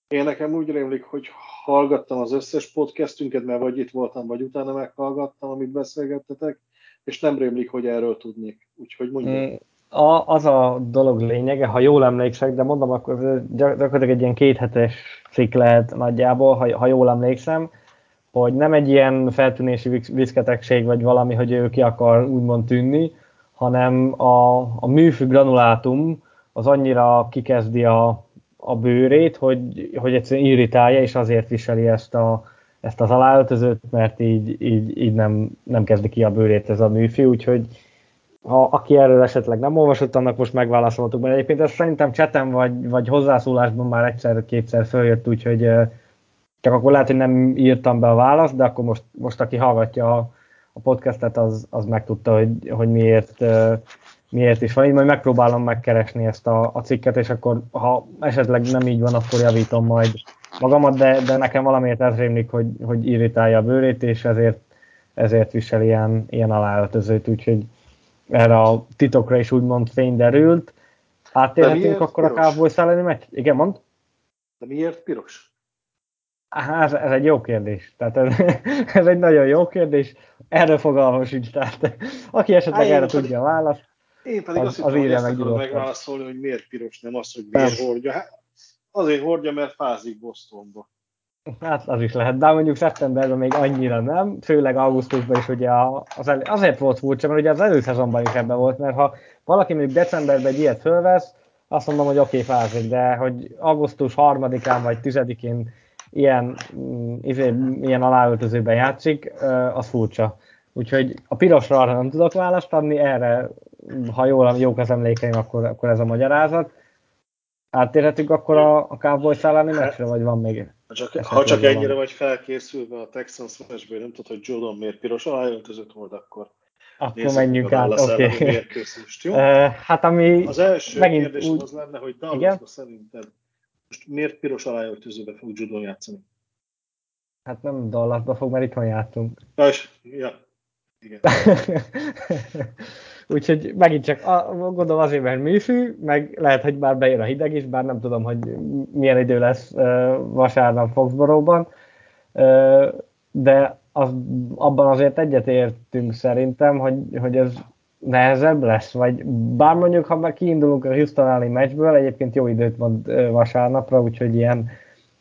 Én 0.09 0.25
nekem 0.25 0.55
úgy 0.55 0.71
rémlik, 0.71 1.03
hogy 1.03 1.27
hallgattam 1.65 2.19
az 2.19 2.33
összes 2.33 2.73
podcastünket, 2.73 3.45
mert 3.45 3.61
vagy 3.61 3.79
itt 3.79 3.91
voltam, 3.91 4.27
vagy 4.27 4.43
utána 4.43 4.73
meghallgattam, 4.73 5.51
amit 5.51 5.69
beszélgettetek, 5.69 6.61
és 7.05 7.21
nem 7.21 7.39
rémlik, 7.39 7.71
hogy 7.71 7.87
erről 7.87 8.17
tudnék. 8.17 8.69
Úgyhogy 8.77 9.11
mondjuk. 9.11 9.61
A, 9.89 10.27
az 10.27 10.45
a 10.45 10.79
dolog 10.87 11.21
lényege, 11.21 11.67
ha 11.67 11.81
jól 11.81 12.05
emlékszek, 12.05 12.55
de 12.55 12.63
mondom, 12.63 12.91
akkor 12.91 13.45
gyakorlatilag 13.51 14.11
egy 14.11 14.21
ilyen 14.21 14.35
kéthetes 14.35 14.95
cikk 15.31 15.55
lehet 15.55 15.97
nagyjából, 15.97 16.55
ha, 16.55 16.79
ha 16.79 16.87
jól 16.87 17.11
emlékszem, 17.11 17.71
hogy 18.33 18.55
nem 18.55 18.73
egy 18.73 18.89
ilyen 18.89 19.31
feltűnési 19.31 20.01
viszketegség, 20.13 20.85
vagy 20.85 21.03
valami, 21.03 21.35
hogy 21.35 21.53
ő 21.53 21.71
ki 21.71 21.83
akar 21.83 22.25
úgymond 22.25 22.65
tűnni, 22.65 23.11
hanem 23.55 24.21
a, 24.21 24.61
a 24.61 24.87
műfű 24.87 25.27
granulátum 25.27 26.23
az 26.53 26.67
annyira 26.67 27.29
kikezdi 27.31 27.85
a, 27.85 28.25
a 28.57 28.77
bőrét, 28.77 29.37
hogy, 29.37 29.91
hogy 29.97 30.15
egyszerűen 30.15 30.47
irritálja, 30.47 31.01
és 31.01 31.15
azért 31.15 31.49
viseli 31.49 31.89
ezt, 31.89 32.15
a, 32.15 32.45
ezt 32.81 33.01
az 33.01 33.11
aláöltözőt, 33.11 33.81
mert 33.91 34.21
így, 34.21 34.63
így, 34.63 34.99
így 34.99 35.15
nem, 35.15 35.51
nem 35.63 35.85
kezdi 35.85 36.09
ki 36.09 36.25
a 36.25 36.31
bőrét 36.31 36.71
ez 36.71 36.81
a 36.81 36.89
műfi, 36.89 37.25
úgyhogy 37.25 37.67
ha 38.43 38.63
aki 38.63 38.97
erről 38.97 39.23
esetleg 39.23 39.59
nem 39.59 39.77
olvasott, 39.77 40.17
annak 40.17 40.37
most 40.37 40.53
megválaszoltuk, 40.53 41.21
mert 41.21 41.35
egyébként 41.35 41.61
ez 41.61 41.71
szerintem 41.71 42.13
csetem 42.13 42.51
vagy, 42.51 42.89
vagy 42.89 43.09
hozzászólásban 43.09 43.89
már 43.89 44.05
egyszer-kétszer 44.05 44.87
följött, 44.87 45.29
úgyhogy 45.29 45.69
csak 46.61 46.73
akkor 46.73 46.93
lehet, 46.93 47.07
hogy 47.07 47.17
nem 47.17 47.57
írtam 47.57 48.01
be 48.01 48.11
a 48.11 48.15
választ, 48.15 48.57
de 48.57 48.65
akkor 48.65 48.85
most, 48.85 49.03
most 49.11 49.41
aki 49.41 49.57
hallgatja 49.57 50.17
a, 50.17 50.31
a 50.73 50.81
podcastet, 50.81 51.37
az, 51.37 51.67
az 51.71 51.85
megtudta, 51.85 52.37
hogy, 52.37 52.71
hogy 52.71 52.89
miért, 52.89 53.45
miért 54.31 54.63
is 54.63 54.73
van. 54.73 54.85
Így 54.85 54.93
majd 54.93 55.07
megpróbálom 55.07 55.63
megkeresni 55.63 56.27
ezt 56.27 56.47
a, 56.47 56.71
a 56.75 56.81
cikket, 56.81 57.17
és 57.17 57.31
akkor 57.31 57.63
ha 57.71 58.07
esetleg 58.21 58.71
nem 58.71 58.87
így 58.87 59.01
van, 59.01 59.15
akkor 59.15 59.41
javítom 59.41 59.87
majd 59.87 60.13
magamat, 60.61 60.97
de, 60.97 61.21
de 61.21 61.37
nekem 61.37 61.65
valamiért 61.65 62.01
ez 62.01 62.17
rémlik, 62.17 62.51
hogy, 62.51 62.67
hogy 62.85 63.07
irritálja 63.07 63.59
a 63.59 63.63
bőrét, 63.63 64.03
és 64.03 64.25
ezért, 64.25 64.59
ezért 65.15 65.53
visel 65.53 65.83
ilyen, 65.83 66.27
ilyen 66.31 66.51
aláöltözőt, 66.51 67.29
úgyhogy 67.29 67.65
erre 68.29 68.61
a 68.61 68.87
titokra 68.97 69.39
is 69.39 69.53
úgymond 69.53 69.89
fény 69.89 70.17
derült. 70.17 70.73
Áttérhetünk 71.33 72.01
akkor 72.01 72.25
piros? 72.25 72.39
a 72.39 72.43
Cowboys 72.43 72.79
elleni 72.79 73.03
meccs? 73.03 73.23
Igen, 73.31 73.57
mond? 73.57 73.81
De 74.59 74.67
miért 74.67 75.03
piros? 75.03 75.50
Á, 76.51 76.83
ez, 76.85 76.93
egy 76.93 77.25
jó 77.25 77.41
kérdés. 77.41 77.95
Tehát 77.97 78.17
ez, 78.17 78.35
ez 79.01 79.07
egy 79.07 79.19
nagyon 79.19 79.47
jó 79.47 79.69
kérdés. 79.69 80.15
Erre 80.49 80.79
fogalmam 80.79 81.25
sincs. 81.25 81.51
Tehát 81.51 81.97
aki 82.31 82.55
esetleg 82.55 82.91
Á, 82.91 82.95
erre 82.95 83.07
tudja 83.07 83.41
a 83.41 83.43
választ, 83.43 83.89
én 84.23 84.45
pedig 84.45 84.63
az, 84.63 84.67
azt 84.67 84.77
hittem, 84.77 85.01
hogy 85.01 85.11
ezt 85.11 85.57
megválaszolni, 85.57 86.25
hogy 86.25 86.41
miért 86.41 86.69
piros, 86.69 87.01
nem 87.01 87.15
az, 87.15 87.35
hogy 87.35 87.45
miért 87.51 87.79
hordja. 87.79 88.13
Hát, 88.13 88.39
azért 88.91 89.23
hordja, 89.23 89.53
mert 89.53 89.75
fázik 89.75 90.19
Bostonba. 90.19 90.91
Hát 91.61 91.89
az 91.89 92.03
is 92.03 92.13
lehet, 92.13 92.39
de 92.39 92.53
mondjuk 92.53 92.77
szeptemberben 92.77 93.39
még 93.39 93.55
annyira 93.55 94.01
nem, 94.01 94.41
főleg 94.41 94.77
augusztusban 94.77 95.39
is 95.39 95.49
ugye 95.49 95.71
az 96.17 96.29
elő, 96.29 96.43
azért 96.45 96.79
volt 96.79 96.99
furcsa, 96.99 97.29
mert 97.29 97.41
ugye 97.41 97.51
az 97.51 97.61
előszezonban 97.61 98.23
is 98.23 98.35
ebben 98.35 98.57
volt, 98.57 98.79
mert 98.79 98.95
ha 98.95 99.15
valaki 99.45 99.73
mondjuk 99.73 99.95
decemberben 99.95 100.53
egy 100.53 100.59
ilyet 100.59 100.81
fölvesz, 100.81 101.35
azt 101.69 101.87
mondom, 101.87 102.07
hogy 102.07 102.19
oké, 102.19 102.41
okay, 102.41 102.57
fázik, 102.57 102.91
de 102.91 103.15
hogy 103.15 103.55
augusztus 103.59 104.13
3-án 104.17 104.81
vagy 104.83 104.99
10-én 105.03 105.71
ilyen, 106.11 106.57
mm, 106.77 107.17
izé, 107.23 107.55
ilyen 107.83 108.03
aláöltözőben 108.03 108.75
játszik, 108.75 109.33
az 109.75 109.89
furcsa. 109.89 110.39
Úgyhogy 110.73 111.15
a 111.29 111.35
pirosra 111.35 111.81
arra 111.81 111.93
nem 111.93 112.11
tudok 112.11 112.33
választ 112.33 112.73
adni, 112.73 112.99
erre, 112.99 113.49
ha 114.13 114.27
jól, 114.27 114.57
jók 114.59 114.79
az 114.79 114.91
emlékeim, 114.91 115.33
akkor, 115.35 115.65
akkor 115.65 115.89
ez 115.89 116.01
a 116.01 116.05
magyarázat. 116.05 116.73
Áttérhetünk 117.71 118.31
akkor 118.31 118.57
a, 118.57 118.77
a 118.91 118.97
Cowboys 118.97 119.45
elleni 119.45 119.73
meccsre, 119.73 120.05
vagy 120.05 120.23
van 120.23 120.41
még? 120.41 120.73
Ha 120.87 120.95
csak, 120.95 121.25
ha 121.25 121.45
csak 121.45 121.63
ennyire 121.63 121.89
van. 121.89 121.97
vagy 121.97 122.11
felkészülve 122.11 123.01
a 123.01 123.09
Texans 123.09 123.59
meccsből, 123.69 123.99
nem 123.99 124.13
tudod, 124.13 124.27
hogy 124.27 124.41
Jordan 124.43 124.77
miért 124.77 124.99
piros 124.99 125.27
aláöltözött 125.27 125.93
volt, 125.93 126.13
akkor 126.13 126.51
akkor 126.99 127.33
menjünk 127.35 127.73
át, 127.73 128.01
oké. 128.01 128.25
Okay. 128.25 128.67
Uh, 129.25 129.37
hát 129.73 130.05
ami 130.05 130.45
az 130.47 130.59
első 130.59 130.99
megint 130.99 131.23
kérdés 131.23 131.47
úgy... 131.47 131.63
az 131.63 131.73
lenne, 131.73 131.99
hogy 131.99 132.17
Dallasba 132.19 132.67
szerinted 132.67 133.25
most 133.91 134.09
miért 134.09 134.39
piros 134.39 134.67
aláöltözőbe 134.67 135.35
fog 135.35 135.59
Judon 135.59 135.81
játszani? 135.81 136.19
Hát 137.43 137.63
nem 137.63 137.91
Dallasba 137.91 138.35
fog, 138.35 138.53
mert 138.53 138.65
itthon 138.65 138.87
játszunk. 138.87 139.41
Ja, 139.57 139.71
ja. 140.03 140.49
Igen. 140.99 141.21
Úgyhogy 143.29 143.75
megint 143.75 144.05
csak 144.05 144.27
a, 144.27 144.55
gondolom 144.55 145.03
azért, 145.03 145.23
mert 145.23 145.41
műfű, 145.43 145.97
meg 146.01 146.39
lehet, 146.41 146.63
hogy 146.63 146.79
már 146.79 146.99
bejön 146.99 147.21
a 147.21 147.25
hideg 147.25 147.55
is, 147.55 147.65
bár 147.65 147.85
nem 147.85 148.01
tudom, 148.01 148.23
hogy 148.23 148.39
milyen 148.93 149.19
idő 149.19 149.39
lesz 149.39 149.71
uh, 149.71 149.83
vasárnap 150.19 150.93
Foxboróban, 150.93 151.69
uh, 152.33 152.95
de 153.31 153.79
az, 153.93 154.15
abban 154.55 154.87
azért 154.87 155.19
egyetértünk 155.19 156.13
szerintem, 156.13 156.79
hogy, 156.79 156.95
hogy 157.21 157.37
ez 157.37 157.55
nehezebb 158.01 158.63
lesz, 158.63 158.93
vagy 158.93 159.25
bár 159.25 159.75
mondjuk, 159.75 160.07
ha 160.07 160.17
már 160.17 160.33
kiindulunk 160.33 160.85
a 160.85 160.95
Houston 160.95 161.29
elleni 161.29 161.49
meccsből, 161.49 161.95
egyébként 161.95 162.35
jó 162.35 162.47
időt 162.47 162.77
van 162.77 163.03
vasárnapra, 163.31 164.01
úgyhogy 164.01 164.35
ilyen 164.35 164.69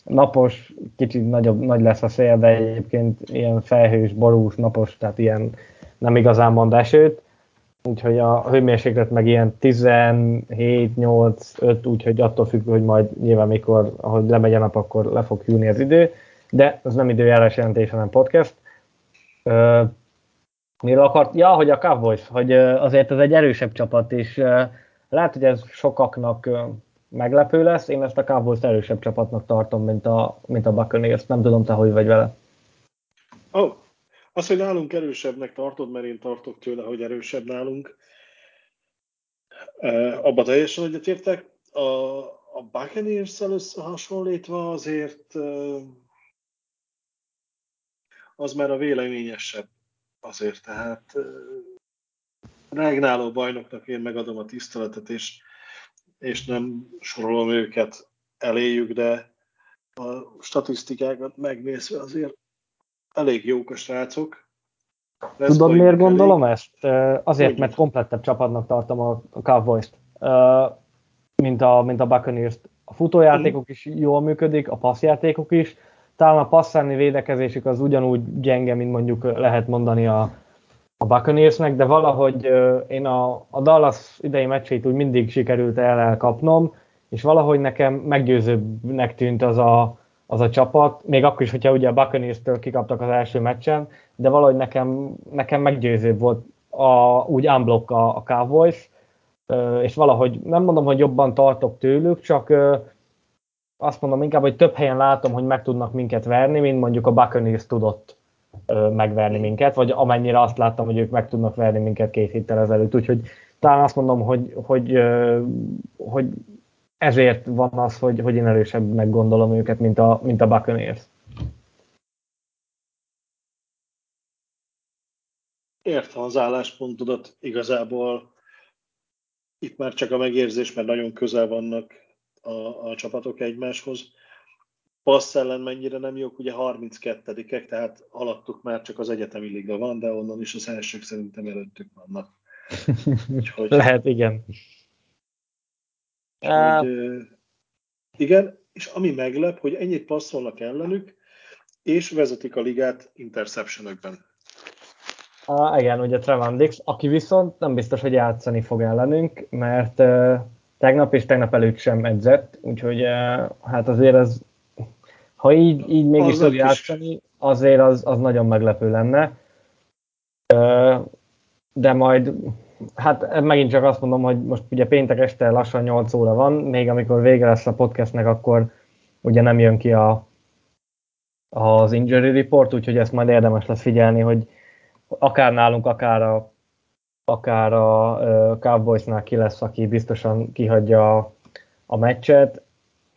napos, 0.03 0.73
kicsit 0.97 1.29
nagyobb, 1.29 1.59
nagy 1.59 1.81
lesz 1.81 2.03
a 2.03 2.07
szél, 2.07 2.37
de 2.37 2.47
egyébként 2.47 3.19
ilyen 3.25 3.61
felhős, 3.61 4.13
borús, 4.13 4.55
napos, 4.55 4.97
tehát 4.97 5.17
ilyen 5.17 5.49
nem 5.97 6.15
igazán 6.15 6.51
mond 6.51 6.73
esőt, 6.73 7.21
úgyhogy 7.83 8.19
a 8.19 8.49
hőmérséklet 8.49 9.09
meg 9.09 9.27
ilyen 9.27 9.57
17, 9.59 10.95
8, 10.95 11.61
5, 11.61 11.85
úgyhogy 11.85 12.21
attól 12.21 12.45
függ, 12.45 12.67
hogy 12.67 12.83
majd 12.83 13.21
nyilván 13.21 13.47
mikor, 13.47 13.93
ahogy 13.97 14.29
lemegy 14.29 14.53
a 14.53 14.59
nap, 14.59 14.75
akkor 14.75 15.05
le 15.05 15.21
fog 15.21 15.41
hűlni 15.41 15.67
az 15.67 15.79
idő, 15.79 16.11
de 16.49 16.79
ez 16.83 16.95
nem 16.95 17.09
időjárás 17.09 17.57
jelentés, 17.57 17.89
hanem 17.89 18.09
podcast. 18.09 18.53
Miről 20.81 21.03
akart? 21.03 21.35
Ja, 21.35 21.49
hogy 21.49 21.69
a 21.69 21.77
Cowboys, 21.77 22.27
hogy 22.27 22.51
azért 22.53 23.11
ez 23.11 23.17
egy 23.17 23.33
erősebb 23.33 23.71
csapat, 23.71 24.11
és 24.11 24.35
lehet, 25.09 25.33
hogy 25.33 25.43
ez 25.43 25.69
sokaknak 25.69 26.49
meglepő 27.09 27.63
lesz, 27.63 27.87
én 27.87 28.03
ezt 28.03 28.17
a 28.17 28.23
Cowboys 28.23 28.61
erősebb 28.61 28.99
csapatnak 28.99 29.45
tartom, 29.45 29.83
mint 29.83 30.05
a, 30.05 30.39
mint 30.45 30.65
a 30.65 30.73
Buccaneers. 30.73 31.25
Nem 31.25 31.41
tudom, 31.41 31.63
te 31.63 31.73
hogy 31.73 31.91
vagy 31.91 32.05
vele. 32.05 32.35
Oh, 33.51 33.75
az, 34.33 34.47
hogy 34.47 34.57
nálunk 34.57 34.93
erősebbnek 34.93 35.53
tartod, 35.53 35.91
mert 35.91 36.05
én 36.05 36.19
tartok 36.19 36.59
tőle, 36.59 36.83
hogy 36.83 37.01
erősebb 37.01 37.43
nálunk. 37.45 37.97
Uh, 39.77 40.25
abba 40.25 40.43
teljesen 40.43 40.83
egyetértek. 40.83 41.45
A, 41.71 41.81
a 42.53 42.63
Buccaneers-szel 42.71 43.51
összehasonlítva 43.51 44.71
azért 44.71 45.35
az 48.35 48.53
már 48.53 48.71
a 48.71 48.77
véleményesebb 48.77 49.67
azért, 50.19 50.63
tehát 50.63 51.13
regnáló 52.69 53.31
bajnoknak 53.31 53.87
én 53.87 53.99
megadom 53.99 54.37
a 54.37 54.45
tiszteletet, 54.45 55.09
és, 55.09 55.41
és 56.17 56.45
nem 56.45 56.89
sorolom 56.99 57.49
őket 57.49 58.09
eléjük, 58.37 58.91
de 58.91 59.33
a 59.93 60.03
statisztikákat 60.39 61.37
megnézve 61.37 61.99
azért 61.99 62.33
elég 63.13 63.45
jók 63.45 63.69
a 63.69 63.75
srácok. 63.75 64.47
Lesz 65.37 65.57
Tudod, 65.57 65.71
miért 65.71 65.97
gondolom 65.97 66.43
elég? 66.43 66.53
ezt? 66.53 66.83
Azért, 67.23 67.57
mert 67.57 67.75
komplettebb 67.75 68.21
csapatnak 68.21 68.67
tartom 68.67 68.99
a, 68.99 69.21
Cowboys-t, 69.41 69.93
mint 71.35 71.61
a, 71.61 71.81
mint 71.81 71.99
a 71.99 72.07
Buccaneers-t. 72.07 72.69
A 72.83 72.93
futójátékok 72.93 73.69
is 73.69 73.85
jól 73.85 74.21
működik, 74.21 74.69
a 74.69 74.77
passzjátékok 74.77 75.51
is. 75.51 75.75
Talán 76.19 76.37
a 76.37 76.47
passzáni 76.47 76.95
védekezésük 76.95 77.65
az 77.65 77.79
ugyanúgy 77.79 78.39
gyenge, 78.41 78.73
mint 78.73 78.91
mondjuk 78.91 79.37
lehet 79.37 79.67
mondani 79.67 80.07
a, 80.07 80.29
a 80.97 81.05
Buccaneersnek, 81.05 81.75
de 81.75 81.85
valahogy 81.85 82.49
én 82.87 83.05
a, 83.05 83.45
a 83.49 83.61
Dallas 83.61 84.17
idei 84.21 84.45
meccsét 84.45 84.85
úgy 84.85 84.93
mindig 84.93 85.29
sikerült 85.29 85.77
el 85.77 85.99
elkapnom, 85.99 86.73
és 87.09 87.21
valahogy 87.21 87.59
nekem 87.59 87.93
meggyőzőbbnek 87.93 89.15
tűnt 89.15 89.41
az 89.41 89.57
a, 89.57 89.97
az 90.25 90.41
a 90.41 90.49
csapat, 90.49 91.07
még 91.07 91.23
akkor 91.23 91.41
is, 91.41 91.51
hogyha 91.51 91.71
ugye 91.71 91.87
a 91.87 91.93
Buccaneers-től 91.93 92.59
kikaptak 92.59 93.01
az 93.01 93.09
első 93.09 93.39
meccsen, 93.39 93.87
de 94.15 94.29
valahogy 94.29 94.55
nekem, 94.55 95.13
nekem 95.31 95.61
meggyőzőbb 95.61 96.19
volt 96.19 96.45
a, 96.69 97.23
úgy 97.27 97.47
unblock 97.47 97.91
a, 97.91 98.15
a 98.15 98.23
Cowboys, 98.25 98.89
és 99.81 99.95
valahogy 99.95 100.39
nem 100.39 100.63
mondom, 100.63 100.85
hogy 100.85 100.99
jobban 100.99 101.33
tartok 101.33 101.77
tőlük, 101.77 102.21
csak 102.21 102.53
azt 103.81 104.01
mondom 104.01 104.23
inkább, 104.23 104.41
hogy 104.41 104.55
több 104.55 104.73
helyen 104.73 104.97
látom, 104.97 105.31
hogy 105.31 105.45
meg 105.45 105.63
tudnak 105.63 105.93
minket 105.93 106.25
verni, 106.25 106.59
mint 106.59 106.79
mondjuk 106.79 107.07
a 107.07 107.13
Buccaneers 107.13 107.65
tudott 107.65 108.17
megverni 108.91 109.39
minket, 109.39 109.75
vagy 109.75 109.91
amennyire 109.91 110.41
azt 110.41 110.57
láttam, 110.57 110.85
hogy 110.85 110.97
ők 110.97 111.09
meg 111.09 111.29
tudnak 111.29 111.55
verni 111.55 111.79
minket 111.79 112.11
két 112.11 112.31
héttel 112.31 112.59
ezelőtt. 112.59 112.95
Úgyhogy 112.95 113.27
talán 113.59 113.83
azt 113.83 113.95
mondom, 113.95 114.21
hogy, 114.21 114.53
hogy, 114.55 114.99
hogy 115.97 116.27
ezért 116.97 117.45
van 117.45 117.73
az, 117.73 117.99
hogy, 117.99 118.19
hogy 118.19 118.35
én 118.35 118.47
erősebbnek 118.47 119.09
gondolom 119.09 119.53
őket, 119.53 119.79
mint 119.79 119.99
a, 119.99 120.19
mint 120.23 120.41
a 120.41 120.47
Buccaneers. 120.47 121.01
Értem 125.81 126.21
az 126.21 126.37
álláspontodat, 126.37 127.35
igazából 127.39 128.31
itt 129.59 129.77
már 129.77 129.93
csak 129.93 130.11
a 130.11 130.17
megérzés, 130.17 130.73
mert 130.73 130.87
nagyon 130.87 131.13
közel 131.13 131.47
vannak 131.47 131.93
a, 132.41 132.89
a 132.89 132.95
csapatok 132.95 133.39
egymáshoz. 133.39 134.11
Passz 135.03 135.35
ellen 135.35 135.61
mennyire 135.61 135.97
nem 135.97 136.17
jók, 136.17 136.39
ugye 136.39 136.51
32-ek, 136.55 137.65
tehát 137.65 138.07
alattuk 138.09 138.63
már 138.63 138.81
csak 138.81 138.99
az 138.99 139.09
egyetemi 139.09 139.47
liga 139.47 139.77
van, 139.77 139.99
de 139.99 140.11
onnan 140.11 140.41
is 140.41 140.55
az 140.55 140.67
elsők 140.67 141.03
szerintem 141.03 141.45
előttük 141.45 141.91
vannak. 141.93 142.29
Úgyhogy... 143.37 143.69
Lehet, 143.69 144.05
igen. 144.05 144.45
Hogy, 146.39 146.87
igen, 148.17 148.59
és 148.73 148.85
ami 148.85 149.11
meglep, 149.11 149.59
hogy 149.59 149.73
ennyit 149.73 150.05
passzolnak 150.05 150.59
ellenük, 150.59 151.15
és 151.83 152.09
vezetik 152.09 152.55
a 152.55 152.61
ligát 152.61 153.11
interceptionökben. 153.13 154.25
Ah, 155.45 155.81
igen, 155.81 155.99
ugye 155.99 156.19
Trevon 156.19 156.57
Dix, 156.57 156.81
aki 156.83 157.07
viszont 157.07 157.59
nem 157.59 157.75
biztos, 157.75 158.01
hogy 158.01 158.13
játszani 158.13 158.61
fog 158.61 158.81
ellenünk, 158.81 159.47
mert 159.49 159.99
uh, 159.99 160.39
tegnap 160.79 161.13
és 161.13 161.25
tegnap 161.25 161.53
előtt 161.53 161.77
sem 161.77 162.05
edzett, 162.05 162.57
úgyhogy 162.61 163.01
uh, 163.01 163.49
hát 163.63 163.87
azért 163.87 164.15
ez, 164.15 164.41
ha 165.35 165.53
így, 165.53 165.89
így 165.89 166.09
mégis 166.09 166.37
tud 166.37 166.53
játszani, 166.53 167.21
azért 167.37 167.79
az, 167.79 168.03
az 168.05 168.19
nagyon 168.19 168.45
meglepő 168.45 168.89
lenne. 168.89 169.37
Uh, 170.53 171.05
de 171.73 171.93
majd 171.93 172.33
Hát 172.95 173.41
megint 173.41 173.71
csak 173.71 173.83
azt 173.83 174.01
mondom, 174.01 174.21
hogy 174.21 174.43
most 174.43 174.63
ugye 174.69 174.87
péntek 174.87 175.19
este 175.19 175.49
lassan 175.49 175.83
8 175.83 176.13
óra 176.13 176.33
van, 176.33 176.53
még 176.53 176.89
amikor 176.89 177.21
vége 177.21 177.45
lesz 177.45 177.67
a 177.67 177.73
podcastnek, 177.73 178.25
akkor 178.25 178.71
ugye 179.21 179.41
nem 179.41 179.59
jön 179.59 179.77
ki 179.77 179.93
a, 179.93 180.27
az 181.49 181.91
injury 181.91 182.31
report, 182.31 182.73
úgyhogy 182.73 182.97
ezt 182.97 183.11
majd 183.11 183.29
érdemes 183.29 183.65
lesz 183.65 183.81
figyelni, 183.81 184.19
hogy 184.19 184.49
akár 185.07 185.53
nálunk, 185.53 185.85
akár 185.85 186.21
a, 186.21 186.51
akár 187.29 187.73
a 187.73 188.17
Cowboysnál 188.59 189.23
ki 189.23 189.35
lesz, 189.35 189.61
aki 189.61 189.87
biztosan 189.87 190.51
kihagyja 190.51 191.17
a, 191.17 191.33
a 191.85 191.97
meccset. 191.97 192.61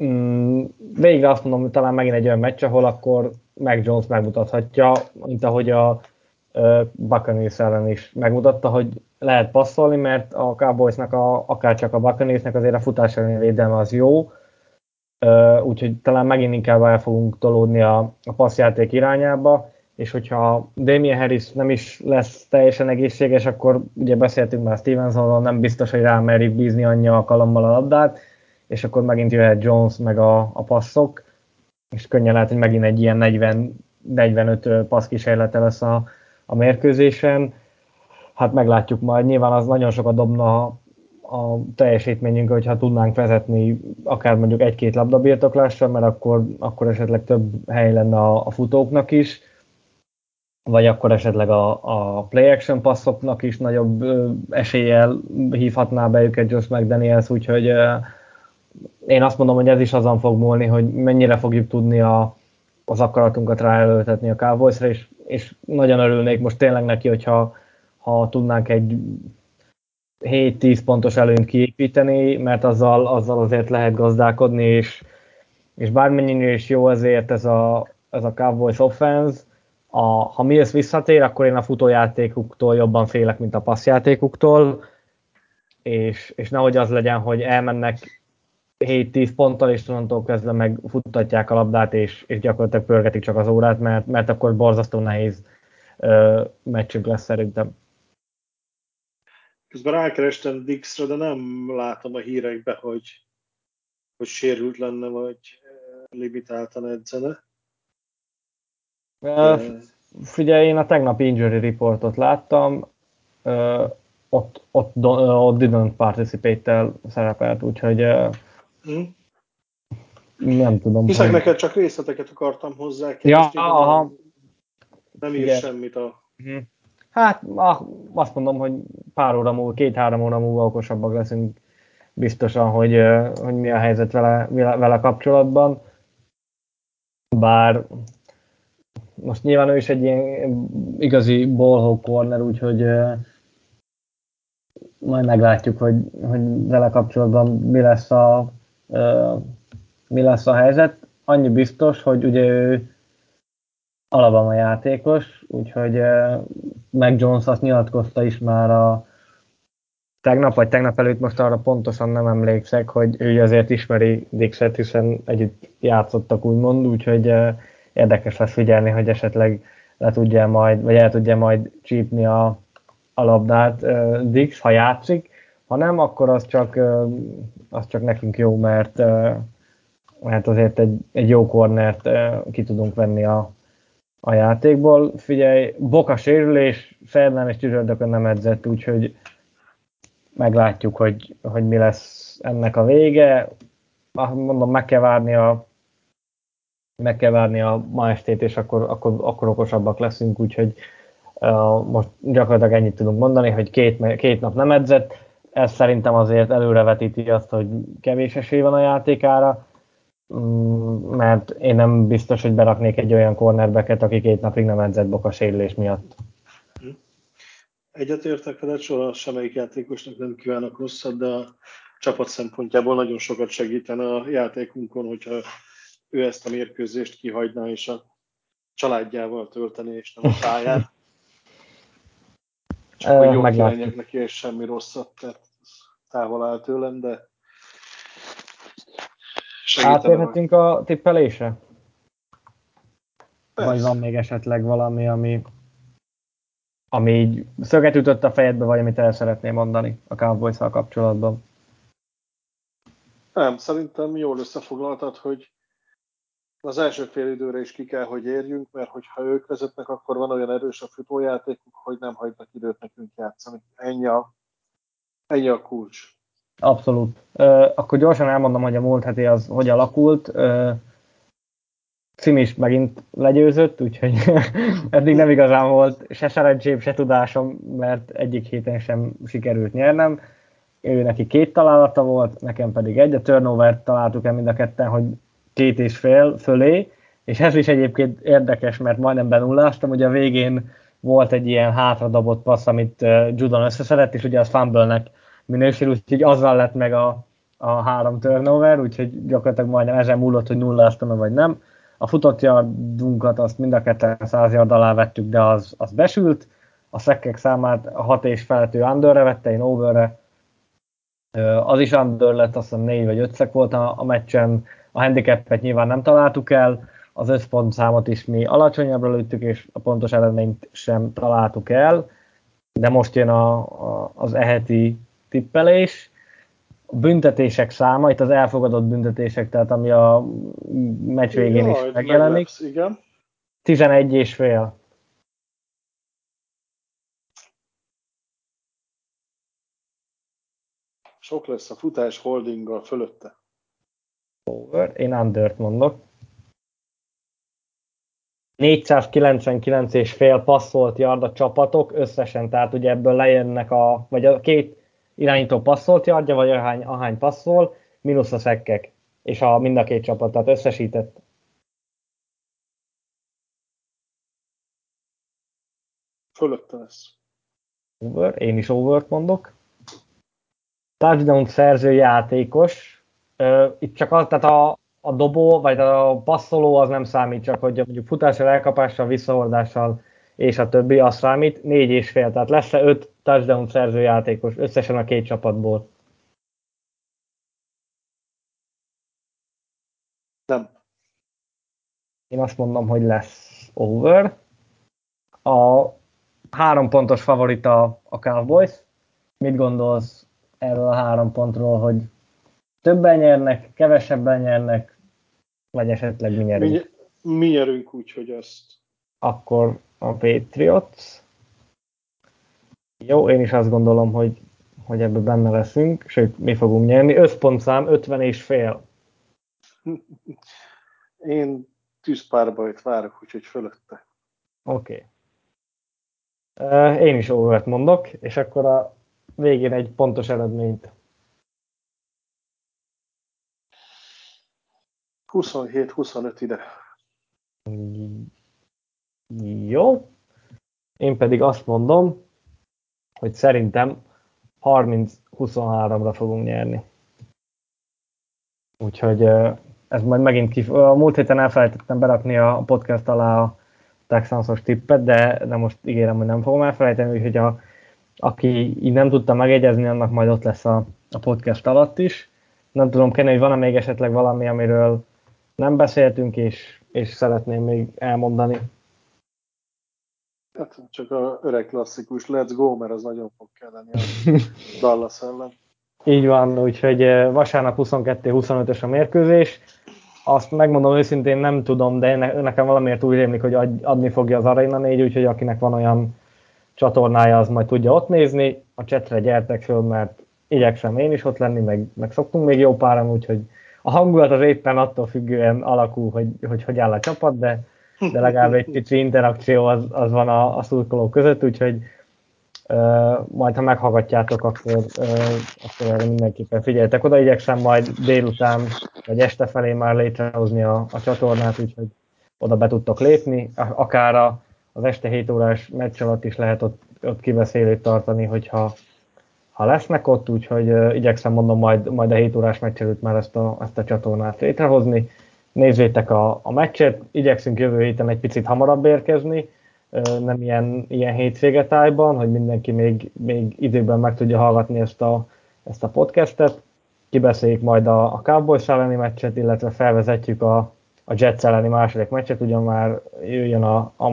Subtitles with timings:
[0.02, 0.64] Mm,
[1.00, 5.44] végre azt mondom, hogy talán megint egy olyan meccs, ahol akkor Mac Jones megmutathatja, mint
[5.44, 6.00] ahogy a
[6.92, 8.88] Buccaneers ellen is megmutatta, hogy
[9.18, 13.76] lehet passzolni, mert a Cowboysnak, a, akár csak a Buccaneersnek azért a futás elleni védelme
[13.76, 14.32] az jó,
[15.62, 21.52] úgyhogy talán megint inkább el fogunk tolódni a, a passzjáték irányába, és hogyha Damien Harris
[21.52, 26.50] nem is lesz teljesen egészséges, akkor ugye beszéltünk már Stevensonról, nem biztos, hogy rá merik
[26.54, 28.18] bízni annyi alkalommal a labdát,
[28.66, 31.24] és akkor megint jöhet Jones meg a, a passzok,
[31.90, 36.04] és könnyen lehet, hogy megint egy ilyen 40, 45 passz kísérlete lesz a,
[36.46, 37.52] a mérkőzésen.
[38.34, 40.64] Hát meglátjuk majd, nyilván az nagyon sokat dobna
[41.22, 47.92] a teljesítményünk, hogyha tudnánk vezetni akár mondjuk egy-két labdabirtoklással, mert akkor, akkor esetleg több hely
[47.92, 49.40] lenne a, a futóknak is,
[50.64, 54.04] vagy akkor esetleg a, a play action passzoknak is nagyobb
[54.50, 57.72] eséllyel hívhatná be őket Josh McDaniels, úgyhogy
[59.06, 62.36] én azt mondom, hogy ez is azon fog múlni, hogy mennyire fogjuk tudni a,
[62.84, 67.54] az akaratunkat ráelőtetni a Cowboysra, és, és nagyon örülnék most tényleg neki, hogyha
[67.98, 68.96] ha tudnánk egy
[70.20, 75.04] 7-10 pontos előnyt kiépíteni, mert azzal, azzal azért lehet gazdálkodni, és,
[75.74, 79.40] és bármennyire is jó ezért ez a, ez a Cowboys offense,
[79.94, 84.84] a, ha Mills visszatér, akkor én a futójátékuktól jobban félek, mint a passzjátékuktól,
[85.82, 88.22] és, és nehogy az legyen, hogy elmennek
[88.78, 93.48] 7-10 ponttal, és onnantól kezdve meg futtatják a labdát, és, és gyakorlatilag pörgetik csak az
[93.48, 95.44] órát, mert, mert akkor borzasztó nehéz
[95.96, 97.76] ö, meccsünk lesz szerintem.
[99.68, 103.24] Közben rákerestem Dixre, de nem látom a hírekbe, hogy,
[104.16, 105.38] hogy sérült lenne, vagy
[106.10, 107.44] limitáltan edzene.
[110.22, 112.86] Figyelj, én a tegnapi injury reportot láttam,
[114.28, 118.04] ott, ott, ott didn't participate-tel szerepelt, úgyhogy
[118.82, 119.14] hmm.
[120.36, 121.06] nem tudom.
[121.06, 121.34] Hiszek hogy...
[121.34, 123.10] neked csak részleteket akartam hozzá.
[123.22, 124.12] Ja, aha.
[125.20, 126.22] Nem ír semmit a...
[126.38, 126.62] Uh-huh.
[127.10, 127.42] Hát
[128.14, 128.72] azt mondom, hogy
[129.14, 131.60] pár óra múlva, két-három óra múlva okosabbak leszünk
[132.12, 132.96] biztosan, hogy,
[133.40, 135.80] hogy mi a helyzet vele, vele kapcsolatban.
[137.36, 137.86] Bár
[139.14, 140.66] most nyilván ő is egy ilyen
[140.98, 142.84] igazi ballhawk corner, úgyhogy
[144.98, 148.52] majd meglátjuk, hogy, hogy vele kapcsolatban mi lesz a,
[150.08, 150.96] mi lesz a helyzet.
[151.24, 152.90] Annyi biztos, hogy ugye ő
[154.08, 156.00] Alabama játékos, úgyhogy
[156.90, 159.06] meg Jones azt nyilatkozta is már a
[160.20, 165.20] tegnap vagy tegnap előtt, most arra pontosan nem emlékszek, hogy ő azért ismeri Dixet, hiszen
[165.24, 167.32] együtt játszottak úgymond, úgyhogy
[167.92, 169.64] érdekes lesz figyelni, hogy esetleg
[169.98, 172.58] le tudja majd, vagy el tudja majd csípni a,
[173.14, 173.86] a labdát
[174.30, 175.30] Dix, ha játszik,
[175.66, 176.78] ha nem, akkor az csak,
[177.68, 178.98] az csak nekünk jó, mert,
[180.22, 182.08] mert azért egy, egy jó kornert
[182.50, 183.50] ki tudunk venni a,
[184.20, 185.12] a játékból.
[185.16, 189.16] Figyelj, Boka sérülés, szerdán és csütörtökön nem edzett, úgyhogy
[190.34, 193.48] meglátjuk, hogy, hogy mi lesz ennek a vége.
[194.12, 195.66] Mondom, meg kell várni a
[196.96, 200.74] meg kell várni a ma estét, és akkor, akkor, akkor okosabbak leszünk, úgyhogy
[201.34, 205.14] uh, most gyakorlatilag ennyit tudunk mondani, hogy két, két nap nem edzett,
[205.52, 207.66] ez szerintem azért előrevetíti azt, hogy
[208.00, 209.66] kevés esély van a játékára,
[210.34, 215.06] Mm, mert én nem biztos, hogy beraknék egy olyan cornerbeket, aki két napig nem edzett
[215.06, 216.14] boka sérülés miatt.
[217.90, 221.56] Egyetértek veled, soha semmelyik játékosnak nem kívánok rosszat, de a
[221.98, 225.34] csapat szempontjából nagyon sokat segítene a játékunkon, hogyha
[226.12, 228.04] ő ezt a mérkőzést kihagyná, és a
[228.74, 230.90] családjával tölteni, és nem a pályán.
[232.96, 233.42] Csak hogy jó
[233.96, 235.40] neki, és semmi rosszat, tehát
[236.10, 237.30] távol áll tőlem, de
[239.82, 241.58] Átérhetünk a tippelésre?
[243.54, 243.70] Persze.
[243.70, 245.42] Vagy van még esetleg valami, ami,
[246.88, 251.44] ami így szöget ütött a fejedbe, vagy amit el szeretném mondani a cowboys kapcsolatban?
[253.32, 255.52] Nem, szerintem jól összefoglaltad, hogy
[256.64, 260.30] az első fél időre is ki kell, hogy érjünk, mert hogyha ők vezetnek, akkor van
[260.30, 263.58] olyan erős a futójátékuk, hogy nem hagynak időt nekünk játszani.
[263.76, 264.34] Ennyi a,
[265.26, 265.98] ennyi a kulcs.
[266.56, 267.16] Abszolút.
[267.74, 270.28] Akkor gyorsan elmondom, hogy a múlt heti az hogy alakult.
[270.28, 270.70] Uh,
[272.16, 274.14] Sim is megint legyőzött, úgyhogy
[274.90, 280.20] eddig nem igazán volt se szerencsém, se tudásom, mert egyik héten sem sikerült nyernem.
[280.80, 283.14] Ő neki két találata volt, nekem pedig egy.
[283.14, 285.04] A turnover találtuk el mind a ketten, hogy
[285.52, 286.90] két és fél fölé,
[287.24, 292.42] és ez is egyébként érdekes, mert majdnem benulláztam, ugye a végén volt egy ilyen hátradobott
[292.42, 293.02] passz, amit
[293.34, 295.02] Judon összeszedett, és ugye az fumble
[295.44, 297.24] minősül, úgyhogy azzal lett meg a,
[297.56, 301.62] a három turnover, úgyhogy gyakorlatilag majdnem ezen múlott, hogy nulláztam vagy nem.
[301.98, 306.48] A futott yardunkat azt mind a ketten 100 yard alá vettük, de az, az besült.
[306.90, 310.18] A szekkek számát a 6 és felető underre vette, én overre.
[311.64, 314.64] Az is under lett, azt hiszem 4 vagy 5 szek volt a, a meccsen.
[314.92, 320.12] A handicapet nyilván nem találtuk el, az összpontszámot is mi alacsonyabbra lőttük, és a pontos
[320.12, 322.10] eredményt sem találtuk el.
[322.72, 324.96] De most jön a, a, az eheti
[325.28, 326.10] tippelés
[326.86, 330.26] a büntetések száma, itt az elfogadott büntetések, tehát ami a
[331.06, 332.32] meccs végén Jaj, is megjelenik.
[332.32, 332.98] Meglepsz, igen.
[333.62, 334.80] 11 és fél.
[341.18, 343.41] Sok lesz a futás holdinggal fölötte.
[344.44, 345.00] Over.
[345.00, 346.10] Én undert mondok.
[348.56, 354.40] 499 és fél passzolt yard a csapatok összesen, tehát ugye ebből lejönnek a, vagy a
[354.40, 354.76] két
[355.14, 360.04] irányító passzolt yardja, vagy ahány, ahány passzol, mínusz a szekkek, és a mind a két
[360.04, 361.20] csapat, tehát összesített.
[366.38, 367.14] Fölötte lesz.
[367.98, 369.52] Over, én is over mondok.
[370.96, 373.01] Touchdown szerző játékos.
[373.78, 377.76] Itt csak az, tehát a, a dobó, vagy a passzoló az nem számít, csak hogy
[377.76, 380.00] mondjuk futással, elkapással, visszahordással
[380.36, 381.62] és a többi, az számít.
[381.62, 385.88] Négy és fél, tehát lesz-e öt touchdown szerző játékos összesen a két csapatból?
[390.46, 390.68] Nem.
[392.28, 394.36] Én azt mondom, hogy lesz over.
[395.42, 395.86] A
[396.50, 398.82] három pontos favorita a Cowboys.
[399.36, 400.26] Mit gondolsz
[400.58, 402.02] erről a három pontról, hogy
[402.82, 404.98] többen nyernek, kevesebben nyernek,
[405.70, 406.90] vagy esetleg mi nyerünk?
[407.22, 408.72] Mi, mi nyerünk úgy, hogy azt.
[409.18, 411.22] Akkor a Patriots.
[413.04, 414.40] Jó, én is azt gondolom, hogy,
[414.84, 417.16] hogy ebben benne leszünk, sőt, mi fogunk nyerni.
[417.16, 418.82] Összpontszám 50 és fél.
[421.18, 421.68] Én
[422.00, 424.06] tűzpárbajt várok, úgyhogy fölötte.
[424.62, 425.06] Oké.
[426.54, 427.06] Okay.
[427.08, 428.96] Én is overt mondok, és akkor a
[429.34, 430.92] végén egy pontos eredményt.
[435.32, 436.58] 27-25 ide.
[439.68, 440.10] Jó.
[440.98, 442.22] Én pedig azt mondom,
[443.20, 444.02] hogy szerintem
[444.62, 446.82] 30-23-ra fogunk nyerni.
[448.78, 449.22] Úgyhogy
[449.88, 450.70] ez majd megint kif...
[450.70, 453.58] A múlt héten elfelejtettem berakni a podcast alá a
[454.06, 457.60] Texansos tippet, de, de most ígérem, hogy nem fogom elfelejteni, úgyhogy a,
[458.16, 458.48] aki
[458.84, 462.30] így nem tudta megegyezni, annak majd ott lesz a, a podcast alatt is.
[462.72, 465.04] Nem tudom, Kenny, hogy van-e még esetleg valami, amiről
[465.54, 468.58] nem beszéltünk, és, és szeretném még elmondani.
[470.58, 474.00] Hát csak a öreg klasszikus let's go, mert az nagyon fog kelleni a
[474.80, 475.52] Dallas ellen.
[476.04, 476.98] Így van, úgyhogy
[477.32, 479.60] vasárnap 22-25-ös a mérkőzés.
[480.24, 484.78] Azt megmondom őszintén nem tudom, de nekem valamiért úgy rémlik, hogy adni fogja az Arena
[484.78, 486.16] 4, úgyhogy akinek van olyan
[486.74, 488.64] csatornája, az majd tudja ott nézni.
[488.74, 492.76] A csetre gyertek föl, mert igyekszem én is ott lenni, meg, meg szoktunk még jó
[492.76, 493.40] páran, úgyhogy
[493.82, 497.60] a hangulat az éppen attól függően alakul, hogy hogy, hogy áll a csapat, de
[498.10, 501.82] de legalább egy kicsi interakció az, az van a, a szurkolók között, úgyhogy
[502.68, 505.08] uh, majd ha meghallgatjátok, akkor, uh,
[505.62, 508.60] akkor erre mindenképpen figyeljetek oda, igyekszem majd délután
[509.06, 511.86] vagy este felé már létrehozni a, a csatornát, úgyhogy
[512.38, 516.82] oda be tudtok lépni, akár a, az este 7 órás meccs alatt is lehet ott,
[517.02, 518.74] ott kibeszélőt tartani, hogyha
[519.52, 523.16] ha lesznek ott, úgyhogy uh, igyekszem mondom majd, majd a 7 órás meccs előtt már
[523.16, 525.08] ezt a, ezt a csatornát létrehozni
[525.52, 529.48] nézzétek a, a meccset, igyekszünk jövő héten egy picit hamarabb érkezni,
[530.24, 535.26] nem ilyen, ilyen hétvégetájban, hogy mindenki még, még időben meg tudja hallgatni ezt a,
[535.64, 536.60] ezt a podcastet.
[537.10, 540.72] Kibeszéljük majd a, a Cowboys elleni meccset, illetve felvezetjük a,
[541.04, 544.08] a Jets elleni második meccset, ugyan már jöjjön a, a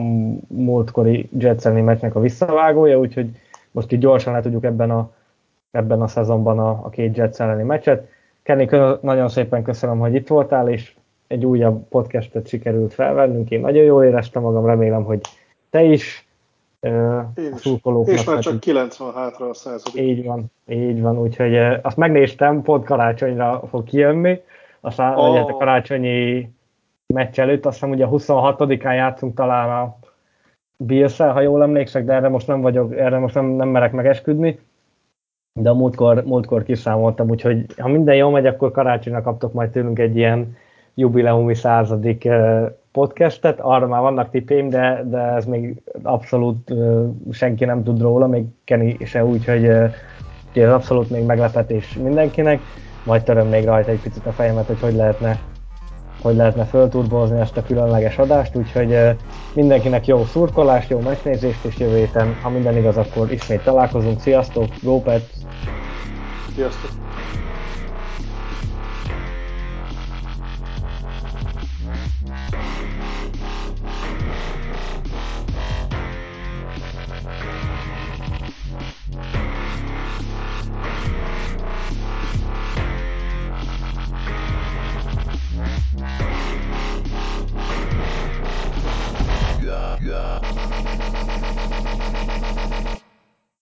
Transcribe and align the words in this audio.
múltkori 0.46 1.28
Jets 1.38 1.66
elleni 1.66 1.82
meccsnek 1.82 2.14
a 2.14 2.20
visszavágója, 2.20 2.98
úgyhogy 2.98 3.30
most 3.70 3.92
így 3.92 3.98
gyorsan 3.98 4.32
le 4.32 4.40
tudjuk 4.40 4.64
ebben 4.64 4.90
a, 4.90 5.10
ebben 5.70 6.02
a 6.02 6.08
szezonban 6.08 6.58
a, 6.58 6.70
a 6.70 6.88
két 6.88 7.16
Jets 7.16 7.40
elleni 7.40 7.62
meccset. 7.62 8.08
Kenny, 8.42 8.68
nagyon 9.00 9.28
szépen 9.28 9.62
köszönöm, 9.62 9.98
hogy 9.98 10.14
itt 10.14 10.28
voltál, 10.28 10.68
és 10.68 10.94
egy 11.26 11.44
újabb 11.44 11.88
podcastet 11.88 12.48
sikerült 12.48 12.94
felvennünk. 12.94 13.50
Én 13.50 13.60
nagyon 13.60 13.84
jól 13.84 14.04
éreztem 14.04 14.42
magam, 14.42 14.66
remélem, 14.66 15.04
hogy 15.04 15.20
te 15.70 15.82
is. 15.82 16.28
Én 17.34 17.54
is. 17.54 17.62
És 18.06 18.24
már 18.24 18.38
csak 18.38 18.60
90 18.60 19.12
hátra 19.14 19.48
a 19.48 19.54
századik. 19.54 20.02
Így 20.02 20.24
van, 20.24 20.44
így 20.68 21.00
van, 21.00 21.18
úgyhogy 21.18 21.56
azt 21.82 21.96
megnéztem, 21.96 22.62
pont 22.62 22.84
karácsonyra 22.84 23.62
fog 23.68 23.84
kijönni, 23.84 24.40
aztán 24.80 25.16
oh. 25.16 25.50
a 25.50 25.56
karácsonyi 25.56 26.50
meccs 27.06 27.40
előtt, 27.40 27.66
azt 27.66 27.74
hiszem 27.74 27.90
ugye 27.90 28.06
26-án 28.10 28.94
játszunk 28.94 29.34
talán 29.34 29.70
a 29.70 29.98
bills 30.76 31.16
ha 31.16 31.40
jól 31.40 31.62
emlékszek, 31.62 32.04
de 32.04 32.12
erre 32.12 32.28
most 32.28 32.46
nem 32.46 32.60
vagyok, 32.60 32.96
erre 32.96 33.18
most 33.18 33.34
nem, 33.34 33.46
nem 33.46 33.68
merek 33.68 33.92
megesküdni, 33.92 34.58
de 35.52 35.70
a 35.70 35.74
múltkor, 35.74 36.24
múltkor 36.24 36.62
kiszámoltam, 36.62 37.28
úgyhogy 37.28 37.64
ha 37.78 37.88
minden 37.88 38.14
jól 38.14 38.30
megy, 38.30 38.46
akkor 38.46 38.70
karácsonyra 38.70 39.22
kaptok 39.22 39.52
majd 39.52 39.70
tőlünk 39.70 39.98
egy 39.98 40.16
ilyen 40.16 40.56
jubileumi 40.94 41.54
századik 41.54 42.28
podcastet, 42.92 43.60
arra 43.60 43.86
már 43.86 44.00
vannak 44.00 44.30
tippém, 44.30 44.68
de, 44.68 45.04
de 45.08 45.18
ez 45.18 45.44
még 45.44 45.82
abszolút 46.02 46.74
senki 47.30 47.64
nem 47.64 47.82
tud 47.82 48.00
róla, 48.00 48.26
még 48.26 48.44
Kenny 48.64 48.96
se 49.04 49.24
úgy, 49.24 49.44
hogy 49.44 49.64
ez 50.52 50.72
abszolút 50.72 51.10
még 51.10 51.24
meglepetés 51.24 51.96
mindenkinek, 51.96 52.60
majd 53.06 53.22
töröm 53.22 53.48
még 53.48 53.64
rajta 53.64 53.90
egy 53.90 54.00
picit 54.00 54.26
a 54.26 54.32
fejemet, 54.32 54.66
hogy 54.66 54.80
hogy 54.80 54.94
lehetne 54.94 55.38
hogy 56.22 56.36
lehetne 56.36 56.64
fölturbozni 56.64 57.40
ezt 57.40 57.56
a 57.56 57.62
különleges 57.62 58.18
adást, 58.18 58.56
úgyhogy 58.56 58.98
mindenkinek 59.54 60.06
jó 60.06 60.24
szurkolást, 60.24 60.90
jó 60.90 61.00
megnézést, 61.00 61.64
és 61.64 61.78
jövő 61.78 61.96
héten, 61.96 62.36
ha 62.42 62.50
minden 62.50 62.76
igaz, 62.76 62.96
akkor 62.96 63.32
ismét 63.32 63.62
találkozunk. 63.62 64.20
Sziasztok, 64.20 64.66
GoPet! 64.82 65.30
Sziasztok! 66.54 67.09
Manga. 90.10 90.89